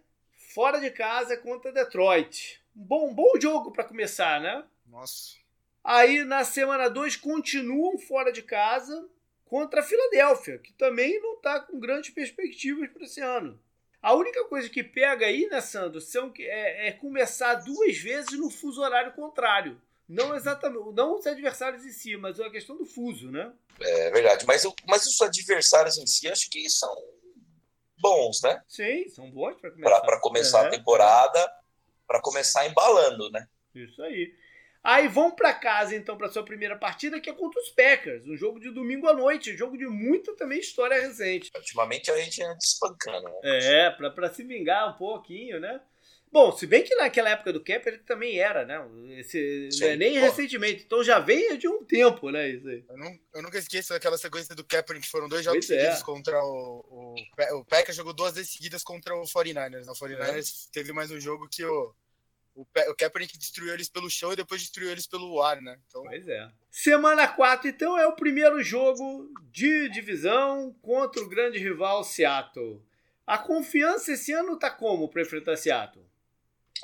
fora 0.55 0.79
de 0.79 0.93
casa 0.93 1.37
contra 1.37 1.73
Detroit. 1.73 2.63
Um 2.77 2.85
bom, 2.85 3.13
bom 3.13 3.33
jogo 3.41 3.73
para 3.73 3.83
começar, 3.83 4.41
né? 4.41 4.65
Nossa. 4.87 5.35
Aí 5.83 6.23
na 6.25 6.45
semana 6.45 6.89
2 6.89 7.17
continuam 7.17 7.99
fora 7.99 8.31
de 8.31 8.43
casa 8.43 9.09
contra 9.45 9.81
a 9.81 9.83
Filadélfia, 9.83 10.59
que 10.59 10.73
também 10.75 11.21
não 11.21 11.35
está 11.35 11.59
com 11.59 11.81
grandes 11.81 12.11
perspectivas 12.11 12.89
para 12.89 13.03
esse 13.03 13.21
ano. 13.21 13.61
A 14.03 14.15
única 14.15 14.45
coisa 14.45 14.69
que 14.69 14.83
pega 14.83 15.27
aí, 15.27 15.47
né, 15.49 15.61
Sandro, 15.61 16.01
são, 16.01 16.33
é, 16.39 16.89
é 16.89 16.93
começar 16.93 17.55
duas 17.57 17.99
vezes 17.99 18.33
no 18.39 18.51
fuso 18.51 18.81
horário 18.81 19.13
contrário. 19.13 19.81
Não 20.09 20.35
exatamente, 20.35 20.93
não 20.93 21.19
os 21.19 21.27
adversários 21.27 21.85
em 21.85 21.93
si, 21.93 22.17
mas 22.17 22.41
a 22.41 22.51
questão 22.51 22.77
do 22.77 22.85
fuso, 22.85 23.31
né? 23.31 23.53
É 23.81 24.11
verdade, 24.11 24.45
mas, 24.47 24.65
mas 24.89 25.07
os 25.07 25.21
adversários 25.21 25.99
em 25.99 26.07
si 26.07 26.29
acho 26.29 26.51
que 26.51 26.69
são 26.69 26.93
bons, 27.99 28.43
né? 28.43 28.63
Sim, 28.67 29.09
são 29.09 29.31
bons 29.31 29.55
para 29.61 29.71
começar. 29.71 30.01
Para 30.01 30.21
começar 30.21 30.65
é. 30.65 30.67
a 30.67 30.71
temporada, 30.71 31.53
para 32.07 32.21
começar 32.21 32.67
embalando, 32.67 33.31
né? 33.31 33.47
Isso 33.75 34.03
aí. 34.03 34.35
Aí 34.83 35.09
vão 35.09 35.31
para 35.31 35.53
casa 35.53 35.95
então 35.95 36.17
para 36.17 36.31
sua 36.31 36.45
primeira 36.45 36.77
partida, 36.77 37.21
que 37.21 37.29
é 37.29 37.35
contra 37.35 37.61
os 37.61 37.69
Packers, 37.71 38.27
um 38.27 38.37
jogo 38.37 38.59
de 38.59 38.71
domingo 38.71 39.07
à 39.07 39.15
noite, 39.15 39.53
um 39.53 39.57
jogo 39.57 39.77
de 39.77 39.87
muita 39.87 40.35
também 40.37 40.59
história 40.59 41.01
recente. 41.01 41.51
Ultimamente 41.55 42.11
a 42.11 42.17
gente 42.17 42.43
anda 42.43 42.59
espancando, 42.59 43.29
né? 43.29 43.87
É, 43.87 43.91
para 43.91 44.33
se 44.33 44.43
vingar 44.43 44.95
um 44.95 44.97
pouquinho, 44.97 45.61
né? 45.61 45.81
Bom, 46.33 46.57
se 46.57 46.65
bem 46.65 46.85
que 46.85 46.95
naquela 46.95 47.31
época 47.31 47.53
do 47.53 47.63
Kepler 47.63 48.05
também 48.05 48.39
era, 48.39 48.65
né? 48.65 48.81
Esse, 49.19 49.69
Sim, 49.73 49.85
né? 49.85 49.97
nem 49.97 50.15
pô. 50.15 50.21
recentemente, 50.21 50.85
então 50.85 51.03
já 51.03 51.19
vem 51.19 51.59
de 51.59 51.67
um 51.67 51.85
tempo, 51.85 52.31
né? 52.31 52.49
Isso 52.49 52.69
aí. 52.69 52.85
Eu, 52.89 52.97
não, 52.97 53.19
eu 53.35 53.43
nunca 53.43 53.59
esqueço 53.59 53.93
daquela 53.93 54.17
sequência 54.17 54.55
do 54.55 54.63
Kepler 54.63 55.01
que 55.01 55.09
foram 55.09 55.29
dois 55.29 55.45
jogos 55.45 55.67
pois 55.67 55.77
é. 55.77 55.81
seguidos 55.81 56.01
é. 56.01 56.05
contra 56.05 56.41
o, 56.41 56.85
o. 56.89 57.59
O 57.59 57.65
Packers 57.65 57.97
jogou 57.97 58.13
duas 58.13 58.35
vezes 58.35 58.53
seguidas 58.53 58.85
contra 58.85 59.13
o 59.15 59.25
49ers. 59.25 59.85
Né? 59.85 59.91
O 59.91 59.93
49ers 59.93 60.69
é. 60.69 60.73
teve 60.73 60.93
mais 60.93 61.11
um 61.11 61.19
jogo 61.19 61.49
que 61.49 61.65
o 61.65 61.93
o, 62.55 62.63
o 62.63 62.95
Kaepernick 62.95 63.39
destruiu 63.39 63.73
eles 63.73 63.89
pelo 63.89 64.11
chão 64.11 64.33
e 64.33 64.37
depois 64.37 64.61
destruiu 64.61 64.91
eles 64.91 65.07
pelo 65.07 65.43
ar, 65.43 65.61
né? 65.61 65.79
Então... 65.87 66.03
Pois 66.03 66.27
é. 66.29 66.51
Semana 66.71 67.27
4, 67.27 67.69
então, 67.69 67.99
é 67.99 68.07
o 68.07 68.15
primeiro 68.15 68.63
jogo 68.63 69.29
de 69.51 69.89
divisão 69.89 70.75
contra 70.83 71.23
o 71.23 71.29
grande 71.29 71.59
rival 71.59 72.05
Seattle. 72.05 72.83
A 73.27 73.39
confiança 73.39 74.13
esse 74.13 74.33
ano 74.33 74.59
tá 74.59 74.71
como 74.71 75.09
para 75.09 75.23
enfrentar 75.23 75.57
Seattle? 75.57 76.05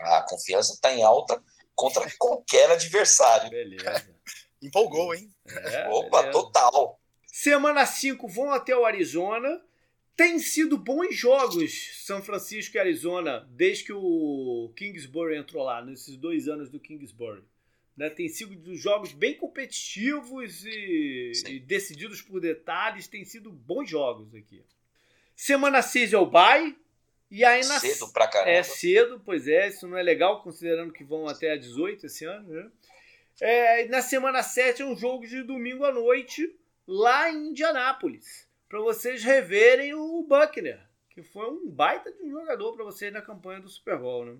A 0.01 0.23
confiança 0.23 0.79
tá 0.81 0.93
em 0.93 1.03
alta 1.03 1.43
contra 1.75 2.09
qualquer 2.19 2.71
adversário. 2.71 3.51
Beleza. 3.51 4.15
Empolgou, 4.63 5.15
hein? 5.15 5.31
É, 5.47 5.89
Opa, 5.89 6.23
beleza. 6.23 6.33
total. 6.33 7.01
Semana 7.27 7.85
5 7.85 8.27
vão 8.29 8.53
até 8.53 8.77
o 8.77 8.87
Arizona. 8.87 9.61
Tem 10.17 10.39
sido 10.39 10.79
bons 10.79 11.15
jogos 11.15 12.05
São 12.05 12.23
Francisco 12.23 12.77
e 12.77 12.81
Arizona 12.81 13.47
desde 13.51 13.85
que 13.85 13.93
o 13.93 14.73
Kingsbury 14.75 15.37
entrou 15.37 15.63
lá, 15.63 15.85
nesses 15.85 16.17
dois 16.17 16.49
anos 16.49 16.71
do 16.71 16.81
Kingsbury. 16.81 17.43
Né? 17.95 18.09
Tem 18.09 18.29
sido 18.29 18.75
jogos 18.75 19.13
bem 19.13 19.35
competitivos 19.35 20.65
e, 20.65 21.33
e, 21.49 21.61
decididos 21.61 22.23
por 22.23 22.41
detalhes. 22.41 23.07
Tem 23.07 23.25
sido 23.25 23.51
bons 23.51 23.89
jogos 23.89 24.35
aqui. 24.35 24.65
Semana 25.35 25.83
6 25.83 26.13
é 26.15 26.19
o 26.19 26.27
bye. 26.27 26.77
E 27.31 27.45
aí 27.45 27.65
na... 27.67 27.81
Cedo 27.81 28.09
pra 28.13 28.29
caramba. 28.29 28.51
É 28.51 28.63
cedo, 28.63 29.21
pois 29.25 29.47
é. 29.47 29.69
Isso 29.69 29.87
não 29.87 29.99
é 29.99 30.03
legal, 30.03 30.43
considerando 30.43 30.93
que 30.93 31.05
vão 31.05 31.27
até 31.27 31.53
a 31.53 31.57
18 31.57 32.07
esse 32.07 32.25
ano. 32.25 32.49
Né? 32.49 32.71
É, 33.41 33.89
na 33.89 34.01
semana 34.01 34.43
7 34.43 34.83
é 34.83 34.87
um 34.87 34.97
jogo 34.97 35.27
de 35.27 35.43
domingo 35.43 35.85
à 35.85 35.93
noite 35.93 36.55
lá 36.87 37.31
em 37.31 37.49
Indianápolis. 37.49 38.46
Para 38.69 38.81
vocês 38.81 39.23
reverem 39.23 39.95
o 39.95 40.23
Buckner, 40.23 40.81
que 41.11 41.23
foi 41.23 41.49
um 41.51 41.71
baita 41.71 42.13
de 42.13 42.23
um 42.25 42.31
jogador 42.31 42.75
para 42.75 42.85
vocês 42.85 43.13
na 43.13 43.23
campanha 43.23 43.61
do 43.61 43.69
Super 43.69 43.99
Bowl, 43.99 44.25
né? 44.25 44.37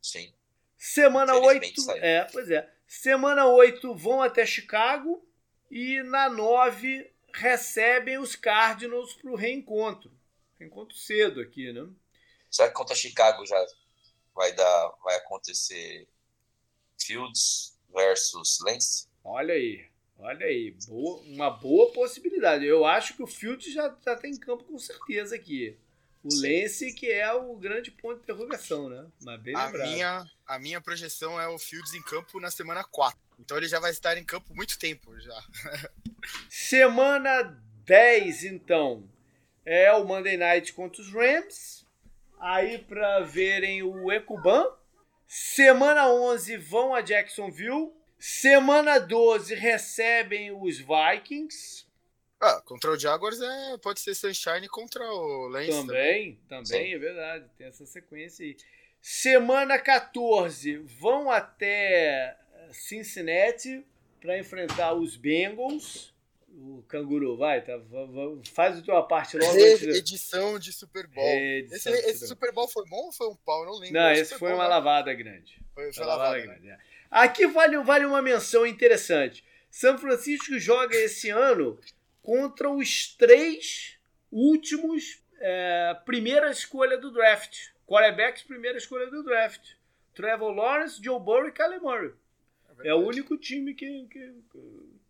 Sim. 0.00 0.32
Semana 0.76 1.36
8. 1.36 1.90
É, 1.92 2.24
pois 2.24 2.50
é. 2.50 2.70
Semana 2.86 3.46
8 3.46 3.94
vão 3.94 4.22
até 4.22 4.44
Chicago 4.44 5.26
e 5.70 6.02
na 6.02 6.28
9 6.28 7.10
recebem 7.32 8.18
os 8.18 8.36
Cardinals 8.36 9.14
para 9.14 9.30
o 9.30 9.34
reencontro. 9.34 10.10
Reencontro 10.58 10.96
cedo 10.96 11.40
aqui, 11.40 11.72
né? 11.72 11.88
Será 12.50 12.68
que 12.68 12.74
contra 12.74 12.94
Chicago 12.94 13.44
já 13.44 13.66
vai 14.34 14.52
dar, 14.52 14.92
vai 15.02 15.16
acontecer 15.16 16.06
Fields 17.00 17.76
versus 17.92 18.58
Lance? 18.60 19.08
Olha 19.24 19.54
aí, 19.54 19.88
olha 20.24 20.46
aí, 20.46 20.74
boa, 20.88 21.20
uma 21.22 21.50
boa 21.50 21.92
possibilidade. 21.92 22.64
Eu 22.64 22.84
acho 22.84 23.14
que 23.14 23.22
o 23.22 23.26
Fields 23.26 23.72
já, 23.72 23.94
já 24.04 24.16
tem 24.16 24.34
tá 24.34 24.46
campo 24.46 24.64
com 24.64 24.78
certeza 24.78 25.34
aqui. 25.36 25.76
O 26.24 26.28
Lance 26.34 26.94
que 26.94 27.10
é 27.10 27.30
o 27.34 27.54
grande 27.54 27.90
ponto 27.90 28.16
de 28.16 28.22
interrogação, 28.22 28.88
né? 28.88 29.06
Mas 29.20 29.42
bem 29.42 29.54
a 29.54 29.70
minha, 29.70 30.26
a 30.46 30.58
minha 30.58 30.80
projeção 30.80 31.38
é 31.38 31.46
o 31.46 31.58
Fields 31.58 31.92
em 31.92 32.02
campo 32.02 32.40
na 32.40 32.50
semana 32.50 32.82
4. 32.82 33.18
Então 33.38 33.58
ele 33.58 33.68
já 33.68 33.78
vai 33.78 33.90
estar 33.90 34.16
em 34.16 34.24
campo 34.24 34.54
muito 34.54 34.78
tempo 34.78 35.14
já. 35.20 35.44
semana 36.48 37.62
10, 37.84 38.44
então, 38.44 39.06
é 39.66 39.92
o 39.92 40.04
Monday 40.04 40.38
Night 40.38 40.72
contra 40.72 41.02
os 41.02 41.12
Rams. 41.12 41.86
Aí 42.40 42.78
para 42.78 43.20
verem 43.20 43.82
o 43.82 44.10
Ecuban. 44.10 44.66
Semana 45.26 46.08
11 46.08 46.56
vão 46.56 46.94
a 46.94 47.02
Jacksonville. 47.02 47.92
Semana 48.26 48.98
12 48.98 49.54
recebem 49.54 50.50
os 50.50 50.78
Vikings. 50.78 51.84
Ah, 52.40 52.58
contra 52.64 52.92
o 52.92 52.98
Jaguars 52.98 53.38
é, 53.38 53.76
pode 53.76 54.00
ser 54.00 54.14
Sunshine 54.14 54.66
contra 54.66 55.04
o 55.04 55.46
Lance. 55.48 55.68
Também, 55.70 56.40
também, 56.48 56.94
é 56.94 56.98
verdade. 56.98 57.44
Tem 57.58 57.66
essa 57.66 57.84
sequência 57.84 58.46
aí. 58.46 58.56
Semana 58.98 59.78
14 59.78 60.78
vão 60.98 61.30
até 61.30 62.34
Cincinnati 62.72 63.84
para 64.22 64.38
enfrentar 64.38 64.94
os 64.94 65.16
Bengals. 65.16 66.14
O 66.48 66.82
canguru, 66.88 67.36
vai, 67.36 67.62
tá, 67.62 67.78
faz 68.54 68.78
a 68.78 68.82
tua 68.82 69.02
parte 69.02 69.36
logo. 69.36 69.54
Edição 69.54 70.58
de 70.58 70.72
Super 70.72 71.06
Bowl. 71.08 71.28
Edição 71.28 71.92
esse, 71.92 72.08
esse 72.08 72.26
Super 72.26 72.52
Bowl 72.54 72.68
foi 72.68 72.86
bom 72.88 73.04
ou 73.04 73.12
foi 73.12 73.28
um 73.28 73.36
pau? 73.36 73.66
Não 73.66 73.74
lembro. 73.74 74.00
Não, 74.00 74.12
esse 74.12 74.38
foi 74.38 74.50
uma 74.54 74.66
lavada 74.66 75.12
grande. 75.12 75.60
Foi, 75.74 75.92
foi 75.92 76.06
lavada, 76.06 76.38
lavada 76.38 76.40
grande. 76.40 76.70
É. 76.70 76.93
Aqui 77.10 77.46
vale, 77.46 77.78
vale 77.78 78.06
uma 78.06 78.22
menção 78.22 78.66
interessante. 78.66 79.44
São 79.70 79.98
Francisco 79.98 80.58
joga 80.58 80.96
esse 80.96 81.30
ano 81.30 81.78
contra 82.22 82.70
os 82.70 83.14
três 83.16 83.98
últimos 84.30 85.22
é, 85.38 85.94
primeira 86.04 86.50
escolha 86.50 86.96
do 86.96 87.12
draft. 87.12 87.68
Quarterbacks, 87.86 88.42
primeira 88.42 88.78
escolha 88.78 89.10
do 89.10 89.22
draft. 89.22 89.74
Trevor 90.14 90.52
Lawrence, 90.54 91.02
Joe 91.02 91.20
Burrow 91.20 91.48
e 91.48 91.52
Kyler 91.52 91.82
Murray. 91.82 92.14
É, 92.80 92.88
é, 92.88 92.94
o 92.94 93.06
único 93.06 93.36
time 93.36 93.74
que, 93.74 94.06
que, 94.06 94.34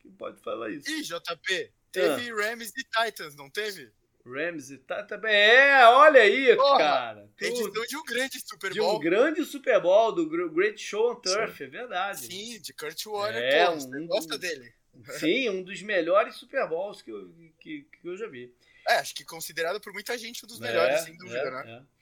que, 0.01 0.11
pode 0.19 0.41
falar 0.41 0.71
isso. 0.71 0.91
Ih, 0.91 1.03
JP, 1.03 1.73
teve 1.93 2.31
ah. 2.31 2.35
Rams 2.35 2.73
e 2.77 2.85
Titans, 2.85 3.37
não 3.37 3.49
teve? 3.49 3.93
Rams 4.27 4.71
e 4.71 4.79
Titans 4.79 5.07
também. 5.07 5.35
É, 5.35 5.87
olha 5.87 6.23
aí, 6.23 6.57
Porra, 6.57 6.79
cara. 6.79 7.31
Edição 7.39 7.87
de 7.87 7.97
um 7.97 8.05
grande 8.05 8.41
Super 8.41 8.75
Bowl. 8.75 8.91
De 8.91 8.97
um 8.97 8.99
grande 8.99 9.45
Super 9.45 9.81
Bowl, 9.81 10.13
do 10.13 10.51
Great 10.51 10.81
Show 10.81 11.13
on 11.13 11.17
Turf, 11.17 11.59
Sim. 11.59 11.65
é 11.65 11.67
verdade. 11.67 12.27
Sim, 12.27 12.61
de 12.61 12.73
Kurt 12.73 13.07
Warner. 13.07 13.43
É, 13.43 13.69
um, 13.69 13.79
você 13.79 14.01
gosta 14.07 14.39
dele. 14.39 14.73
Sim, 15.19 15.51
um 15.51 15.63
dos 15.63 15.83
melhores 15.83 16.37
Super 16.37 16.67
Bowls 16.67 17.03
que 17.03 17.11
eu, 17.11 17.31
que, 17.61 17.87
que 18.01 18.09
eu 18.09 18.17
já 18.17 18.27
vi. 18.27 18.53
É, 18.89 18.95
acho 18.95 19.15
que 19.15 19.25
considerado 19.25 19.81
por 19.81 19.93
muita 19.93 20.17
gente 20.17 20.45
um 20.45 20.49
dos 20.49 20.59
melhores, 20.59 20.95
é, 20.95 20.99
sem 20.99 21.17
dúvida, 21.17 21.39
é, 21.39 21.51
né? 21.51 21.83
É. 21.91 21.95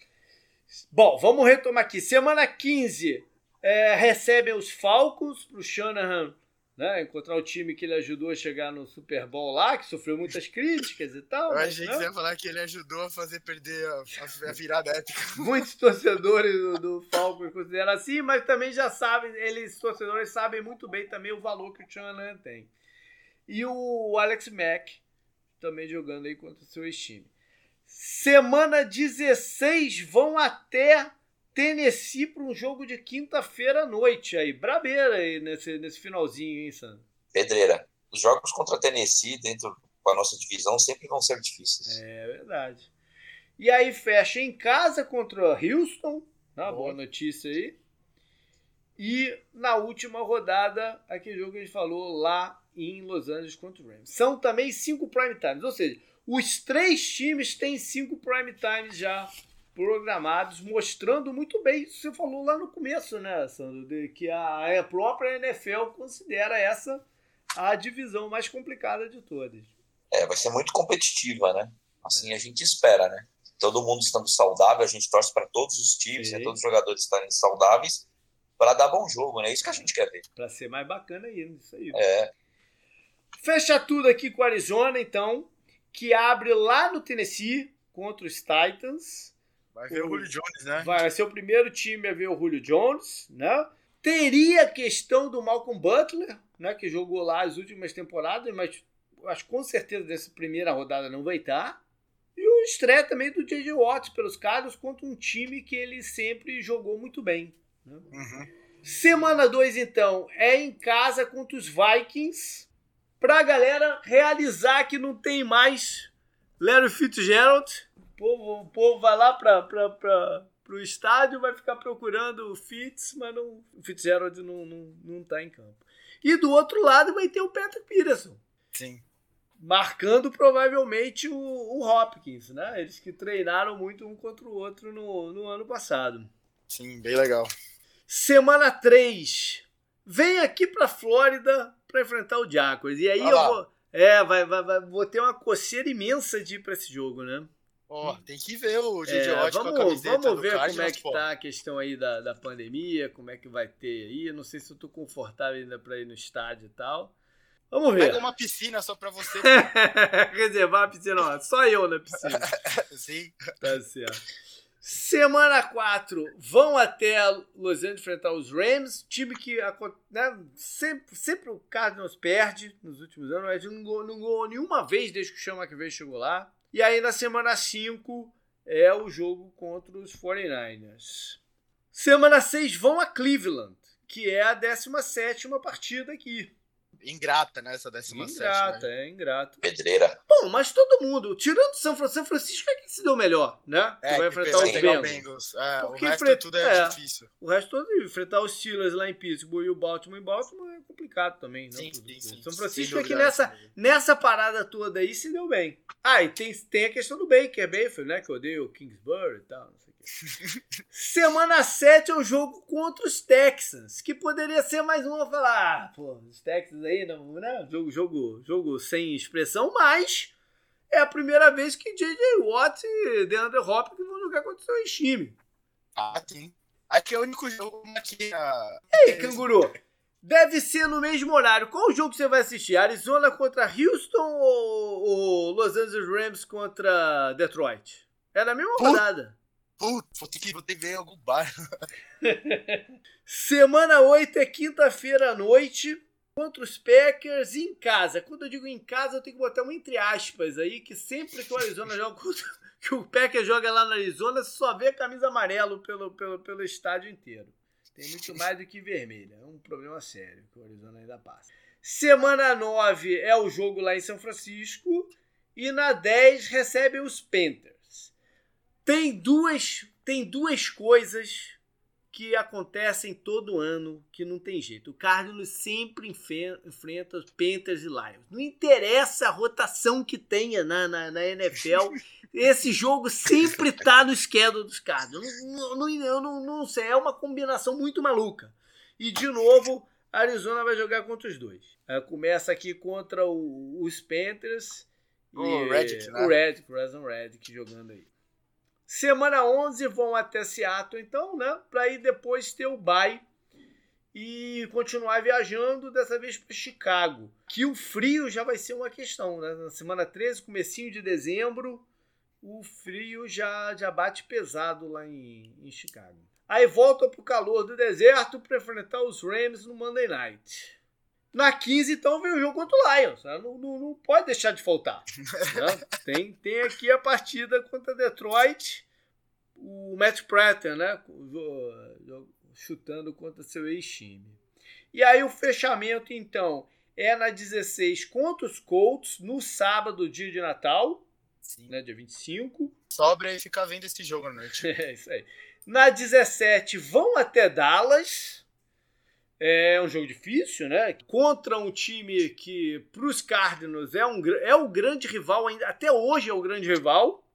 Bom, 0.91 1.19
vamos 1.19 1.45
retomar 1.47 1.85
aqui. 1.85 2.01
Semana 2.01 2.47
15 2.47 3.25
é, 3.63 3.95
recebem 3.95 4.55
os 4.55 4.71
Falcons 4.71 5.45
para 5.45 5.59
o 5.59 5.63
Shanahan 5.63 6.35
né, 6.77 7.03
encontrar 7.03 7.37
o 7.37 7.43
time 7.43 7.75
que 7.75 7.85
ele 7.85 7.95
ajudou 7.95 8.31
a 8.31 8.35
chegar 8.35 8.73
no 8.73 8.87
Super 8.87 9.27
Bowl 9.27 9.53
lá, 9.53 9.77
que 9.77 9.87
sofreu 9.87 10.17
muitas 10.17 10.49
críticas 10.49 11.15
e 11.15 11.23
tal. 11.23 11.53
A 11.53 11.69
gente 11.69 11.91
né? 11.91 12.05
ia 12.05 12.13
falar 12.13 12.35
que 12.37 12.49
ele 12.49 12.61
ajudou 12.61 13.03
a 13.03 13.11
fazer 13.11 13.41
perder 13.41 13.87
a, 13.87 14.05
a 14.49 14.53
virada 14.53 14.91
épica. 14.91 15.21
Muitos 15.37 15.75
torcedores 15.75 16.53
do, 16.53 16.79
do 16.79 17.03
Falcons 17.11 17.53
consideram 17.53 17.93
assim, 17.93 18.23
mas 18.23 18.45
também 18.45 18.73
já 18.73 18.91
sabem, 18.91 19.35
eles, 19.35 19.79
torcedores, 19.79 20.31
sabem 20.31 20.63
muito 20.63 20.89
bem 20.89 21.07
também 21.09 21.33
o 21.33 21.41
valor 21.41 21.73
que 21.75 21.85
o 21.85 21.91
Shanahan 21.91 22.39
tem. 22.39 22.69
E 23.47 23.65
o 23.67 24.17
Alex 24.19 24.49
Mack 24.49 25.03
também 25.61 25.87
jogando 25.87 26.27
aí 26.27 26.35
contra 26.35 26.65
o 26.65 26.67
seu 26.67 26.91
time. 26.91 27.31
Semana 27.87 28.83
16 28.83 30.01
vão 30.01 30.39
até 30.39 31.11
Tennessee 31.55 32.27
para 32.27 32.43
um 32.43 32.55
jogo 32.55 32.87
de 32.87 32.99
quinta-feira 32.99 33.83
à 33.83 33.87
noite 33.87 34.37
aí. 34.37 34.53
Brabeira 34.53 35.17
aí 35.17 35.41
nesse, 35.41 35.79
nesse 35.79 36.01
finalzinho, 36.01 36.65
hein, 36.65 36.73
Sandro? 36.73 37.05
Pedreira. 37.33 37.87
Os 38.11 38.21
jogos 38.21 38.53
contra 38.53 38.81
Tennessee 38.81 39.39
dentro 39.41 39.75
da 40.05 40.15
nossa 40.15 40.37
divisão 40.39 40.79
sempre 40.79 41.09
vão 41.09 41.21
ser 41.21 41.41
difíceis. 41.41 42.01
É 42.01 42.27
verdade. 42.27 42.91
E 43.59 43.71
aí 43.71 43.93
fecha 43.93 44.41
em 44.41 44.53
casa 44.53 45.05
contra 45.05 45.59
Houston. 45.59 46.23
Né? 46.57 46.73
Boa 46.73 46.93
notícia 46.93 47.51
aí. 47.51 47.77
E 48.99 49.39
na 49.53 49.77
última 49.77 50.21
rodada, 50.23 51.01
aquele 51.09 51.39
jogo 51.39 51.53
que 51.53 51.59
a 51.59 51.61
gente 51.61 51.73
falou 51.73 52.17
lá 52.19 52.61
em 52.77 53.03
Los 53.03 53.29
Angeles 53.29 53.57
contra 53.57 53.83
o 53.83 53.87
Rams. 53.87 54.11
São 54.11 54.39
também 54.39 54.71
cinco 54.73 55.09
prime 55.09 55.35
times, 55.35 55.65
ou 55.65 55.73
seja, 55.73 56.01
os 56.27 56.61
três 56.61 57.07
times 57.11 57.55
têm 57.55 57.79
cinco 57.79 58.17
prime 58.17 58.53
times 58.55 58.97
já 58.97 59.31
programados, 59.75 60.61
mostrando 60.61 61.33
muito 61.33 61.63
bem 61.63 61.83
isso 61.83 61.95
que 61.95 62.01
você 62.03 62.13
falou 62.13 62.45
lá 62.45 62.59
no 62.59 62.69
começo, 62.69 63.19
né, 63.19 63.49
Sandro? 63.49 63.87
De 63.87 64.09
que 64.09 64.31
a, 64.31 64.79
a 64.79 64.85
própria 64.85 65.37
NFL 65.37 65.93
considera 65.97 66.59
essa 66.59 67.05
a 67.57 67.75
divisão 67.75 68.29
mais 68.29 68.49
complicada 68.49 69.09
de 69.09 69.21
todas. 69.23 69.65
É, 70.13 70.27
vai 70.27 70.37
ser 70.37 70.51
muito 70.51 70.73
competitiva, 70.73 71.53
né? 71.55 71.71
Assim 72.05 72.33
a 72.33 72.39
gente 72.39 72.63
espera, 72.63 73.09
né? 73.09 73.27
Todo 73.59 73.83
mundo 73.83 74.01
estando 74.01 74.29
saudável, 74.29 74.85
a 74.85 74.89
gente 74.89 75.09
torce 75.09 75.33
para 75.33 75.47
todos 75.47 75.79
os 75.79 75.95
times, 75.95 76.33
né? 76.33 76.41
todos 76.41 76.59
os 76.59 76.63
jogadores 76.63 77.03
estarem 77.03 77.31
saudáveis 77.31 78.09
para 78.59 78.75
dar 78.75 78.89
bom 78.89 79.09
jogo, 79.09 79.41
né? 79.41 79.49
É 79.49 79.53
isso 79.53 79.63
que 79.63 79.71
a 79.71 79.75
gente 79.75 79.95
quer 79.95 80.11
ver. 80.11 80.23
Para 80.35 80.49
ser 80.49 80.69
mais 80.69 80.87
bacana 80.87 81.29
ainda, 81.29 81.59
isso 81.61 81.77
aí. 81.77 81.93
É. 81.95 82.33
Fecha 83.43 83.79
tudo 83.79 84.09
aqui 84.09 84.31
com 84.31 84.43
o 84.43 84.45
Arizona, 84.45 85.01
então, 85.01 85.49
que 85.93 86.13
abre 86.13 86.53
lá 86.55 86.93
no 86.93 87.01
Tennessee 87.01 87.75
contra 87.93 88.27
os 88.27 88.37
Titans. 88.37 89.33
Vai 89.75 89.89
ver 89.89 90.03
o, 90.03 90.07
o 90.07 90.11
Julio 90.11 90.29
Jones, 90.29 90.65
né? 90.65 90.83
Vai 90.85 91.11
ser 91.11 91.23
o 91.23 91.31
primeiro 91.31 91.71
time 91.71 92.09
a 92.09 92.15
ver 92.15 92.29
o 92.29 92.39
Julio 92.39 92.61
Jones, 92.61 93.27
né? 93.31 93.67
Teria 94.01 94.63
a 94.63 94.69
questão 94.69 95.31
do 95.31 95.43
Malcolm 95.43 95.81
Butler, 95.81 96.39
né? 96.59 96.75
Que 96.75 96.89
jogou 96.89 97.23
lá 97.23 97.43
as 97.43 97.57
últimas 97.57 97.93
temporadas, 97.93 98.55
mas 98.55 98.85
acho 99.27 99.47
com 99.47 99.63
certeza 99.63 100.05
nessa 100.07 100.31
primeira 100.31 100.73
rodada 100.73 101.09
não 101.09 101.23
vai 101.23 101.37
estar. 101.37 101.83
E 102.37 102.49
o 102.49 102.65
estreia 102.65 103.05
também 103.05 103.31
do 103.31 103.45
J.J. 103.45 103.73
Watts 103.73 104.09
pelos 104.11 104.37
caras 104.37 104.75
contra 104.75 105.07
um 105.07 105.15
time 105.15 105.63
que 105.63 105.77
ele 105.77 106.03
sempre 106.03 106.61
jogou 106.63 106.99
muito 106.99 107.23
bem. 107.23 107.55
Né? 107.85 107.97
Uhum. 108.13 108.47
Semana 108.83 109.49
2, 109.49 109.77
então, 109.77 110.27
é 110.33 110.57
em 110.57 110.73
casa 110.73 111.25
contra 111.25 111.57
os 111.57 111.69
Vikings 111.69 112.67
pra 113.21 113.43
galera 113.43 114.01
realizar 114.03 114.85
que 114.85 114.99
não 114.99 115.15
tem 115.15 115.45
mais 115.45 116.11
Larry 116.59 116.91
Fitzgerald. 116.91 117.71
O 118.23 118.37
povo, 118.37 118.61
o 118.61 118.67
povo 118.67 119.01
vai 119.01 119.17
lá 119.17 119.33
pra, 119.33 119.63
pra, 119.63 119.91
pra, 119.91 120.47
pro 120.63 120.81
estádio, 120.81 121.41
vai 121.41 121.53
ficar 121.53 121.75
procurando 121.75 122.53
o 122.53 122.55
Fitz, 122.55 123.15
mas 123.15 123.35
não, 123.35 123.65
o 123.75 123.83
Fitzgerald 123.83 124.41
não, 124.41 124.65
não, 124.65 124.95
não 125.03 125.25
tá 125.25 125.43
em 125.43 125.51
campo. 125.51 125.75
E 126.23 126.37
do 126.37 126.53
outro 126.53 126.81
lado 126.83 127.13
vai 127.15 127.29
ter 127.29 127.41
o 127.41 127.49
Patrick 127.49 127.85
Peterson. 127.89 128.37
Sim. 128.71 129.03
Marcando 129.59 130.31
provavelmente 130.31 131.29
o, 131.29 131.37
o 131.37 131.85
Hopkins, 131.85 132.51
né? 132.51 132.81
Eles 132.81 133.01
que 133.01 133.13
treinaram 133.13 133.77
muito 133.77 134.07
um 134.07 134.15
contra 134.15 134.47
o 134.47 134.55
outro 134.55 134.93
no, 134.93 135.33
no 135.33 135.49
ano 135.49 135.67
passado. 135.67 136.25
Sim, 136.69 137.01
bem 137.01 137.17
legal. 137.17 137.45
Semana 138.07 138.71
3. 138.71 139.65
Vem 140.07 140.39
aqui 140.39 140.69
pra 140.69 140.87
Flórida 140.87 141.75
para 141.89 142.03
enfrentar 142.03 142.39
o 142.39 142.49
Jaguars. 142.49 143.01
E 143.01 143.11
aí 143.11 143.19
eu 143.19 143.47
vou, 143.49 143.73
É, 143.93 144.23
vai, 144.23 144.47
vai, 144.47 144.63
vai, 144.63 144.81
vou 144.81 145.07
ter 145.07 145.19
uma 145.19 145.35
coceira 145.35 145.91
imensa 145.91 146.41
de 146.41 146.55
ir 146.55 146.63
pra 146.63 146.75
esse 146.75 146.93
jogo, 146.93 147.25
né? 147.25 147.45
Ó, 147.95 148.13
oh, 148.13 148.23
tem 148.23 148.39
que 148.39 148.57
ver 148.57 148.79
o 148.79 149.05
Didi 149.05 149.19
é, 149.19 149.51
vamos, 149.51 149.55
com 149.55 149.69
a 149.69 149.77
camiseta 149.77 150.19
Vamos 150.19 150.41
ver 150.41 150.59
como 150.59 150.81
é 150.81 150.91
que 150.91 151.03
pô. 151.03 151.13
tá 151.13 151.33
a 151.33 151.37
questão 151.37 151.77
aí 151.77 151.95
da, 151.95 152.23
da 152.23 152.35
pandemia, 152.35 153.11
como 153.11 153.31
é 153.31 153.37
que 153.37 153.49
vai 153.49 153.69
ter 153.69 154.07
aí. 154.07 154.29
Eu 154.29 154.33
não 154.33 154.43
sei 154.43 154.61
se 154.61 154.73
eu 154.73 154.79
tô 154.79 154.89
confortável 154.89 155.61
ainda 155.61 155.79
pra 155.79 155.99
ir 155.99 156.07
no 156.07 156.15
estádio 156.15 156.65
e 156.65 156.69
tal. 156.71 157.15
Vamos 157.71 157.93
ver. 157.93 158.07
Pega 158.07 158.17
uma 158.17 158.33
piscina 158.33 158.81
só 158.81 158.95
pra 158.95 159.11
você. 159.11 159.39
Quer 160.35 160.49
dizer, 160.49 160.67
vai 160.69 160.81
uma 160.81 160.89
piscina, 160.89 161.41
só 161.41 161.69
eu 161.69 161.87
na 161.87 162.01
piscina. 162.01 162.41
Sim. 162.97 163.31
Tá 163.61 163.79
certo. 163.83 164.23
Semana 164.81 165.63
4, 165.63 166.33
vão 166.39 166.79
até 166.79 167.23
Los 167.55 167.81
Angeles 167.81 168.01
enfrentar 168.01 168.33
os 168.33 168.51
Rams, 168.51 169.05
time 169.07 169.37
que 169.37 169.59
né, 170.11 170.39
sempre, 170.55 171.15
sempre 171.15 171.51
o 171.51 171.59
Cardinals 171.69 172.17
perde 172.17 172.75
nos 172.83 173.03
últimos 173.03 173.31
anos, 173.31 173.45
mas 173.45 173.65
não 173.65 174.07
não 174.07 174.19
ganhou 174.19 174.49
nenhuma 174.49 174.83
vez 174.83 175.13
desde 175.13 175.35
que 175.35 175.39
o 175.39 175.43
Sean 175.43 175.57
McVay 175.57 175.91
chegou 175.91 176.17
lá. 176.17 176.51
E 176.73 176.81
aí 176.81 177.01
na 177.01 177.13
semana 177.13 177.55
5 177.55 178.33
é 178.65 178.93
o 178.95 179.09
jogo 179.09 179.51
contra 179.57 179.99
os 179.99 180.17
49ers. 180.17 181.39
Semana 181.91 182.41
6 182.41 182.77
vão 182.77 182.99
a 182.99 183.07
Cleveland, 183.07 183.77
que 184.09 184.31
é 184.31 184.43
a 184.43 184.55
17 184.55 185.49
partida 185.61 186.13
aqui 186.13 186.55
ingrata, 187.05 187.63
né? 187.63 187.75
Essa 187.75 187.91
décima 187.91 188.25
Ingrata, 188.25 188.87
né? 188.87 189.07
é 189.07 189.09
ingrata. 189.09 189.59
Pedreira. 189.61 190.19
Bom, 190.29 190.49
mas 190.49 190.73
todo 190.73 191.05
mundo, 191.05 191.35
tirando 191.35 191.75
São 191.75 191.97
Francisco, 191.97 192.15
São 192.15 192.27
Francisco 192.27 192.71
é 192.71 192.75
que 192.77 192.89
se 192.91 193.03
deu 193.03 193.17
melhor, 193.17 193.61
né? 193.67 193.97
É, 194.03 194.13
que 194.13 194.19
vai 194.19 194.29
enfrentar 194.29 194.59
os 194.59 194.73
Bengals. 194.73 195.03
Bengals. 195.03 195.55
É, 195.55 195.85
o 195.85 195.91
resto 195.93 196.07
enfrenta... 196.07 196.37
tudo 196.37 196.59
é, 196.59 196.79
é, 196.79 196.89
difícil. 196.89 197.29
O 197.41 197.49
resto 197.49 197.71
todo, 197.71 198.03
enfrentar 198.03 198.41
os 198.41 198.53
Steelers 198.53 198.95
lá 198.95 199.09
em 199.09 199.15
Pittsburgh 199.15 199.67
e 199.67 199.71
o 199.71 199.75
Baltimore 199.75 200.19
em 200.19 200.25
Baltimore 200.25 200.71
é 200.71 200.81
complicado 200.87 201.39
também, 201.41 201.67
né? 201.67 201.77
Sim, 201.77 201.93
sim, 201.93 202.21
sim. 202.21 202.43
São 202.43 202.53
Francisco 202.53 202.99
é 202.99 203.03
que 203.03 203.15
nessa, 203.15 203.57
nessa 203.77 204.17
parada 204.17 204.65
toda 204.65 205.01
aí 205.01 205.15
se 205.15 205.33
deu 205.33 205.49
bem. 205.49 205.79
Ah, 206.03 206.23
e 206.23 206.29
tem, 206.29 206.53
tem 206.53 206.87
a 206.87 206.93
questão 206.93 207.19
do 207.19 207.27
Baker 207.27 207.71
Mayfield, 207.71 208.09
né? 208.09 208.21
Que 208.21 208.31
eu 208.31 208.37
odeio 208.37 208.65
o 208.65 208.69
Kingsbury 208.69 209.39
e 209.39 209.41
tal, 209.41 209.67
não 209.67 209.79
sei 209.79 209.92
Semana 210.91 211.63
7 211.63 212.11
é 212.11 212.15
o 212.15 212.25
jogo 212.25 212.63
contra 212.63 213.07
os 213.07 213.21
Texans, 213.21 214.01
que 214.01 214.15
poderia 214.15 214.63
ser 214.63 214.83
mais 214.83 215.07
uma 215.07 215.29
falar, 215.31 215.85
ah, 215.85 215.93
pô, 215.95 216.15
os 216.29 216.41
Texans 216.41 216.85
aí, 216.85 217.07
não, 217.07 217.33
né? 217.35 217.69
Jogo, 217.71 217.91
jogo, 217.91 218.43
jogo 218.45 218.79
sem 218.79 219.15
expressão, 219.15 219.73
mas 219.73 220.35
é 220.91 220.99
a 220.99 221.07
primeira 221.07 221.51
vez 221.51 221.77
que 221.77 221.95
J.J. 221.95 222.43
Watt 222.43 222.83
e 222.85 223.27
DeAndre 223.27 223.61
Hopkins 223.61 224.07
vão 224.07 224.21
jogar 224.21 224.43
contra 224.43 224.61
o 224.61 224.65
seu 224.65 224.85
time. 224.85 225.37
Ah, 225.97 226.23
sim. 226.27 226.53
Aqui 226.89 227.15
é 227.15 227.19
o 227.19 227.23
único 227.23 227.49
jogo 227.49 227.83
aqui. 227.97 228.31
Uh... 228.35 229.07
Ei, 229.07 229.17
canguru! 229.17 229.73
Deve 230.23 230.61
ser 230.61 230.87
no 230.87 231.01
mesmo 231.01 231.33
horário. 231.33 231.69
Qual 231.69 231.91
jogo 231.93 232.15
você 232.15 232.29
vai 232.29 232.43
assistir? 232.43 232.77
Arizona 232.77 233.31
contra 233.31 233.65
Houston 233.65 234.39
ou, 234.39 235.03
ou 235.03 235.51
Los 235.53 235.77
Angeles 235.77 236.09
Rams 236.09 236.45
contra 236.45 237.33
Detroit? 237.33 238.07
É 238.33 238.45
na 238.45 238.55
mesma 238.55 238.77
rodada. 238.79 239.37
Putz, 239.83 240.21
vou 240.21 240.29
ter 240.29 240.39
que, 240.39 240.53
vou 240.53 240.63
ter 240.63 240.77
ver 240.77 240.95
algum 240.95 241.17
bar. 241.17 241.53
Semana 243.27 244.01
8 244.01 244.39
é 244.39 244.47
quinta-feira 244.47 245.33
à 245.33 245.35
noite 245.35 246.01
contra 246.37 246.63
os 246.63 246.79
Packers 246.79 247.57
em 247.57 247.75
casa. 247.75 248.21
Quando 248.21 248.45
eu 248.45 248.49
digo 248.49 248.65
em 248.65 248.79
casa, 248.79 249.17
eu 249.17 249.21
tenho 249.21 249.35
que 249.35 249.43
botar 249.43 249.65
um 249.65 249.73
entre 249.73 249.99
aspas 249.99 250.57
aí, 250.57 250.79
que 250.79 250.95
sempre 250.95 251.45
que 251.45 251.53
o 251.53 251.57
Arizona 251.57 251.97
joga 251.97 252.15
que 252.81 252.95
o 252.95 253.05
Packers 253.05 253.45
joga 253.45 253.73
lá 253.73 253.85
no 253.85 253.95
Arizona, 253.95 254.45
só 254.45 254.79
vê 254.79 254.87
a 254.87 254.95
camisa 254.95 255.27
amarelo 255.27 255.81
pelo, 255.81 256.13
pelo, 256.13 256.39
pelo 256.39 256.63
estádio 256.63 257.11
inteiro. 257.11 257.53
Tem 257.93 258.09
muito 258.09 258.37
mais 258.37 258.57
do 258.57 258.65
que 258.65 258.81
vermelha. 258.81 259.35
É 259.35 259.45
um 259.45 259.59
problema 259.59 260.01
sério 260.01 260.45
que 260.53 260.61
o 260.61 260.65
Arizona 260.65 261.01
ainda 261.01 261.19
passa. 261.19 261.53
Semana 261.83 262.55
9 262.55 263.19
é 263.19 263.37
o 263.37 263.51
jogo 263.51 263.81
lá 263.81 263.97
em 263.97 264.01
São 264.01 264.17
Francisco. 264.17 265.11
E 265.57 265.73
na 265.73 265.93
10 265.93 266.47
recebem 266.47 267.01
os 267.01 267.21
Panthers. 267.21 267.82
Tem 268.85 269.17
duas, 269.17 269.87
tem 270.05 270.25
duas 270.25 270.69
coisas 270.69 271.53
que 272.13 272.37
acontecem 272.37 273.15
todo 273.15 273.59
ano 273.59 274.05
que 274.13 274.23
não 274.23 274.39
tem 274.39 274.61
jeito. 274.61 274.91
O 274.91 274.95
Cardinals 274.95 275.49
sempre 275.49 276.09
enfrenta 276.09 277.17
os 277.17 277.31
Panthers 277.31 277.83
e 277.83 277.89
Lions. 277.89 278.27
Não 278.31 278.39
interessa 278.39 279.29
a 279.29 279.31
rotação 279.31 280.05
que 280.05 280.19
tenha 280.19 280.63
na, 280.63 280.87
na, 280.87 281.11
na 281.11 281.25
NFL, 281.25 281.89
esse 282.35 282.71
jogo 282.71 283.09
sempre 283.09 283.73
tá 283.73 284.05
no 284.05 284.15
schedule 284.15 284.65
dos 284.65 284.79
Cardinals. 284.79 285.43
Não, 285.43 285.75
não, 285.75 285.89
eu 285.89 286.21
não, 286.21 286.45
não 286.45 286.67
sei, 286.67 286.85
é 286.85 286.97
uma 286.97 287.15
combinação 287.15 287.79
muito 287.79 288.03
maluca. 288.03 288.53
E 288.99 289.11
de 289.11 289.27
novo, 289.29 289.89
a 290.13 290.21
Arizona 290.21 290.63
vai 290.63 290.77
jogar 290.77 291.05
contra 291.05 291.31
os 291.31 291.39
dois. 291.39 291.65
Começa 292.09 292.53
aqui 292.53 292.75
contra 292.75 293.27
o, 293.27 293.83
os 293.83 294.01
Panthers 294.01 294.87
o 295.33 295.45
e 295.45 295.69
Redick, 295.69 296.11
né? 296.11 296.21
o 296.21 296.29
Redick, 296.29 296.71
o 296.71 297.07
Redick 297.07 297.53
jogando 297.53 297.91
aí. 297.93 298.07
Semana 298.95 299.43
11 299.43 299.89
vão 299.89 300.15
até 300.15 300.45
Seattle, 300.45 301.01
então, 301.01 301.35
né? 301.35 301.59
Para 301.71 301.89
ir 301.89 301.97
depois 301.97 302.53
ter 302.53 302.67
o 302.67 302.77
bye 302.77 303.23
e 304.15 304.69
continuar 304.71 305.23
viajando, 305.23 305.91
dessa 305.91 306.19
vez 306.19 306.37
para 306.37 306.55
Chicago. 306.55 307.33
Que 307.49 307.65
o 307.65 307.75
frio 307.75 308.29
já 308.29 308.45
vai 308.45 308.59
ser 308.59 308.75
uma 308.75 308.91
questão, 308.91 309.41
né? 309.41 309.55
Na 309.55 309.71
semana 309.71 310.05
13, 310.05 310.43
comecinho 310.43 310.91
de 310.91 311.01
dezembro, 311.01 311.83
o 312.43 312.63
frio 312.63 313.27
já, 313.27 313.75
já 313.75 313.91
bate 313.91 314.25
pesado 314.25 314.87
lá 314.87 315.07
em, 315.07 315.51
em 315.63 315.71
Chicago. 315.71 316.19
Aí 316.47 316.67
volta 316.67 317.09
para 317.09 317.21
o 317.21 317.25
calor 317.25 317.63
do 317.63 317.75
deserto 317.75 318.39
para 318.41 318.59
enfrentar 318.59 319.03
os 319.03 319.23
Rams 319.23 319.65
no 319.65 319.73
Monday 319.73 320.07
Night. 320.07 320.79
Na 321.33 321.51
15, 321.51 321.93
então, 321.93 322.21
vem 322.21 322.35
o 322.35 322.41
jogo 322.41 322.55
contra 322.55 322.77
o 322.77 322.95
Lions. 322.95 323.25
Né? 323.25 323.39
Não, 323.39 323.57
não, 323.57 323.79
não, 323.79 323.95
pode 323.95 324.27
deixar 324.27 324.51
de 324.51 324.63
faltar. 324.63 325.03
Né? 325.17 325.87
tem, 326.05 326.33
tem 326.35 326.61
aqui 326.61 326.91
a 326.91 326.99
partida 326.99 327.63
contra 327.63 327.95
Detroit. 327.95 328.87
O 329.57 329.97
Matt 329.97 330.23
Prater, 330.23 330.77
né? 330.77 331.01
Chutando 332.53 333.15
contra 333.15 333.43
seu 333.43 333.67
ex-time. 333.69 334.27
E 334.93 335.03
aí 335.03 335.23
o 335.23 335.29
fechamento, 335.29 336.13
então, 336.13 336.69
é 336.97 337.17
na 337.17 337.31
16 337.31 338.05
contra 338.07 338.47
os 338.47 338.59
Colts, 338.59 339.19
no 339.21 339.41
sábado, 339.41 340.09
dia 340.09 340.31
de 340.31 340.41
Natal. 340.41 341.07
Sim. 341.41 341.69
Né, 341.69 341.81
dia 341.81 341.95
25. 341.95 342.73
Sobra 342.91 343.33
e 343.33 343.41
ficar 343.41 343.65
vendo 343.65 343.85
esse 343.85 344.03
jogo 344.05 344.27
à 344.27 344.33
noite. 344.33 344.67
é, 344.69 344.93
isso 344.93 345.11
aí. 345.11 345.25
Na 345.65 345.89
17, 345.91 346.77
vão 346.77 347.17
até 347.17 347.49
Dallas 347.49 348.42
é 349.45 349.83
um 349.83 349.89
jogo 349.89 350.07
difícil, 350.07 350.69
né? 350.69 350.93
Contra 351.09 351.59
um 351.59 351.73
time 351.73 352.29
que, 352.29 352.79
para 352.93 353.05
os 353.05 353.21
Cardinals, 353.21 353.93
é, 353.93 354.07
um, 354.07 354.25
é 354.41 354.55
o 354.55 354.69
grande 354.69 355.09
rival, 355.09 355.49
ainda 355.49 355.67
até 355.67 355.91
hoje 355.91 356.31
é 356.31 356.33
o 356.33 356.41
grande 356.41 356.69
rival. 356.69 357.27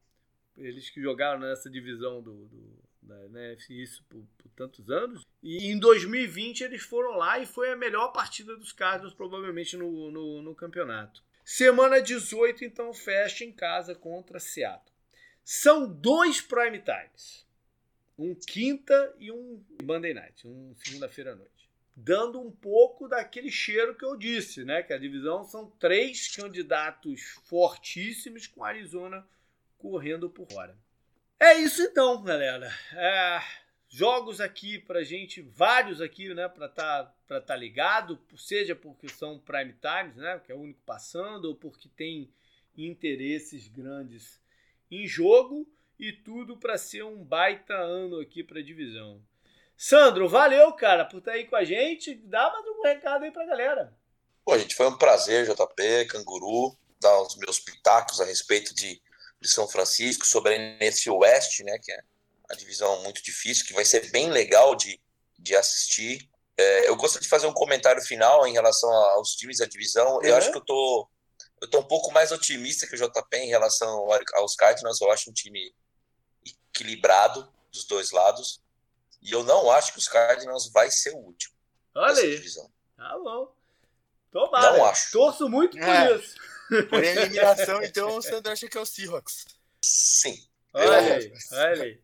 Eles 0.58 0.90
que 0.90 1.02
jogaram 1.02 1.38
nessa 1.38 1.70
divisão 1.70 2.22
do, 2.22 2.46
do 2.46 2.78
da 3.02 3.26
NFC 3.26 3.74
isso 3.74 4.06
por, 4.10 4.24
por, 4.38 4.50
tantos 4.52 4.90
anos. 4.90 5.26
E 5.44 5.70
em 5.70 5.78
2020 5.78 6.62
eles 6.62 6.82
foram 6.82 7.18
lá 7.18 7.40
e 7.40 7.46
foi 7.46 7.72
a 7.72 7.76
melhor 7.76 8.14
partida 8.14 8.56
dos 8.56 8.72
Cardinals, 8.72 9.14
provavelmente, 9.14 9.76
no, 9.76 10.10
no, 10.10 10.42
no 10.42 10.56
campeonato. 10.56 11.22
Semana 11.44 12.02
18, 12.02 12.64
então, 12.64 12.94
fecha 12.94 13.44
em 13.44 13.52
casa 13.52 13.94
contra 13.94 14.40
Seattle. 14.40 14.94
São 15.44 15.86
dois 15.92 16.40
prime 16.40 16.80
times. 16.80 17.46
Um 18.18 18.34
quinta 18.34 19.14
e 19.20 19.30
um 19.30 19.62
Monday 19.84 20.14
night, 20.14 20.48
um 20.48 20.74
segunda-feira 20.78 21.34
à 21.34 21.36
noite 21.36 21.57
dando 22.00 22.40
um 22.40 22.52
pouco 22.52 23.08
daquele 23.08 23.50
cheiro 23.50 23.96
que 23.96 24.06
eu 24.06 24.16
disse, 24.16 24.64
né? 24.64 24.84
Que 24.84 24.94
a 24.94 25.00
divisão 25.00 25.44
são 25.44 25.68
três 25.80 26.28
candidatos 26.36 27.22
fortíssimos 27.46 28.46
com 28.46 28.64
Arizona 28.64 29.28
correndo 29.80 30.30
por 30.30 30.48
fora. 30.48 30.78
É 31.40 31.56
isso 31.56 31.82
então, 31.82 32.24
galera. 32.24 32.72
É, 32.94 33.40
jogos 33.90 34.40
aqui 34.40 34.78
pra 34.78 35.04
gente, 35.04 35.42
vários 35.42 36.00
aqui, 36.00 36.32
né? 36.36 36.48
Pra 36.48 36.70
tá, 36.70 37.12
pra 37.28 37.42
tá 37.42 37.56
ligado, 37.56 38.22
seja 38.38 38.76
porque 38.76 39.10
são 39.10 39.40
prime 39.40 39.74
times, 39.74 40.18
né? 40.18 40.40
Que 40.46 40.52
é 40.52 40.56
o 40.56 40.60
único 40.60 40.82
passando, 40.86 41.46
ou 41.46 41.56
porque 41.56 41.90
tem 41.90 42.32
interesses 42.78 43.68
grandes 43.68 44.40
em 44.92 45.08
jogo 45.08 45.68
e 46.00 46.14
tudo 46.14 46.58
para 46.58 46.78
ser 46.78 47.04
um 47.04 47.24
baita 47.24 47.74
ano 47.74 48.20
aqui 48.20 48.44
para 48.44 48.62
divisão. 48.62 49.20
Sandro, 49.78 50.28
valeu, 50.28 50.74
cara, 50.74 51.06
por 51.06 51.20
estar 51.20 51.34
aí 51.34 51.46
com 51.46 51.56
a 51.56 51.64
gente. 51.64 52.16
Dá 52.16 52.50
mais 52.52 52.66
um 52.66 52.82
recado 52.82 53.24
aí 53.24 53.32
pra 53.32 53.46
galera. 53.46 53.96
Pô, 54.44 54.58
gente, 54.58 54.74
foi 54.74 54.88
um 54.88 54.98
prazer, 54.98 55.46
JP, 55.46 56.08
Canguru, 56.08 56.76
dar 57.00 57.22
os 57.22 57.36
meus 57.36 57.60
pitacos 57.60 58.20
a 58.20 58.26
respeito 58.26 58.74
de, 58.74 59.00
de 59.40 59.48
São 59.48 59.68
Francisco, 59.68 60.26
sobre 60.26 60.54
a 60.54 60.56
NFC 60.56 61.12
Oeste, 61.12 61.64
né, 61.64 61.78
que 61.78 61.92
é 61.92 62.00
uma 62.50 62.58
divisão 62.58 63.04
muito 63.04 63.22
difícil, 63.22 63.68
que 63.68 63.74
vai 63.74 63.86
ser 63.86 64.10
bem 64.10 64.32
legal 64.32 64.74
de, 64.74 65.00
de 65.38 65.56
assistir. 65.56 66.28
É, 66.58 66.90
eu 66.90 66.96
gostaria 66.96 67.24
de 67.24 67.30
fazer 67.30 67.46
um 67.46 67.54
comentário 67.54 68.02
final 68.02 68.48
em 68.48 68.54
relação 68.54 68.90
aos 68.90 69.36
times 69.36 69.60
da 69.60 69.66
divisão. 69.66 70.16
Uhum. 70.16 70.24
Eu 70.24 70.38
acho 70.38 70.50
que 70.50 70.58
eu 70.58 70.66
tô, 70.66 71.08
eu 71.62 71.70
tô 71.70 71.80
um 71.80 71.88
pouco 71.88 72.12
mais 72.12 72.32
otimista 72.32 72.88
que 72.88 72.96
o 72.96 72.98
JP 72.98 73.38
em 73.38 73.50
relação 73.50 74.08
aos 74.38 74.56
Cardinals. 74.56 75.00
Eu 75.00 75.12
acho 75.12 75.30
um 75.30 75.34
time 75.34 75.72
equilibrado 76.74 77.48
dos 77.72 77.86
dois 77.86 78.10
lados. 78.10 78.60
E 79.28 79.32
eu 79.34 79.44
não 79.44 79.70
acho 79.70 79.92
que 79.92 80.00
os 80.00 80.08
Cardinals 80.08 80.72
vai 80.72 80.90
ser 80.90 81.12
o 81.14 81.18
último. 81.18 81.54
Olha 81.94 82.22
aí. 82.22 82.36
Divisão. 82.38 82.72
Tá 82.96 83.20
bom. 83.22 83.54
Tomara. 84.32 84.78
Não 84.78 84.86
acho. 84.86 85.12
Torço 85.12 85.50
muito 85.50 85.78
por 85.78 85.88
É. 85.88 86.16
isso. 86.16 86.36
Por 86.90 87.04
eliminação, 87.04 87.84
então 87.84 88.18
o 88.18 88.22
Sandro 88.22 88.52
acha 88.52 88.68
que 88.68 88.78
é 88.78 88.82
o 88.82 88.86
Seahawks. 88.86 89.46
Sim. 89.82 90.42
Olha 90.74 90.98
aí, 90.98 91.34
olha 91.52 91.84
aí. 91.84 92.02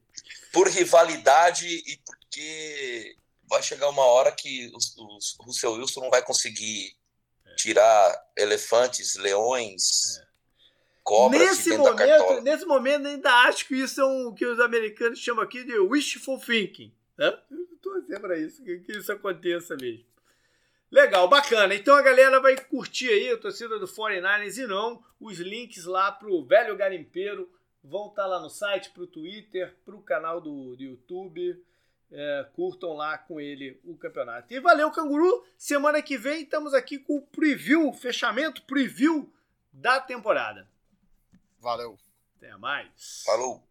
Por 0.51 0.67
rivalidade 0.67 1.67
e 1.67 1.97
porque 2.05 3.15
vai 3.45 3.63
chegar 3.63 3.89
uma 3.89 4.05
hora 4.05 4.31
que 4.31 4.71
os, 4.75 4.95
os 4.97 5.35
Russell 5.39 5.73
Wilson 5.73 6.01
não 6.01 6.09
vai 6.09 6.21
conseguir 6.21 6.95
tirar 7.55 8.31
elefantes, 8.37 9.15
leões, 9.15 10.21
cobras 11.03 11.41
de 11.41 11.47
Nesse 11.47 11.69
da 11.71 11.77
momento, 11.77 12.41
nesse 12.41 12.65
momento, 12.65 13.07
ainda 13.07 13.31
acho 13.43 13.67
que 13.67 13.75
isso 13.75 14.01
é 14.01 14.05
um, 14.05 14.27
o 14.27 14.33
que 14.33 14.45
os 14.45 14.59
americanos 14.59 15.19
chamam 15.19 15.43
aqui 15.43 15.63
de 15.63 15.77
wishful 15.77 16.39
thinking. 16.39 16.93
Né? 17.17 17.31
Torcendo 17.81 18.21
pra 18.21 18.37
isso, 18.37 18.63
que, 18.63 18.79
que 18.79 18.91
isso 18.93 19.11
aconteça 19.11 19.75
mesmo. 19.75 20.05
Legal, 20.91 21.27
bacana. 21.27 21.73
Então 21.73 21.95
a 21.95 22.01
galera 22.01 22.39
vai 22.39 22.55
curtir 22.55 23.09
aí 23.09 23.31
a 23.31 23.37
torcida 23.37 23.79
do 23.79 23.87
49ers 23.87 24.57
e 24.63 24.67
não 24.67 25.03
os 25.19 25.39
links 25.39 25.85
lá 25.85 26.11
pro 26.11 26.45
Velho 26.45 26.77
Garimpeiro 26.77 27.51
vão 27.83 28.07
estar 28.07 28.25
lá 28.25 28.39
no 28.39 28.49
site, 28.49 28.91
pro 28.91 29.07
Twitter, 29.07 29.75
pro 29.83 30.01
canal 30.01 30.39
do, 30.39 30.75
do 30.75 30.83
YouTube. 30.83 31.63
É, 32.11 32.47
curtam 32.53 32.93
lá 32.93 33.17
com 33.17 33.41
ele 33.41 33.81
o 33.83 33.97
campeonato. 33.97 34.53
E 34.53 34.59
valeu, 34.59 34.91
Canguru. 34.91 35.43
Semana 35.57 35.99
que 35.99 36.15
vem 36.15 36.43
estamos 36.43 36.75
aqui 36.75 36.99
com 36.99 37.17
o 37.17 37.21
preview, 37.23 37.91
fechamento, 37.91 38.61
preview 38.61 39.33
da 39.71 39.99
temporada. 39.99 40.69
Valeu. 41.59 41.97
Até 42.37 42.55
mais. 42.57 43.23
Falou. 43.25 43.67